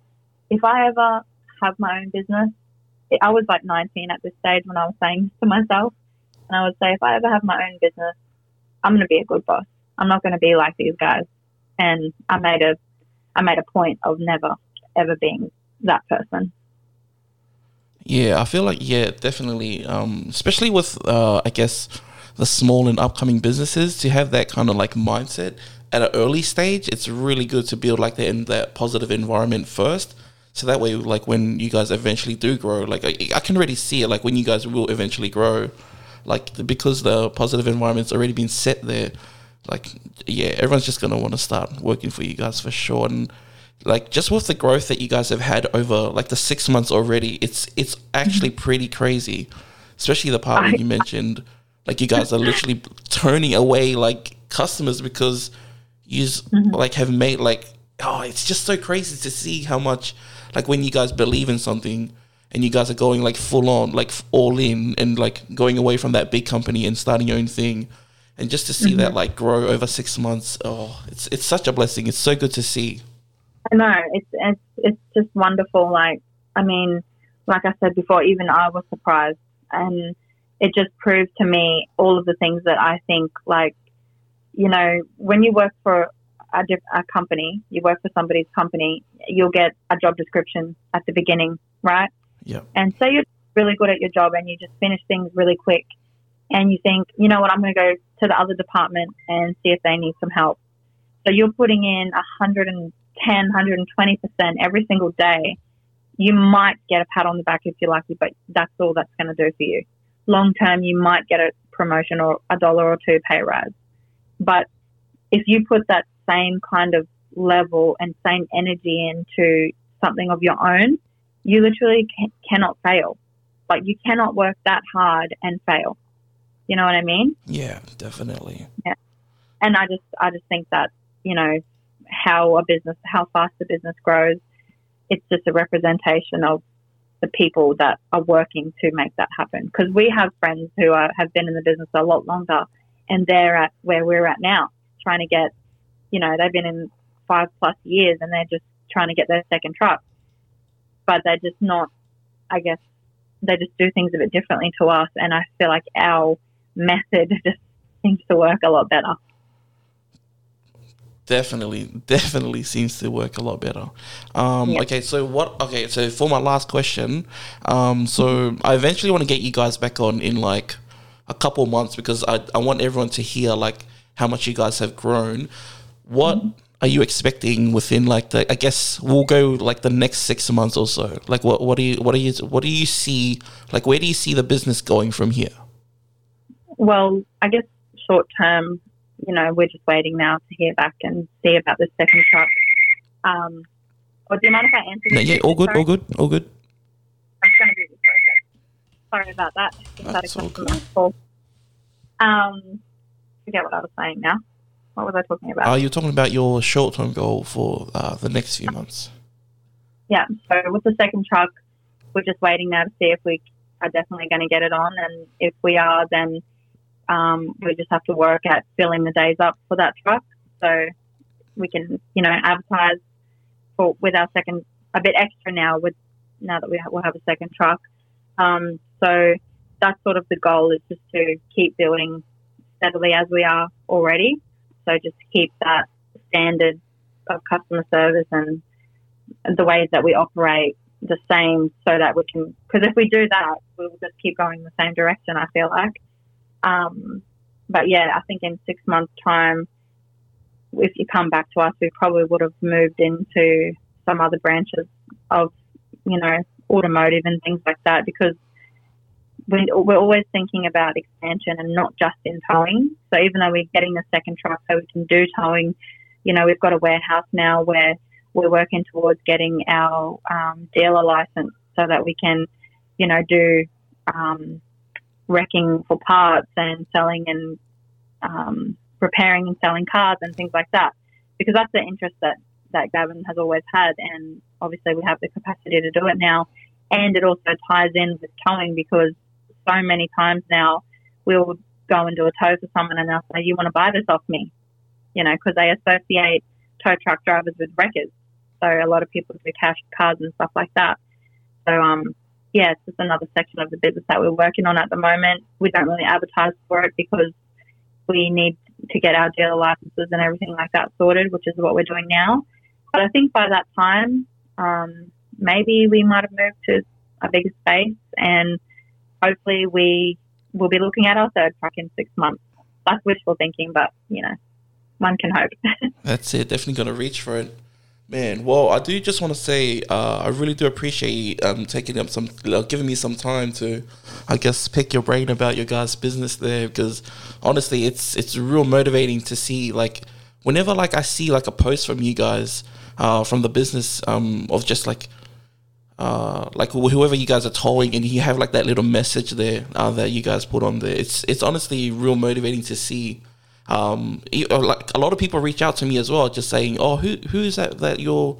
if 0.50 0.62
I 0.64 0.88
ever 0.88 1.24
have 1.62 1.74
my 1.78 1.98
own 1.98 2.10
business, 2.10 2.50
I 3.22 3.30
was 3.30 3.44
like 3.48 3.64
19 3.64 4.10
at 4.10 4.20
this 4.22 4.32
stage 4.40 4.62
when 4.64 4.76
I 4.76 4.86
was 4.86 4.94
saying 5.02 5.30
to 5.42 5.48
myself, 5.48 5.94
and 6.48 6.56
I 6.56 6.64
would 6.64 6.74
say, 6.82 6.92
if 6.92 7.02
I 7.02 7.16
ever 7.16 7.30
have 7.30 7.44
my 7.44 7.54
own 7.54 7.78
business, 7.80 8.14
I'm 8.82 8.92
going 8.92 9.00
to 9.00 9.06
be 9.06 9.18
a 9.18 9.24
good 9.24 9.44
boss. 9.46 9.64
I'm 9.96 10.08
not 10.08 10.22
going 10.22 10.32
to 10.32 10.38
be 10.38 10.56
like 10.56 10.74
these 10.76 10.94
guys. 10.98 11.22
And 11.78 12.12
I 12.28 12.38
made 12.38 12.62
a, 12.62 12.76
I 13.34 13.42
made 13.42 13.58
a 13.58 13.70
point 13.72 13.98
of 14.04 14.18
never 14.18 14.54
ever 14.96 15.16
being 15.16 15.50
that 15.82 16.02
person. 16.08 16.52
Yeah, 18.04 18.40
I 18.40 18.44
feel 18.44 18.62
like 18.62 18.78
yeah, 18.80 19.10
definitely. 19.10 19.84
Um, 19.86 20.26
especially 20.28 20.70
with 20.70 20.98
uh, 21.06 21.40
I 21.44 21.50
guess 21.50 21.88
the 22.36 22.46
small 22.46 22.88
and 22.88 22.98
upcoming 22.98 23.38
businesses 23.38 23.96
to 23.98 24.10
have 24.10 24.30
that 24.32 24.48
kind 24.48 24.68
of 24.68 24.76
like 24.76 24.94
mindset 24.94 25.56
at 25.92 26.02
an 26.02 26.10
early 26.12 26.42
stage. 26.42 26.88
It's 26.88 27.08
really 27.08 27.46
good 27.46 27.66
to 27.68 27.76
build 27.76 27.98
like 27.98 28.16
that 28.16 28.26
in 28.26 28.44
that 28.44 28.74
positive 28.74 29.10
environment 29.10 29.66
first. 29.68 30.14
So 30.54 30.68
that 30.68 30.78
way, 30.78 30.94
like 30.94 31.26
when 31.26 31.58
you 31.58 31.68
guys 31.68 31.90
eventually 31.90 32.36
do 32.36 32.56
grow, 32.56 32.84
like 32.84 33.04
I, 33.04 33.16
I 33.34 33.40
can 33.40 33.56
already 33.56 33.74
see 33.74 34.02
it. 34.02 34.08
Like 34.08 34.22
when 34.22 34.36
you 34.36 34.44
guys 34.44 34.66
will 34.68 34.88
eventually 34.88 35.28
grow, 35.28 35.68
like 36.24 36.64
because 36.64 37.02
the 37.02 37.28
positive 37.30 37.66
environment's 37.66 38.12
already 38.12 38.32
been 38.32 38.48
set 38.48 38.80
there. 38.82 39.10
Like 39.68 39.88
yeah, 40.26 40.54
everyone's 40.56 40.86
just 40.86 41.00
gonna 41.00 41.18
want 41.18 41.32
to 41.32 41.38
start 41.38 41.80
working 41.80 42.10
for 42.10 42.22
you 42.22 42.34
guys 42.34 42.60
for 42.60 42.70
sure. 42.70 43.06
And 43.06 43.32
like 43.84 44.10
just 44.10 44.30
with 44.30 44.46
the 44.46 44.54
growth 44.54 44.86
that 44.86 45.00
you 45.00 45.08
guys 45.08 45.28
have 45.30 45.40
had 45.40 45.66
over 45.74 45.96
like 45.96 46.28
the 46.28 46.36
six 46.36 46.68
months 46.68 46.92
already, 46.92 47.34
it's 47.36 47.66
it's 47.76 47.96
actually 48.14 48.50
pretty 48.66 48.86
crazy. 48.86 49.48
Especially 49.96 50.30
the 50.30 50.38
part 50.38 50.62
where 50.62 50.76
you 50.76 50.84
mentioned 50.84 51.42
like 51.84 52.00
you 52.00 52.06
guys 52.06 52.32
are 52.32 52.38
literally 52.38 52.80
turning 53.08 53.54
away 53.54 53.96
like 53.96 54.36
customers 54.50 55.02
because 55.02 55.50
you 56.04 56.24
mm-hmm. 56.24 56.70
like 56.70 56.94
have 56.94 57.10
made 57.10 57.40
like 57.40 57.64
oh 58.04 58.22
it's 58.22 58.46
just 58.46 58.64
so 58.64 58.76
crazy 58.76 59.20
to 59.20 59.30
see 59.30 59.64
how 59.64 59.78
much 59.80 60.14
like 60.54 60.68
when 60.68 60.82
you 60.82 60.90
guys 60.90 61.12
believe 61.12 61.48
in 61.48 61.58
something 61.58 62.12
and 62.52 62.62
you 62.62 62.70
guys 62.70 62.90
are 62.90 62.94
going 62.94 63.22
like 63.22 63.36
full 63.36 63.68
on 63.68 63.92
like 63.92 64.12
all 64.30 64.58
in 64.58 64.94
and 64.98 65.18
like 65.18 65.42
going 65.54 65.78
away 65.78 65.96
from 65.96 66.12
that 66.12 66.30
big 66.30 66.46
company 66.46 66.86
and 66.86 66.96
starting 66.96 67.28
your 67.28 67.36
own 67.36 67.46
thing 67.46 67.88
and 68.36 68.50
just 68.50 68.66
to 68.66 68.74
see 68.74 68.90
mm-hmm. 68.90 68.98
that 68.98 69.14
like 69.14 69.36
grow 69.36 69.68
over 69.68 69.86
six 69.86 70.18
months 70.18 70.58
oh 70.64 71.02
it's 71.08 71.26
it's 71.28 71.44
such 71.44 71.66
a 71.66 71.72
blessing 71.72 72.06
it's 72.06 72.18
so 72.18 72.34
good 72.34 72.52
to 72.52 72.62
see 72.62 73.00
I 73.72 73.76
know 73.76 73.92
it's 74.12 74.28
it's 74.32 74.60
it's 74.78 75.00
just 75.14 75.28
wonderful. 75.34 75.90
Like 75.90 76.22
I 76.54 76.62
mean, 76.62 77.02
like 77.46 77.62
I 77.64 77.72
said 77.80 77.94
before, 77.94 78.22
even 78.22 78.50
I 78.50 78.68
was 78.70 78.84
surprised, 78.90 79.38
and 79.72 80.14
it 80.60 80.72
just 80.74 80.96
proved 80.98 81.30
to 81.38 81.44
me 81.44 81.88
all 81.96 82.18
of 82.18 82.26
the 82.26 82.34
things 82.38 82.62
that 82.64 82.78
I 82.78 83.00
think. 83.06 83.32
Like 83.46 83.76
you 84.52 84.68
know, 84.68 85.00
when 85.16 85.42
you 85.42 85.52
work 85.52 85.72
for 85.82 86.08
a, 86.54 86.98
a 86.98 87.02
company, 87.12 87.62
you 87.70 87.80
work 87.82 88.00
for 88.02 88.10
somebody's 88.14 88.46
company, 88.54 89.02
you'll 89.28 89.50
get 89.50 89.72
a 89.90 89.96
job 90.00 90.16
description 90.16 90.76
at 90.92 91.02
the 91.06 91.12
beginning, 91.12 91.58
right? 91.82 92.10
Yeah. 92.44 92.60
And 92.74 92.94
say 92.98 93.10
you're 93.12 93.24
really 93.54 93.74
good 93.76 93.90
at 93.90 94.00
your 94.00 94.10
job 94.10 94.32
and 94.34 94.48
you 94.48 94.56
just 94.58 94.72
finish 94.80 95.00
things 95.08 95.30
really 95.34 95.56
quick, 95.56 95.86
and 96.50 96.70
you 96.70 96.78
think, 96.82 97.08
you 97.16 97.28
know 97.28 97.40
what, 97.40 97.50
I'm 97.50 97.60
going 97.60 97.74
to 97.74 97.80
go 97.80 97.94
to 98.20 98.28
the 98.28 98.38
other 98.38 98.54
department 98.54 99.10
and 99.28 99.56
see 99.62 99.70
if 99.70 99.80
they 99.82 99.96
need 99.96 100.14
some 100.20 100.30
help. 100.30 100.58
So 101.26 101.32
you're 101.32 101.52
putting 101.52 101.84
in 101.84 102.10
a 102.14 102.22
hundred 102.38 102.68
and 102.68 102.92
10, 103.26 103.50
120% 103.54 104.18
every 104.60 104.84
single 104.86 105.10
day, 105.18 105.56
you 106.16 106.32
might 106.32 106.76
get 106.88 107.00
a 107.00 107.06
pat 107.14 107.26
on 107.26 107.38
the 107.38 107.42
back 107.42 107.62
if 107.64 107.74
you're 107.80 107.90
lucky, 107.90 108.16
but 108.18 108.30
that's 108.48 108.70
all 108.78 108.92
that's 108.94 109.10
going 109.18 109.34
to 109.34 109.42
do 109.42 109.50
for 109.56 109.62
you. 109.62 109.84
Long 110.26 110.52
term, 110.54 110.82
you 110.82 111.00
might 111.00 111.26
get 111.28 111.40
a 111.40 111.50
promotion 111.72 112.20
or 112.20 112.38
a 112.50 112.56
dollar 112.56 112.84
or 112.84 112.98
two 113.06 113.18
pay 113.28 113.42
rise. 113.42 113.72
But 114.38 114.66
if 115.30 115.42
you 115.46 115.64
put 115.66 115.82
that 115.88 116.04
same 116.28 116.60
kind 116.60 116.94
of 116.94 117.06
level 117.36 117.96
and 118.00 118.14
same 118.26 118.46
energy 118.54 119.08
into 119.08 119.72
something 120.04 120.30
of 120.30 120.42
your 120.42 120.56
own, 120.60 120.98
you 121.42 121.60
literally 121.60 122.06
cannot 122.48 122.78
fail. 122.82 123.18
Like 123.68 123.82
you 123.84 123.96
cannot 124.04 124.34
work 124.34 124.56
that 124.64 124.82
hard 124.94 125.34
and 125.42 125.60
fail. 125.66 125.96
You 126.66 126.76
know 126.76 126.84
what 126.84 126.94
I 126.94 127.02
mean? 127.02 127.36
Yeah, 127.46 127.80
definitely. 127.98 128.66
Yeah. 128.84 128.94
And 129.60 129.76
I 129.76 129.86
just, 129.86 130.02
I 130.18 130.30
just 130.30 130.44
think 130.48 130.68
that, 130.70 130.90
you 131.22 131.34
know, 131.34 131.60
how 132.06 132.56
a 132.58 132.62
business, 132.66 132.96
how 133.04 133.26
fast 133.32 133.54
a 133.60 133.64
business 133.66 133.96
grows. 134.02 134.36
It's 135.10 135.24
just 135.30 135.46
a 135.46 135.52
representation 135.52 136.44
of 136.44 136.62
the 137.20 137.28
people 137.28 137.74
that 137.76 137.98
are 138.12 138.22
working 138.22 138.72
to 138.80 138.90
make 138.92 139.14
that 139.16 139.28
happen. 139.36 139.66
Because 139.66 139.92
we 139.92 140.12
have 140.14 140.30
friends 140.40 140.70
who 140.76 140.92
are, 140.92 141.10
have 141.16 141.32
been 141.32 141.48
in 141.48 141.54
the 141.54 141.62
business 141.64 141.88
a 141.94 142.02
lot 142.02 142.26
longer 142.26 142.64
and 143.08 143.26
they're 143.26 143.56
at 143.56 143.72
where 143.82 144.04
we're 144.04 144.26
at 144.26 144.40
now, 144.40 144.68
trying 145.02 145.20
to 145.20 145.26
get, 145.26 145.50
you 146.10 146.20
know, 146.20 146.34
they've 146.38 146.52
been 146.52 146.66
in 146.66 146.90
five 147.26 147.48
plus 147.58 147.76
years 147.84 148.18
and 148.20 148.32
they're 148.32 148.44
just 148.50 148.64
trying 148.90 149.08
to 149.08 149.14
get 149.14 149.28
their 149.28 149.42
second 149.52 149.74
truck. 149.74 150.02
But 151.06 151.22
they're 151.24 151.38
just 151.38 151.60
not, 151.60 151.90
I 152.50 152.60
guess, 152.60 152.78
they 153.42 153.56
just 153.56 153.76
do 153.78 153.90
things 153.92 154.12
a 154.14 154.18
bit 154.18 154.32
differently 154.32 154.72
to 154.80 154.88
us. 154.88 155.08
And 155.16 155.34
I 155.34 155.42
feel 155.58 155.68
like 155.68 155.84
our 155.96 156.38
method 156.74 157.32
just 157.46 157.58
seems 158.02 158.20
to 158.30 158.36
work 158.36 158.60
a 158.64 158.70
lot 158.70 158.88
better 158.88 159.14
definitely 161.26 161.84
definitely 162.06 162.62
seems 162.62 162.98
to 162.98 163.10
work 163.10 163.38
a 163.38 163.42
lot 163.42 163.60
better 163.60 163.90
um 164.34 164.70
yeah. 164.70 164.80
okay 164.80 165.00
so 165.00 165.24
what 165.24 165.60
okay 165.60 165.86
so 165.88 166.10
for 166.10 166.28
my 166.28 166.38
last 166.38 166.68
question 166.68 167.26
um 167.66 168.06
so 168.06 168.56
i 168.62 168.74
eventually 168.74 169.10
want 169.10 169.22
to 169.22 169.26
get 169.26 169.40
you 169.40 169.50
guys 169.50 169.76
back 169.76 170.00
on 170.00 170.20
in 170.20 170.36
like 170.36 170.76
a 171.28 171.34
couple 171.34 171.64
months 171.66 171.96
because 171.96 172.24
i, 172.28 172.40
I 172.54 172.58
want 172.58 172.80
everyone 172.80 173.08
to 173.10 173.22
hear 173.22 173.54
like 173.54 173.86
how 174.16 174.28
much 174.28 174.46
you 174.46 174.54
guys 174.54 174.78
have 174.78 174.94
grown 174.94 175.48
what 176.04 176.42
are 176.80 176.88
you 176.88 177.02
expecting 177.02 177.72
within 177.72 178.04
like 178.06 178.30
the 178.30 178.50
i 178.50 178.54
guess 178.54 179.00
we'll 179.00 179.24
go 179.24 179.50
like 179.52 179.82
the 179.82 179.90
next 179.90 180.18
six 180.18 180.50
months 180.50 180.76
or 180.76 180.86
so 180.86 181.18
like 181.28 181.42
what 181.44 181.60
what 181.60 181.76
do 181.76 181.82
you 181.82 181.96
what 181.96 182.14
do 182.14 182.20
you 182.20 182.32
what 182.46 182.62
do 182.62 182.68
you 182.68 182.86
see 182.86 183.40
like 183.72 183.86
where 183.86 183.98
do 183.98 184.06
you 184.06 184.14
see 184.14 184.34
the 184.34 184.42
business 184.42 184.80
going 184.80 185.10
from 185.10 185.30
here 185.30 185.54
well 186.76 187.22
i 187.40 187.48
guess 187.48 187.64
short 188.06 188.26
term 188.40 188.80
you 189.26 189.34
know, 189.34 189.52
we're 189.52 189.68
just 189.68 189.86
waiting 189.86 190.16
now 190.16 190.36
to 190.36 190.54
hear 190.56 190.74
back 190.74 190.94
and 191.02 191.28
see 191.42 191.56
about 191.56 191.78
the 191.78 191.88
second 191.98 192.24
truck. 192.30 192.48
Um, 193.24 193.62
or 194.30 194.36
do 194.36 194.48
you 194.48 194.52
mind 194.52 194.66
if 194.66 194.74
I 194.74 194.90
answer? 194.90 195.08
No, 195.12 195.20
yeah, 195.20 195.38
all 195.42 195.54
good, 195.54 195.68
Sorry. 195.68 195.78
all 195.78 195.84
good, 195.84 196.04
all 196.18 196.28
good. 196.28 196.48
I'm 197.42 197.50
going 197.58 197.70
to 197.70 197.74
be 197.74 197.86
Sorry 199.10 199.30
about 199.30 199.54
that. 199.54 199.74
That's 200.02 200.36
all 200.36 200.48
good. 200.48 200.68
Call. 200.94 201.14
Um, 202.20 202.80
forget 203.44 203.64
what 203.64 203.74
I 203.74 203.80
was 203.80 203.90
saying 203.98 204.20
now. 204.20 204.38
What 204.94 205.06
was 205.06 205.14
I 205.16 205.22
talking 205.22 205.50
about? 205.50 205.66
Oh, 205.66 205.74
you're 205.74 205.90
talking 205.90 206.10
about 206.10 206.32
your 206.32 206.62
short-term 206.62 207.12
goal 207.12 207.44
for 207.44 207.88
uh, 207.94 208.14
the 208.14 208.28
next 208.28 208.58
few 208.58 208.70
months. 208.70 209.10
Yeah. 210.08 210.26
So 210.50 210.62
with 210.66 210.84
the 210.84 210.94
second 211.00 211.26
truck, 211.26 211.50
we're 212.14 212.22
just 212.22 212.40
waiting 212.40 212.70
now 212.70 212.84
to 212.84 212.90
see 212.98 213.06
if 213.06 213.20
we 213.24 213.42
are 213.80 213.88
definitely 213.88 214.28
going 214.28 214.42
to 214.42 214.48
get 214.48 214.62
it 214.62 214.72
on, 214.72 214.92
and 214.96 215.26
if 215.40 215.54
we 215.62 215.76
are, 215.76 216.06
then 216.10 216.40
um, 217.08 217.54
we 217.60 217.74
just 217.74 217.90
have 217.90 218.04
to 218.04 218.14
work 218.14 218.42
at 218.46 218.64
filling 218.76 219.04
the 219.04 219.12
days 219.12 219.36
up 219.40 219.58
for 219.68 219.76
that 219.76 219.94
truck. 220.02 220.24
So 220.62 220.86
we 221.56 221.68
can, 221.68 222.00
you 222.14 222.22
know, 222.22 222.30
advertise 222.30 222.98
for 223.76 223.96
with 224.00 224.14
our 224.16 224.28
second 224.32 224.64
a 224.94 225.00
bit 225.00 225.14
extra 225.16 225.52
now 225.52 225.78
with 225.78 225.94
now 226.40 226.60
that 226.60 226.70
we 226.70 226.80
will 226.90 227.02
have 227.02 227.16
a 227.16 227.20
second 227.28 227.50
truck. 227.52 227.80
Um, 228.38 228.78
so 229.02 229.34
that's 229.80 230.02
sort 230.02 230.16
of 230.16 230.26
the 230.30 230.36
goal 230.36 230.70
is 230.70 230.80
just 230.88 231.00
to 231.14 231.36
keep 231.54 231.76
building 231.76 232.22
steadily 232.76 233.12
as 233.12 233.26
we 233.30 233.44
are 233.44 233.68
already. 233.88 234.40
So 234.86 234.94
just 235.02 235.16
keep 235.32 235.52
that 235.60 235.84
standard 236.28 236.80
of 237.28 237.40
customer 237.48 237.84
service 237.92 238.26
and 238.30 238.62
the 239.56 239.64
ways 239.64 239.88
that 239.92 240.04
we 240.04 240.14
operate 240.14 240.76
the 241.02 241.18
same 241.30 241.70
so 241.86 241.98
that 241.98 242.16
we 242.16 242.22
can, 242.32 242.54
because 242.66 242.86
if 242.86 242.94
we 242.96 243.08
do 243.08 243.28
that, 243.28 243.56
we'll 243.76 243.90
just 243.90 244.14
keep 244.22 244.36
going 244.36 244.62
the 244.62 244.70
same 244.80 244.94
direction, 244.94 245.36
I 245.36 245.46
feel 245.52 245.68
like. 245.68 245.92
Um, 246.62 247.22
but 247.68 247.88
yeah, 247.88 248.08
I 248.14 248.20
think 248.26 248.42
in 248.42 248.58
six 248.66 248.82
months' 248.86 249.12
time, 249.22 249.66
if 250.78 250.92
you 250.96 251.06
come 251.06 251.30
back 251.30 251.46
to 251.52 251.60
us, 251.60 251.72
we 251.80 251.90
probably 251.94 252.24
would 252.24 252.40
have 252.40 252.54
moved 252.60 252.98
into 252.98 253.72
some 254.06 254.20
other 254.20 254.38
branches 254.38 254.86
of, 255.30 255.52
you 256.06 256.18
know, 256.18 256.38
automotive 256.70 257.22
and 257.24 257.40
things 257.42 257.60
like 257.66 257.76
that 257.84 258.04
because 258.04 258.34
we're 259.46 259.98
always 259.98 260.24
thinking 260.32 260.66
about 260.66 260.96
expansion 260.96 261.56
and 261.58 261.74
not 261.74 261.94
just 261.98 262.16
in 262.24 262.40
towing. 262.50 262.96
So 263.12 263.20
even 263.20 263.40
though 263.40 263.50
we're 263.50 263.64
getting 263.74 263.94
a 263.96 264.02
second 264.14 264.38
truck 264.38 264.60
so 264.70 264.76
we 264.76 264.86
can 264.92 265.04
do 265.04 265.26
towing, 265.38 265.74
you 266.22 266.32
know, 266.32 266.46
we've 266.46 266.60
got 266.60 266.72
a 266.72 266.78
warehouse 266.78 267.26
now 267.32 267.62
where 267.62 267.94
we're 268.32 268.50
working 268.50 268.84
towards 268.92 269.20
getting 269.26 269.64
our 269.68 270.18
um, 270.30 270.68
dealer 270.74 271.04
license 271.04 271.52
so 271.76 271.84
that 271.86 272.04
we 272.04 272.14
can, 272.14 272.46
you 272.98 273.06
know, 273.06 273.20
do 273.28 273.64
um, 274.12 274.60
wrecking 275.28 275.84
for 275.86 275.98
parts 276.06 276.50
and 276.56 276.86
selling 276.94 277.24
and 277.26 277.58
um, 278.22 278.76
repairing 279.00 279.46
and 279.48 279.56
selling 279.62 279.86
cars 279.86 280.18
and 280.22 280.34
things 280.34 280.50
like 280.54 280.70
that. 280.72 280.92
Because 281.38 281.54
that's 281.54 281.72
the 281.72 281.80
interest 281.80 282.14
that, 282.22 282.36
that 282.72 282.92
Gavin 282.92 283.22
has 283.26 283.36
always 283.38 283.62
had. 283.72 283.92
And 283.98 284.40
obviously, 284.60 284.94
we 284.94 285.02
have 285.06 285.18
the 285.20 285.28
capacity 285.28 285.80
to 285.80 285.90
do 285.90 286.06
it 286.06 286.16
now. 286.16 286.48
And 286.90 287.16
it 287.16 287.24
also 287.24 287.40
ties 287.70 287.90
in 287.94 288.18
with 288.20 288.30
towing 288.46 288.74
because 288.74 289.14
so 289.68 289.82
many 289.82 290.08
times 290.18 290.42
now 290.50 290.82
we'll 291.24 291.54
go 291.88 292.06
and 292.06 292.16
do 292.16 292.26
a 292.26 292.32
tow 292.42 292.56
for 292.60 292.68
someone 292.76 292.98
and 292.98 293.08
they'll 293.08 293.24
say, 293.34 293.42
You 293.42 293.56
want 293.56 293.66
to 293.66 293.72
buy 293.72 293.90
this 293.92 294.04
off 294.08 294.22
me? 294.28 294.52
You 295.14 295.24
know, 295.24 295.32
because 295.34 295.54
they 295.56 295.70
associate 295.70 296.44
tow 296.84 296.94
truck 297.02 297.24
drivers 297.24 297.54
with 297.58 297.70
wreckers. 297.76 298.10
So 298.62 298.68
a 298.68 298.88
lot 298.88 299.02
of 299.02 299.10
people 299.10 299.36
do 299.44 299.52
cash 299.60 299.76
cars 299.96 300.16
and 300.20 300.32
stuff 300.34 300.50
like 300.54 300.70
that. 300.74 300.98
So 301.66 301.74
um, 301.74 302.14
yeah, 302.52 302.72
it's 302.72 302.80
just 302.86 302.98
another 302.98 303.26
section 303.36 303.58
of 303.58 303.70
the 303.70 303.78
business 303.78 304.04
that 304.08 304.20
we're 304.20 304.32
working 304.32 304.66
on 304.66 304.78
at 304.78 304.90
the 304.90 304.96
moment. 304.96 305.44
We 305.58 305.70
don't 305.70 305.86
really 305.86 306.04
advertise 306.04 306.52
for 306.68 306.82
it 306.82 306.94
because 306.96 307.32
we 308.08 308.30
need 308.30 308.56
to 308.90 309.00
get 309.00 309.14
our 309.14 309.30
dealer 309.36 309.56
licenses 309.56 310.08
and 310.10 310.20
everything 310.20 310.52
like 310.56 310.70
that 310.72 310.92
sorted, 310.98 311.32
which 311.32 311.44
is 311.46 311.54
what 311.56 311.74
we're 311.74 311.84
doing 311.84 312.06
now. 312.08 312.42
But 312.92 313.02
I 313.02 313.08
think 313.08 313.32
by 313.32 313.48
that 313.48 313.66
time, 313.78 314.26
um, 314.56 315.10
maybe 315.38 315.88
we 315.90 316.04
might 316.04 316.22
have 316.22 316.30
moved 316.30 316.56
to 316.68 316.82
a 317.22 317.30
bigger 317.30 317.50
space 317.66 317.96
and 318.16 318.60
hopefully 319.24 319.66
we 319.66 320.18
will 320.52 320.68
be 320.68 320.78
looking 320.78 321.06
at 321.06 321.16
our 321.16 321.30
third 321.30 321.54
truck 321.60 321.72
in 321.76 321.90
six 321.96 322.10
months. 322.16 322.42
That's 322.86 323.04
wishful 323.04 323.34
thinking, 323.36 323.72
but 323.72 323.90
you 324.08 324.22
know, 324.22 324.34
one 324.98 325.16
can 325.16 325.30
hope. 325.30 325.50
That's 326.02 326.34
it. 326.34 326.48
Definitely 326.48 326.74
going 326.74 326.86
to 326.86 326.92
reach 326.92 327.22
for 327.22 327.38
it. 327.38 327.54
Man, 328.06 328.44
well, 328.44 328.68
I 328.68 328.80
do 328.80 329.00
just 329.00 329.22
want 329.22 329.32
to 329.32 329.38
say 329.38 329.82
uh, 329.88 330.18
I 330.18 330.28
really 330.28 330.52
do 330.52 330.66
appreciate 330.66 331.42
um, 331.42 331.64
taking 331.64 331.98
up 331.98 332.10
some, 332.10 332.28
uh, 332.44 332.60
giving 332.60 332.86
me 332.86 332.94
some 332.94 333.14
time 333.14 333.50
to, 333.52 333.82
I 334.28 334.36
guess, 334.36 334.68
pick 334.68 334.92
your 334.92 335.02
brain 335.02 335.30
about 335.30 335.56
your 335.56 335.64
guys' 335.64 335.96
business 335.96 336.36
there 336.36 336.68
because 336.68 337.02
honestly, 337.42 337.86
it's 337.86 338.14
it's 338.14 338.36
real 338.36 338.64
motivating 338.64 339.22
to 339.22 339.34
see 339.34 339.72
like 339.72 340.02
whenever 340.42 340.74
like 340.74 340.94
I 340.94 341.00
see 341.00 341.30
like 341.30 341.46
a 341.46 341.50
post 341.50 341.86
from 341.86 342.02
you 342.02 342.14
guys 342.14 342.62
uh, 342.98 343.24
from 343.24 343.40
the 343.40 343.48
business 343.48 344.02
um, 344.06 344.48
of 344.50 344.66
just 344.66 344.86
like 344.86 345.08
uh, 345.98 346.48
like 346.54 346.72
whoever 346.72 347.14
you 347.14 347.26
guys 347.26 347.46
are 347.46 347.50
towing, 347.50 347.94
and 347.94 348.04
you 348.04 348.20
have 348.20 348.38
like 348.38 348.52
that 348.52 348.66
little 348.66 348.84
message 348.84 349.32
there 349.32 349.64
uh, 349.76 349.90
that 349.92 350.10
you 350.10 350.22
guys 350.22 350.44
put 350.44 350.62
on 350.62 350.80
there. 350.80 350.94
It's 350.94 351.24
it's 351.24 351.42
honestly 351.42 351.90
real 351.90 352.16
motivating 352.16 352.62
to 352.62 352.76
see. 352.76 353.22
Um, 353.66 354.22
uh, 354.50 354.58
like 354.58 354.90
a 354.94 354.98
lot 354.98 355.12
of 355.12 355.18
people 355.18 355.40
reach 355.40 355.62
out 355.62 355.76
to 355.76 355.86
me 355.86 355.96
as 355.96 356.10
well, 356.10 356.28
just 356.28 356.48
saying, 356.50 356.78
"Oh, 356.80 356.96
who 356.96 357.16
who 357.28 357.38
is 357.38 357.56
that 357.56 357.78
that 357.78 358.00
you're 358.00 358.36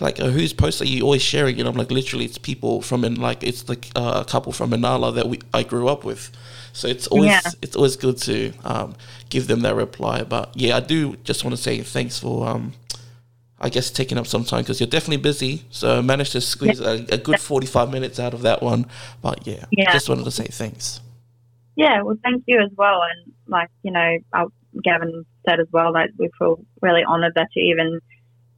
like 0.00 0.20
uh, 0.20 0.28
whose 0.28 0.52
post 0.52 0.80
are 0.80 0.86
you 0.86 1.02
always 1.02 1.22
sharing?" 1.22 1.58
And 1.58 1.68
I'm 1.68 1.74
like, 1.74 1.90
literally, 1.90 2.24
it's 2.24 2.38
people 2.38 2.80
from 2.80 3.04
in 3.04 3.16
like 3.16 3.42
it's 3.42 3.68
like 3.68 3.90
uh, 3.96 4.22
a 4.24 4.30
couple 4.30 4.52
from 4.52 4.70
Inala 4.70 5.14
that 5.14 5.28
we 5.28 5.40
I 5.52 5.64
grew 5.64 5.88
up 5.88 6.04
with. 6.04 6.30
So 6.72 6.88
it's 6.88 7.06
always 7.08 7.30
yeah. 7.30 7.40
it's 7.60 7.76
always 7.76 7.96
good 7.96 8.16
to 8.18 8.52
um, 8.64 8.94
give 9.28 9.48
them 9.48 9.60
that 9.60 9.74
reply. 9.74 10.22
But 10.22 10.56
yeah, 10.56 10.76
I 10.76 10.80
do 10.80 11.16
just 11.24 11.44
want 11.44 11.56
to 11.56 11.62
say 11.62 11.80
thanks 11.82 12.18
for 12.18 12.48
um, 12.48 12.72
I 13.62 13.68
guess 13.68 13.90
taking 13.90 14.18
up 14.18 14.26
some 14.26 14.44
time 14.44 14.62
because 14.62 14.80
you're 14.80 14.88
definitely 14.88 15.22
busy. 15.22 15.62
So 15.70 15.98
I 15.98 16.00
managed 16.00 16.32
to 16.32 16.40
squeeze 16.40 16.80
a, 16.80 17.06
a, 17.10 17.16
good 17.16 17.40
45 17.40 17.90
minutes 17.90 18.18
out 18.18 18.34
of 18.34 18.42
that 18.42 18.60
one. 18.62 18.86
But 19.22 19.46
yeah, 19.46 19.64
yeah, 19.70 19.92
just 19.92 20.08
wanted 20.08 20.24
to 20.24 20.32
say 20.32 20.46
thanks. 20.46 21.00
Yeah, 21.76 22.02
well, 22.02 22.16
thank 22.22 22.42
you 22.46 22.60
as 22.60 22.70
well. 22.76 23.00
And 23.02 23.32
like, 23.46 23.68
you 23.82 23.92
know, 23.92 24.18
uh, 24.32 24.46
Gavin 24.82 25.24
said 25.48 25.60
as 25.60 25.68
well 25.70 25.92
that 25.92 26.10
we 26.18 26.28
feel 26.38 26.64
really 26.80 27.04
honoured 27.04 27.34
that 27.36 27.48
you 27.54 27.72
even, 27.72 28.00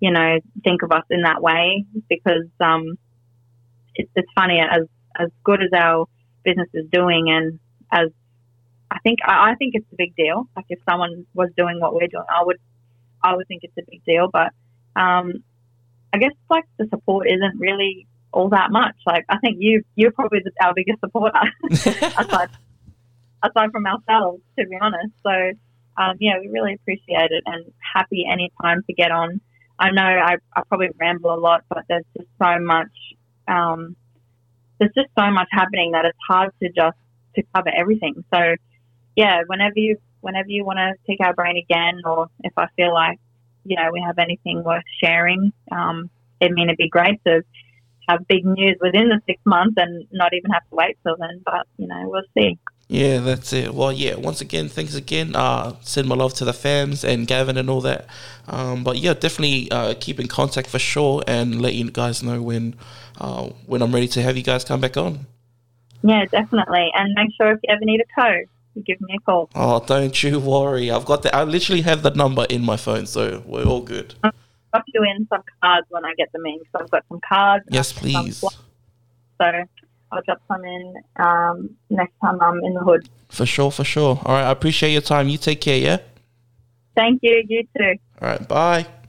you 0.01 0.11
know, 0.11 0.39
think 0.65 0.83
of 0.83 0.91
us 0.91 1.05
in 1.11 1.23
that 1.23 1.43
way 1.43 1.85
because 2.09 2.49
um, 2.61 2.97
it's, 3.95 4.11
it's 4.17 4.31
funny 4.35 4.61
as 4.61 4.83
as 5.17 5.29
good 5.45 5.63
as 5.63 5.71
our 5.77 6.07
business 6.45 6.69
is 6.75 6.87
doing 6.91 7.27
and 7.29 7.61
as 7.93 8.11
I 8.91 8.99
think 9.01 9.19
I 9.25 9.55
think 9.57 9.75
it's 9.75 9.87
a 9.93 9.97
big 9.97 10.15
deal. 10.17 10.49
Like 10.57 10.67
if 10.69 10.79
someone 10.89 11.27
was 11.35 11.51
doing 11.57 11.81
what 11.81 11.95
we're 11.95 12.07
doing, 12.07 12.25
I 12.29 12.45
would 12.45 12.59
I 13.23 13.35
would 13.35 13.47
think 13.49 13.65
it's 13.65 13.77
a 13.79 13.91
big 13.91 14.05
deal. 14.05 14.29
But 14.33 14.53
um, 14.97 15.43
I 16.13 16.19
guess 16.19 16.33
like 16.49 16.65
the 16.79 16.87
support 16.89 17.27
isn't 17.29 17.59
really 17.59 18.07
all 18.33 18.49
that 18.51 18.71
much. 18.71 18.97
Like 19.07 19.25
I 19.29 19.39
think 19.39 19.59
you 19.61 19.83
you're 19.95 20.13
probably 20.13 20.41
the, 20.45 20.53
our 20.65 20.75
biggest 20.75 21.01
supporter 21.01 21.41
aside 21.71 22.51
aside 23.43 23.71
from 23.73 23.87
ourselves, 23.87 24.43
to 24.59 24.67
be 24.67 24.77
honest. 24.81 25.13
So 25.23 25.53
um, 25.97 26.17
yeah, 26.21 26.39
we 26.41 26.49
really 26.49 26.75
appreciate 26.75 27.31
it 27.31 27.43
and 27.47 27.65
happy 27.95 28.25
anytime 28.31 28.83
to 28.87 28.93
get 28.95 29.11
on. 29.11 29.41
I 29.79 29.91
know 29.91 30.03
I, 30.03 30.37
I 30.55 30.63
probably 30.69 30.91
ramble 31.01 31.35
a 31.35 31.39
lot, 31.39 31.65
but 31.69 31.85
there's 31.89 32.05
just 32.17 32.29
so 32.41 32.59
much 32.61 32.91
um, 33.49 33.97
there's 34.79 34.93
just 34.95 35.09
so 35.19 35.31
much 35.31 35.49
happening 35.51 35.93
that 35.93 36.05
it's 36.05 36.19
hard 36.29 36.51
to 36.63 36.69
just 36.69 36.97
to 37.37 37.43
cover 37.55 37.71
everything. 37.77 38.25
So 38.33 38.55
yeah, 39.17 39.43
whenever 39.47 39.75
you 39.77 39.97
whenever 40.21 40.49
you 40.49 40.65
want 40.65 40.79
to 40.79 40.93
pick 41.07 41.21
our 41.21 41.35
brain 41.35 41.57
again, 41.57 42.01
or 42.05 42.29
if 42.43 42.53
I 42.57 42.67
feel 42.77 42.93
like 42.93 43.19
you 43.65 43.77
know 43.77 43.91
we 43.93 44.03
have 44.07 44.19
anything 44.19 44.63
worth 44.63 44.85
sharing. 45.03 45.53
Um, 45.71 46.11
I 46.43 46.49
mean, 46.49 46.69
it'd 46.69 46.77
be 46.77 46.89
great 46.89 47.23
to 47.27 47.43
have 48.09 48.27
big 48.29 48.45
news 48.45 48.77
within 48.81 49.09
the 49.09 49.21
six 49.27 49.41
months 49.47 49.75
and 49.77 50.07
not 50.13 50.35
even 50.35 50.51
have 50.51 50.69
to 50.69 50.75
wait 50.75 50.99
till 51.03 51.17
then. 51.17 51.43
But 51.45 51.67
you 51.79 51.87
know, 51.87 52.03
we'll 52.07 52.23
see. 52.37 52.59
Yeah, 52.89 53.21
that's 53.21 53.53
it. 53.53 53.75
Well, 53.75 53.93
yeah. 53.93 54.17
Once 54.17 54.41
again, 54.41 54.69
thanks 54.69 54.95
again. 54.95 55.35
Uh, 55.35 55.77
send 55.81 56.07
my 56.07 56.15
love 56.15 56.35
to 56.35 56.45
the 56.45 56.53
fans 56.53 57.03
and 57.03 57.27
Gavin 57.27 57.57
and 57.57 57.71
all 57.71 57.81
that. 57.81 58.07
Um, 58.47 58.85
but 58.85 58.99
yeah, 58.99 59.15
definitely 59.15 59.71
uh, 59.71 59.95
keep 59.99 60.21
in 60.21 60.29
contact 60.29 60.69
for 60.69 60.79
sure 60.79 61.23
and 61.27 61.63
let 61.63 61.75
you 61.75 61.91
guys 61.91 62.23
know 62.23 62.43
when 62.43 62.77
uh, 63.19 63.45
when 63.67 63.81
I'm 63.81 63.93
ready 63.93 64.09
to 64.09 64.23
have 64.23 64.37
you 64.37 64.43
guys 64.43 64.65
come 64.65 64.81
back 64.81 64.97
on. 64.97 65.27
Yeah, 66.03 66.27
definitely. 66.27 66.91
And 66.95 67.15
make 67.15 67.31
sure 67.41 67.53
if 67.53 67.61
you 67.63 67.73
ever 67.73 67.85
need 67.85 68.03
a 68.03 68.21
code, 68.21 68.49
give 68.83 69.01
me 69.01 69.17
a 69.17 69.21
call. 69.21 69.51
Oh, 69.55 69.83
don't 69.85 70.23
you 70.23 70.41
worry. 70.41 70.91
I've 70.91 71.05
got 71.05 71.23
the. 71.23 71.35
I 71.35 71.45
literally 71.45 71.83
have 71.83 72.03
the 72.03 72.11
number 72.11 72.47
in 72.49 72.65
my 72.65 72.77
phone, 72.77 73.07
so 73.07 73.43
we're 73.47 73.65
all 73.65 73.81
good. 73.81 74.15
I'll 74.23 74.33
drop 74.73 74.85
you 74.93 75.03
in 75.05 75.27
some 75.29 75.43
cards 75.63 75.87
when 75.91 76.05
I 76.05 76.15
get 76.17 76.33
them 76.33 76.47
in. 76.47 76.59
So 76.73 76.83
I've 76.83 76.91
got 76.91 77.05
some 77.09 77.21
cards. 77.27 77.65
Yes, 77.71 77.93
please. 77.93 78.41
So 78.41 78.49
I'll 80.13 80.23
drop 80.23 80.41
some 80.49 80.65
in 80.65 80.95
um, 81.17 81.71
next 81.91 82.15
time 82.21 82.41
I'm 82.41 82.59
in 82.65 82.75
the 82.75 82.81
hood. 82.81 83.09
For 83.29 83.47
sure, 83.47 83.71
for 83.71 83.85
sure. 83.85 84.21
All 84.25 84.35
right, 84.35 84.45
I 84.45 84.51
appreciate 84.51 84.93
your 84.93 85.03
time. 85.03 85.29
You 85.29 85.39
take 85.39 85.61
care, 85.61 85.79
yeah? 85.79 85.99
Thank 86.95 87.21
you. 87.23 87.43
You 87.49 87.65
too. 87.77 87.95
All 88.23 88.29
right, 88.29 88.49
bye. 88.49 88.87